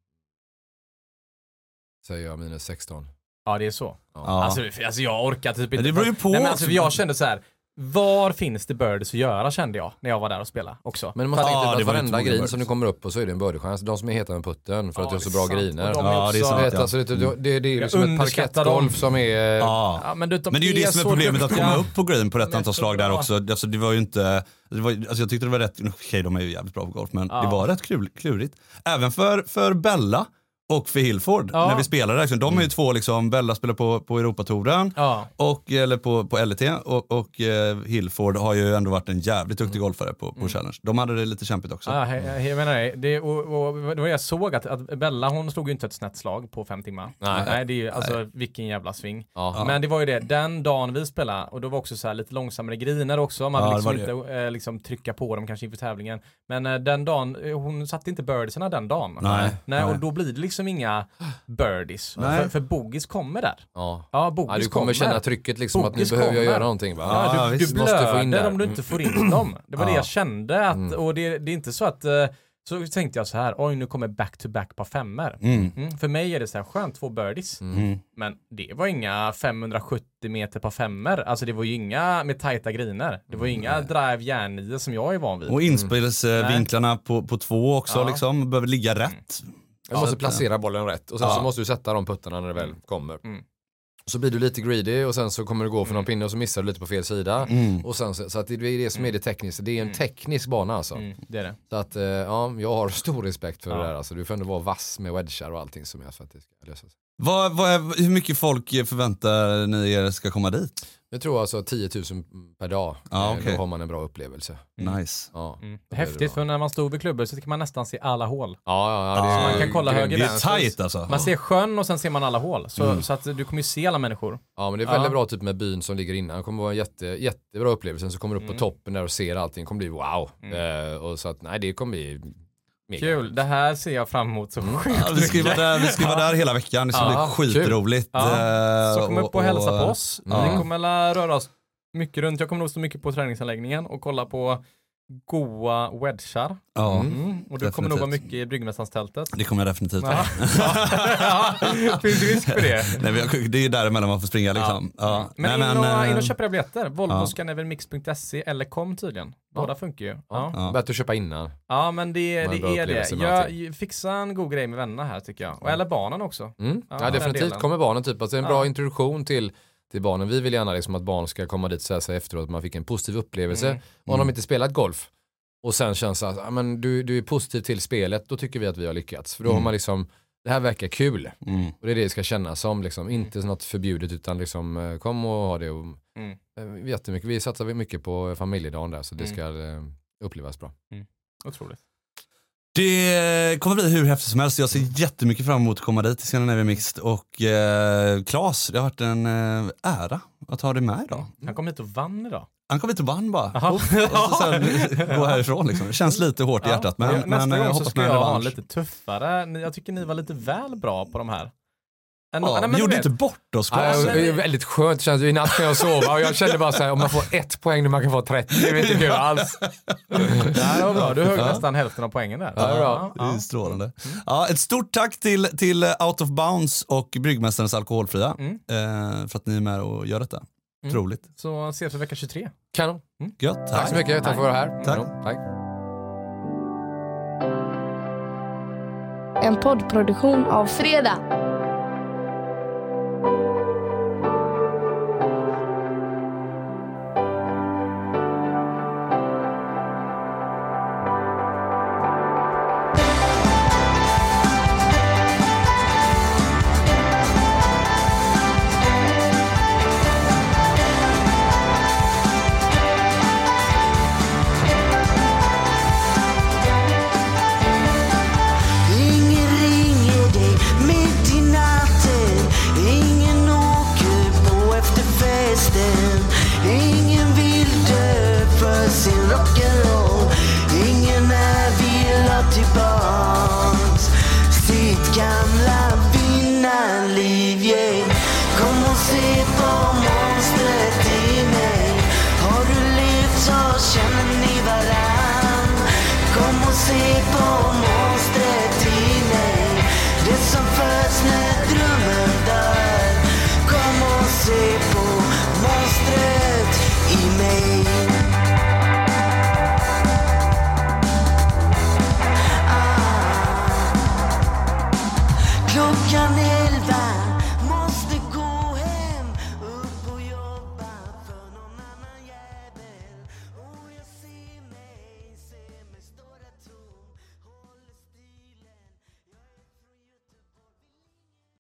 säger 2.07 2.25
jag, 2.25 2.39
minus 2.39 2.63
16. 2.63 3.07
Ja, 3.45 3.57
det 3.57 3.65
är 3.65 3.71
så. 3.71 3.97
Ja. 4.13 4.43
Alltså, 4.43 4.83
alltså 4.85 5.01
jag 5.01 5.25
orkar 5.25 5.53
typ 5.53 5.69
Men 5.69 5.79
inte. 5.79 5.89
det 5.89 5.93
beror 5.93 6.05
ju 6.07 6.13
på 6.15 6.29
Nej, 6.29 6.41
men 6.41 6.41
också. 6.41 6.51
alltså, 6.51 6.71
jag 6.71 6.93
kände 6.93 7.13
så 7.13 7.25
här. 7.25 7.43
Var 7.75 8.31
finns 8.31 8.65
det 8.65 8.73
birdies 8.73 9.09
att 9.09 9.13
göra 9.13 9.51
kände 9.51 9.77
jag 9.77 9.93
när 9.99 10.09
jag 10.09 10.19
var 10.19 10.29
där 10.29 10.39
och 10.39 10.47
spelade 10.47 10.77
också. 10.83 11.11
Men 11.15 11.29
man 11.29 11.39
tänker 11.39 11.75
det 11.75 11.81
att 11.81 11.83
varenda 11.83 12.21
grin 12.21 12.31
birdies. 12.31 12.51
som 12.51 12.59
du 12.59 12.65
kommer 12.65 12.85
upp 12.85 13.01
på 13.01 13.11
så 13.11 13.19
är 13.19 13.25
det 13.25 13.31
en 13.31 13.37
birdie-chans. 13.39 13.81
De 13.81 13.97
som 13.97 14.09
är 14.09 14.13
hetare 14.13 14.35
än 14.37 14.43
putten 14.43 14.93
för 14.93 15.01
att 15.01 15.09
du 15.09 15.15
har 15.15 15.19
så 15.19 15.29
bra 15.29 15.45
griner. 15.47 15.91
Ja, 15.95 16.31
det 16.31 16.39
är 16.39 16.41
också- 16.41 16.49
sant. 16.49 16.63
Vet, 16.63 16.73
ja. 16.73 16.79
alltså, 16.79 16.97
det, 16.97 17.15
det, 17.15 17.35
det, 17.35 17.59
det 17.59 17.69
är 17.69 17.73
Jag 17.73 17.81
liksom 17.81 18.13
ett 18.13 18.19
parkettgolf 18.19 18.95
som 18.97 19.15
är... 19.15 19.37
Ja. 19.37 20.01
Ja, 20.03 20.15
men, 20.15 20.29
du, 20.29 20.37
de 20.37 20.51
Men 20.51 20.61
det 20.61 20.67
är 20.67 20.73
ju 20.73 20.83
det 20.83 20.91
som 20.91 20.99
är 20.99 21.03
problemet 21.03 21.41
att 21.41 21.55
komma 21.55 21.75
upp 21.75 21.95
på 21.95 22.03
green 22.03 22.29
på 22.29 22.37
rätt 22.37 22.55
antal 22.55 22.73
slag 22.73 22.97
där 22.97 23.11
också. 23.11 23.35
Alltså, 23.35 23.67
det 23.67 23.77
var 23.77 23.91
ju 23.91 23.97
inte, 23.97 24.43
det 24.69 24.81
var, 24.81 24.91
alltså, 24.91 25.15
jag 25.15 25.29
tyckte 25.29 25.45
det 25.45 25.51
var 25.51 25.59
rätt, 25.59 25.79
okej 25.87 26.23
de 26.23 26.35
är 26.35 26.41
ju 26.41 26.51
jävligt 26.51 26.73
bra 26.73 26.85
på 26.85 26.91
golf 26.91 27.09
men 27.13 27.27
det 27.27 27.47
var 27.51 27.67
rätt 27.67 27.81
kul, 27.81 28.09
klurigt. 28.15 28.55
Även 28.85 29.11
för, 29.11 29.43
för 29.47 29.73
Bella 29.73 30.25
och 30.77 30.89
för 30.89 30.99
Hillford 30.99 31.49
Ja. 31.53 31.67
när 31.67 31.75
vi 31.77 31.83
spelade. 31.83 32.19
Liksom. 32.21 32.39
De 32.39 32.57
är 32.57 32.61
ju 32.61 32.67
två, 32.67 32.91
liksom, 32.91 33.29
Bella 33.29 33.55
spelar 33.55 33.73
på, 33.73 33.99
på 33.99 34.19
Europatouren 34.19 34.93
Ja. 34.95 35.27
och, 35.35 35.71
eller 35.71 35.97
på, 35.97 36.23
på 36.25 36.45
LT 36.45 36.61
och, 36.85 37.11
och 37.11 37.41
eh, 37.41 37.77
Hillford 37.85 38.37
har 38.37 38.53
ju 38.53 38.75
ändå 38.75 38.91
varit 38.91 39.09
en 39.09 39.19
jävligt 39.19 39.57
duktig 39.57 39.81
golfare 39.81 40.13
på, 40.13 40.33
på 40.33 40.47
Challenge. 40.47 40.77
De 40.81 40.97
hade 40.97 41.15
det 41.15 41.25
lite 41.25 41.45
kämpigt 41.45 41.73
också. 41.73 41.91
Ja, 41.91 41.95
he- 42.05 42.39
he- 42.39 42.47
jag 42.49 42.55
menar 42.57 42.75
det. 42.75 42.93
det 42.95 43.19
och, 43.19 43.67
och, 43.67 43.75
var 43.97 44.07
jag 44.07 44.21
såg 44.21 44.55
att, 44.55 44.65
att 44.65 44.99
Bella 44.99 45.29
hon 45.29 45.51
slog 45.51 45.67
ju 45.67 45.71
inte 45.71 45.85
ett 45.85 45.93
snett 45.93 46.17
slag 46.17 46.51
på 46.51 46.65
fem 46.65 46.83
timmar. 46.83 47.13
Nej. 47.19 47.65
det 47.65 47.73
är 47.73 47.75
ju, 47.75 47.89
alltså 47.89 48.29
vilken 48.33 48.65
jävla 48.67 48.93
sving. 48.93 49.25
Ja. 49.35 49.63
Men 49.67 49.81
det 49.81 49.87
var 49.87 49.99
ju 49.99 50.05
det, 50.05 50.19
den 50.19 50.63
dagen 50.63 50.93
vi 50.93 51.05
spelade 51.05 51.47
och 51.51 51.61
då 51.61 51.69
var 51.69 51.79
också 51.79 51.97
så 51.97 52.07
här 52.07 52.15
lite 52.15 52.33
långsammare 52.33 52.75
griner 52.75 53.19
också. 53.19 53.49
Man 53.49 53.63
Ja, 53.63 53.73
liksom 53.75 53.99
inte 53.99 54.33
eh, 54.33 54.51
liksom 54.51 54.79
trycka 54.79 55.13
på 55.13 55.35
dem 55.35 55.47
kanske 55.47 55.65
inför 55.65 55.77
tävlingen. 55.77 56.19
Men 56.49 56.65
eh, 56.65 56.75
den 56.75 57.05
dagen, 57.05 57.35
eh, 57.45 57.59
hon 57.59 57.87
satte 57.87 58.09
inte 58.09 58.23
birdiesarna 58.23 58.69
den 58.69 58.87
dagen. 58.87 59.17
Nej. 59.21 59.41
Nej, 59.43 59.51
Nej. 59.65 59.83
och 59.83 59.99
då 59.99 60.11
blir 60.11 60.25
det 60.25 60.39
liksom 60.41 60.62
inga 60.67 61.05
birdies. 61.45 62.15
Nej. 62.17 62.41
För, 62.43 62.49
för 62.49 62.59
bogies 62.59 63.05
kommer 63.05 63.41
där. 63.41 63.55
Ja. 63.75 64.09
Ja, 64.11 64.31
bogies 64.31 64.51
Ja, 64.57 64.63
du 64.63 64.69
kommer 64.69 64.93
känna 64.93 65.19
trycket 65.19 65.59
liksom 65.59 65.81
att 65.81 65.91
nu 65.91 65.95
Bogis 65.95 66.09
behöver 66.11 66.27
jag 66.33 66.35
kommer. 66.43 66.51
göra 66.51 66.63
någonting. 66.63 66.95
Va? 66.95 67.03
Ja, 67.03 67.35
Ja, 67.35 67.49
du, 67.51 67.57
visst. 67.57 67.73
du 67.75 67.79
Måste 67.81 67.97
få 68.07 68.19
in 68.21 68.29
blöder 68.29 68.43
där. 68.45 68.51
om 68.51 68.57
du 68.57 68.65
inte 68.65 68.83
får 68.83 69.01
in 69.01 69.29
dem. 69.31 69.55
Det 69.67 69.77
var 69.77 69.85
det 69.85 69.91
Ja. 69.91 69.95
jag 69.97 70.05
kände. 70.05 70.67
Att, 70.69 70.75
Mm. 70.75 70.99
Och 70.99 71.13
det, 71.13 71.37
det 71.37 71.51
är 71.51 71.53
inte 71.53 71.73
så 71.73 71.85
att 71.85 72.05
eh, 72.05 72.11
så 72.69 72.87
tänkte 72.87 73.19
jag 73.19 73.27
så 73.27 73.37
här, 73.37 73.55
oj 73.57 73.75
nu 73.75 73.85
kommer 73.87 74.07
back-to-back 74.07 74.75
på 74.75 74.85
femmer. 74.85 75.37
Mm. 75.41 75.71
Mm, 75.77 75.97
för 75.97 76.07
mig 76.07 76.35
är 76.35 76.39
det 76.39 76.47
så 76.47 76.57
här 76.57 76.65
skönt, 76.65 76.95
två 76.95 77.09
birdies. 77.09 77.61
Mm. 77.61 77.99
Men 78.17 78.33
det 78.57 78.71
var 78.75 78.87
inga 78.87 79.31
570 79.31 80.05
meter 80.29 80.59
på 80.59 80.71
femmer. 80.71 81.17
Alltså 81.17 81.45
det 81.45 81.53
var 81.53 81.63
ju 81.63 81.73
inga 81.73 82.23
med 82.23 82.39
tajta 82.39 82.71
griner. 82.71 83.21
Det 83.27 83.37
var 83.37 83.45
ju 83.45 83.51
inga 83.53 83.81
drive 83.81 84.17
järnnio 84.23 84.79
som 84.79 84.93
jag 84.93 85.13
är 85.15 85.17
van 85.19 85.39
vid. 85.39 85.49
Och 85.49 85.61
inspelsvinklarna 85.61 86.97
på, 86.97 87.21
på 87.23 87.37
två 87.37 87.77
också 87.77 87.99
Ja. 87.99 88.07
liksom, 88.07 88.49
behöver 88.49 88.67
ligga 88.67 88.95
rätt. 88.95 89.41
Du 89.93 89.99
måste 89.99 90.13
att, 90.13 90.19
placera 90.19 90.57
bollen 90.57 90.85
rätt 90.85 91.11
och 91.11 91.19
sen 91.19 91.27
Ja. 91.27 91.35
så 91.35 91.41
måste 91.41 91.61
du 91.61 91.65
sätta 91.65 91.93
de 91.93 92.05
puttarna 92.05 92.39
när 92.41 92.47
det 92.47 92.53
väl 92.53 92.73
kommer. 92.85 93.19
Mm. 93.23 93.43
Så 94.05 94.19
blir 94.19 94.31
du 94.31 94.39
lite 94.39 94.61
greedy 94.61 95.03
och 95.03 95.15
sen 95.15 95.31
så 95.31 95.45
kommer 95.45 95.65
du 95.65 95.71
gå 95.71 95.85
för 95.85 95.93
någon 95.93 96.05
pinne 96.05 96.25
och 96.25 96.31
så 96.31 96.37
missar 96.37 96.61
du 96.61 96.67
lite 96.67 96.79
på 96.79 96.85
fel 96.85 97.03
sida. 97.03 97.45
Mm. 97.49 97.85
Och 97.85 97.95
sen 97.95 98.15
så, 98.15 98.29
så 98.29 98.39
att 98.39 98.47
det 98.47 98.53
är 98.53 98.57
det 98.57 98.89
som 98.89 99.05
är 99.05 99.11
det 99.11 99.19
tekniska. 99.19 99.63
Det 99.63 99.77
är 99.77 99.81
en 99.81 99.91
teknisk 99.93 100.47
bana 100.49 100.75
alltså. 100.75 100.95
Mm, 100.95 101.17
det 101.27 101.37
är 101.37 101.43
det. 101.43 101.55
Så 101.69 101.75
att 101.75 101.95
eh, 101.95 102.03
ja, 102.03 102.53
jag 102.59 102.75
har 102.75 102.89
stor 102.89 103.23
respekt 103.23 103.63
för 103.63 103.71
Ja. 103.71 103.77
det 103.77 103.83
där. 103.83 103.93
Alltså, 103.93 104.15
du 104.15 104.25
får 104.25 104.33
ändå 104.33 104.45
vara 104.45 104.59
vass 104.59 104.99
med 104.99 105.13
wedgar 105.13 105.51
och 105.51 105.59
allting 105.59 105.85
som 105.85 106.01
jag 106.01 106.13
för 106.13 106.23
att 106.23 106.31
det 106.31 106.41
ska 106.41 106.51
lösa 106.65 106.79
sig. 106.81 106.89
Vad, 107.17 107.57
vad 107.57 107.69
är, 107.71 108.01
hur 108.03 108.09
mycket 108.09 108.37
folk 108.37 108.69
förväntar 108.69 109.67
ni 109.67 109.91
er 109.91 110.11
ska 110.11 110.31
komma 110.31 110.49
dit? 110.49 110.85
Jag 111.13 111.21
tror 111.21 111.41
alltså 111.41 111.63
10 111.63 111.89
000 111.95 112.03
per 112.59 112.67
dag. 112.67 112.95
Ja, 113.11 113.31
Eh, 113.31 113.37
okej. 113.39 113.51
Då 113.51 113.57
har 113.61 113.67
man 113.67 113.81
en 113.81 113.87
bra 113.87 114.01
upplevelse. 114.01 114.57
Nice. 114.77 115.29
Ja, 115.33 115.59
Mm. 115.61 115.79
det 115.89 115.95
är 115.95 115.97
Häftigt, 115.97 116.31
för 116.33 116.45
när 116.45 116.57
man 116.57 116.69
stod 116.69 116.91
vid 116.91 117.01
klubben 117.01 117.27
så 117.27 117.35
kan 117.41 117.49
man 117.49 117.59
nästan 117.59 117.85
se 117.85 117.99
alla 118.01 118.25
hål. 118.25 118.57
Ja, 118.65 118.91
ja, 118.91 119.15
ja, 119.17 119.23
det 119.23 119.29
är, 119.29 119.51
man 119.51 119.59
kan 119.61 119.71
kolla 119.71 119.91
höger 119.91 120.17
Det 120.17 120.23
är 120.25 120.57
tight 120.59 120.79
alltså. 120.79 121.07
Man 121.09 121.19
ser 121.19 121.35
sjön 121.35 121.79
och 121.79 121.85
sen 121.85 121.99
ser 121.99 122.09
man 122.09 122.23
alla 122.23 122.37
hål. 122.39 122.69
Så, 122.69 122.83
Mm. 122.83 123.01
så 123.03 123.13
att 123.13 123.23
du 123.23 123.45
kommer 123.45 123.59
ju 123.59 123.63
se 123.63 123.87
alla 123.87 123.97
människor. 123.99 124.39
Ja 124.57 124.69
men 124.69 124.77
det 124.79 124.83
är 124.85 124.87
väldigt 124.87 125.03
Ja. 125.05 125.09
bra 125.09 125.25
typ 125.25 125.41
med 125.41 125.57
byn 125.57 125.81
som 125.81 125.97
ligger 125.97 126.13
innan. 126.13 126.37
Det 126.37 126.43
kommer 126.43 126.63
vara 126.63 126.71
en 126.71 126.77
jätte, 126.77 127.05
jättebra 127.05 127.69
upplevelse. 127.69 128.09
Så 128.09 128.19
kommer 128.19 128.35
du 128.35 128.41
upp 128.41 128.43
Mm. 128.49 128.53
på 128.55 128.59
toppen 128.59 128.93
där 128.93 129.03
och 129.03 129.11
ser 129.11 129.35
allting. 129.35 129.63
Det 129.63 129.67
kommer 129.67 129.79
bli 129.79 129.89
wow. 129.89 130.29
Eh, 130.53 130.95
och 131.03 131.19
så 131.19 131.29
att 131.29 131.41
nej 131.41 131.59
det 131.59 131.73
kommer 131.73 131.91
bli. 131.91 132.21
Kul, 132.99 133.35
det 133.35 133.43
här 133.43 133.75
ser 133.75 133.91
jag 133.95 134.09
fram 134.09 134.29
emot 134.31 134.51
så 134.51 134.61
sjukt 134.61 134.97
Ja, 135.07 135.13
vi 135.15 135.21
ska 135.21 135.43
vara 135.43 135.55
där, 135.55 135.79
vi 135.79 135.87
ska 135.87 136.07
vara 136.07 136.19
där 136.19 136.33
hela 136.33 136.53
veckan, 136.53 136.87
det 136.87 136.93
ska 136.93 137.03
Ja, 137.03 137.33
bli 137.39 137.47
skitroligt. 137.53 138.09
Ja. 138.13 138.19
Eh, 138.89 138.93
Så 138.95 139.05
kom 139.07 139.17
upp 139.17 139.35
och 139.35 139.43
hälsa 139.43 139.69
på 139.79 139.85
oss. 139.91 140.21
Vi 140.25 140.57
kommer 140.57 141.13
röra 141.13 141.35
oss 141.35 141.49
mycket 141.93 142.23
runt. 142.23 142.39
Jag 142.39 142.49
kommer 142.49 142.59
nog 142.59 142.69
stå 142.69 142.79
mycket 142.79 143.01
på 143.01 143.11
träningsanläggningen 143.11 143.85
och 143.85 144.01
kolla 144.01 144.25
på 144.25 144.63
goa 145.25 145.91
wedgar. 145.91 146.57
Ja, 146.75 146.99
Mm. 146.99 147.43
Och 147.49 147.59
du 147.59 147.71
kommer 147.71 147.89
nog 147.89 147.99
vara 147.99 148.09
mycket 148.09 148.33
i 148.33 148.45
Bryggmästarstältet. 148.45 149.29
det 149.37 149.43
kommer 149.43 149.65
jag 149.65 149.75
definitivt 149.75 150.03
Ja. 150.03 150.25
ja. 151.19 151.99
Finns 152.01 152.19
det 152.19 152.25
risk 152.25 152.49
för 152.49 152.61
det? 152.61 152.83
Nej, 153.01 153.47
det 153.49 153.57
är 153.57 153.61
ju 153.61 153.67
däremellan 153.69 154.09
man 154.09 154.21
får 154.21 154.27
springa 154.27 154.53
liksom. 154.53 154.91
Ja. 154.97 155.29
Men, 155.37 155.59
Nej, 155.59 155.71
in, 155.71 155.77
och, 155.77 155.85
eh, 155.85 156.11
in 156.11 156.17
och 156.17 156.23
köp 156.23 156.39
era 156.39 156.49
biljetter. 156.49 156.89
Volvo, 156.89 157.13
ja. 157.13 157.25
Scandinavianmix.se 157.27 158.43
eller 158.45 158.65
kom 158.65 158.95
tydligen. 158.95 159.33
Båda 159.55 159.75
funkar 159.75 160.05
ju. 160.05 160.17
Ja. 160.29 160.51
Ja. 160.55 160.71
Bättre 160.73 160.91
att 160.91 160.95
köpa 160.97 161.13
innan. 161.13 161.49
Ja 161.67 161.91
men 161.91 162.13
det, 162.13 162.47
det 162.47 162.77
är 162.77 162.87
det. 162.87 163.11
Jag, 163.11 163.75
fixa 163.75 164.11
en 164.11 164.33
god 164.33 164.51
grej 164.51 164.67
med 164.67 164.77
vännerna 164.77 165.03
här 165.03 165.19
tycker 165.19 165.43
jag. 165.43 165.61
Och, 165.63 165.69
eller 165.69 165.85
barnen 165.85 166.21
också. 166.21 166.51
Mm. 166.59 166.81
Ja, 166.89 167.09
definitivt 167.09 167.59
kommer 167.59 167.77
barnen 167.77 168.03
typ. 168.03 168.21
Alltså 168.21 168.37
en 168.37 168.43
bra 168.43 168.65
introduktion 168.65 169.25
till, 169.25 169.51
till 169.93 170.01
barnen. 170.01 170.27
Vi 170.27 170.41
vill 170.41 170.53
gärna 170.53 170.73
liksom 170.73 170.95
att 170.95 171.01
barn 171.03 171.27
ska 171.27 171.45
komma 171.47 171.67
dit 171.69 171.77
och 171.79 171.81
säga 171.81 172.01
sig 172.01 172.17
efteråt 172.17 172.43
att 172.43 172.49
man 172.49 172.61
fick 172.61 172.75
en 172.75 172.83
positiv 172.83 173.17
upplevelse. 173.17 173.67
Mm. 173.69 173.81
Om 174.05 174.19
de 174.19 174.29
inte 174.29 174.41
spelat 174.41 174.73
golf 174.73 175.09
och 175.63 175.75
sen 175.75 175.95
känns 175.95 176.23
att 176.23 176.37
ja, 176.37 176.49
men 176.51 176.81
du, 176.81 177.03
du 177.03 177.17
är 177.17 177.21
positiv 177.21 177.61
till 177.61 177.81
spelet, 177.81 178.29
då 178.29 178.37
tycker 178.37 178.59
vi 178.59 178.67
att 178.67 178.77
vi 178.77 178.85
har 178.85 178.93
lyckats. 178.93 179.35
För 179.35 179.43
då 179.43 179.53
har 179.53 179.61
man 179.61 179.73
liksom, 179.73 180.07
det 180.43 180.49
här 180.49 180.59
verkar 180.59 180.87
kul. 180.87 181.29
Mm. 181.45 181.65
Och 181.67 181.85
det 181.87 181.91
är 181.91 181.95
det 181.95 182.03
det 182.03 182.09
ska 182.09 182.23
kännas 182.23 182.59
som, 182.61 182.83
liksom. 182.83 183.09
inte 183.09 183.39
något 183.39 183.63
förbjudet 183.63 184.11
utan 184.11 184.37
liksom 184.37 184.77
eh, 184.77 184.97
kom 184.97 185.25
och 185.25 185.31
ha 185.47 185.57
det. 185.57 185.69
Och, 185.69 185.85
Mm. 186.15 186.37
eh, 186.83 186.89
jättemycket. 186.89 187.29
Vi 187.29 187.39
satsar 187.39 187.65
mycket 187.65 188.03
på 188.03 188.35
familjedagen 188.35 188.91
där 188.91 189.01
så 189.01 189.15
det 189.15 189.23
Mm. 189.23 189.33
ska 189.35 189.41
eh, 189.63 189.83
upplevas 190.25 190.59
bra. 190.59 190.71
Otroligt. 191.45 191.79
Det 192.75 193.59
kommer 193.59 193.75
bli 193.75 193.89
hur 193.89 194.05
häftigt 194.05 194.29
som 194.29 194.39
helst. 194.39 194.59
Jag 194.59 194.69
ser 194.69 194.79
jättemycket 194.99 195.45
fram 195.45 195.61
emot 195.61 195.77
att 195.79 195.85
komma 195.85 196.01
dit 196.01 196.17
till 196.17 196.27
Scandinavian 196.27 196.67
Mixed. 196.67 197.03
Och 197.03 197.41
eh, 197.41 198.23
Claes, 198.23 198.67
det 198.67 198.79
har 198.79 198.83
varit 198.83 199.01
en 199.01 199.25
eh, 199.25 199.71
ära 199.83 200.21
att 200.47 200.61
ha 200.61 200.73
dig 200.73 200.81
med 200.81 201.03
idag. 201.05 201.25
Han 201.45 201.55
kom 201.55 201.67
hit 201.67 201.79
och 201.79 201.89
vann 201.89 202.25
idag. 202.25 202.47
Han 202.69 202.79
kom 202.79 202.89
hit 202.89 202.99
och 202.99 203.05
vann 203.05 203.31
bara. 203.31 203.51
Jaha. 203.53 203.71
Och 203.71 203.81
så 203.81 204.35
sen 204.41 204.61
gå 205.17 205.25
härifrån 205.25 205.67
liksom. 205.67 205.87
Det 205.87 205.93
känns 205.93 206.19
lite 206.19 206.43
hårt 206.43 206.65
i 206.65 206.69
hjärtat 206.69 206.97
men, 206.97 207.09
Ja, 207.09 207.25
Nästa 207.25 207.47
men 207.47 207.51
eh, 207.51 207.57
jag 207.57 207.67
gång 207.73 207.83
så 207.83 207.89
ska 207.89 208.03
jag 208.03 208.23
ha 208.23 208.37
lite 208.37 208.63
tuffare. 208.63 209.59
Jag 209.59 209.73
tycker 209.73 209.93
ni 209.93 210.05
var 210.05 210.15
lite 210.15 210.33
väl 210.33 210.75
bra 210.75 211.05
på 211.05 211.17
de 211.17 211.29
här. 211.29 211.51
Ja, 212.33 212.59
Nej, 212.61 212.69
vi 212.69 212.75
du 212.75 212.81
gjorde 212.81 212.95
inte 212.95 213.09
bort 213.09 213.55
oss 213.57 213.69
Ja, 213.71 213.77
det 214.13 214.27
är 214.27 214.31
väldigt 214.33 214.63
skönt, 214.63 214.99
det 214.99 215.03
känns, 215.03 215.21
i 215.21 215.31
natt 215.33 215.49
kan 215.57 215.65
jag 215.65 215.77
sova 215.77 216.13
och 216.13 216.21
jag 216.21 216.35
kände 216.35 216.57
bara 216.57 216.71
så 216.71 216.83
här, 216.83 216.91
om 216.91 216.99
man 216.99 217.09
får 217.09 217.23
ett 217.35 217.61
poäng 217.61 217.83
när 217.83 217.89
man 217.89 218.01
kan 218.01 218.11
få 218.11 218.21
30, 218.21 218.55
det 218.61 218.69
är 218.69 218.75
inte 218.75 218.93
kul 218.93 219.11
alls. 219.11 219.57
Ja, 220.55 220.77
det 220.77 220.83
var 220.85 220.93
bra. 220.93 221.13
Du 221.13 221.23
högg 221.23 221.39
nästan 221.39 221.75
hälften 221.75 222.03
av 222.03 222.09
poängen 222.09 222.39
där. 222.39 222.53
Ja, 222.55 222.67
det 222.67 222.75
bra. 222.79 223.13
Det 223.15 223.35
är 223.35 223.39
strålande. 223.39 223.91
Ja, 224.25 224.47
ett 224.49 224.59
stort 224.59 224.91
tack 224.93 225.19
till, 225.19 225.45
till 225.57 225.83
Out 225.83 226.21
of 226.21 226.29
Bounds 226.29 226.81
och 226.81 227.09
Bryggmästarens 227.19 227.73
Alkoholfria 227.73 228.35
Mm. 228.39 228.51
eh, 228.53 229.27
för 229.27 229.37
att 229.39 229.45
ni 229.45 229.55
är 229.55 229.61
med 229.61 229.81
och 229.81 230.07
gör 230.07 230.19
detta. 230.19 230.43
Otroligt. 230.87 231.21
Så 231.35 231.69
ses 231.69 231.93
vi 231.93 231.97
vecka 231.97 232.15
23. 232.15 232.49
Kanon. 232.75 232.99
Gött. 233.39 233.67
Tack 233.67 233.89
så 233.89 233.95
mycket, 233.95 234.23
tack 234.23 234.35
för 234.35 234.47
att 234.49 234.53
vara 234.53 234.53
här. 234.53 234.83
Tack. 234.83 235.23
Tack. 235.23 235.37
En 239.43 239.55
poddproduktion 239.59 240.45
av 240.45 240.65
Fredag. 240.65 241.17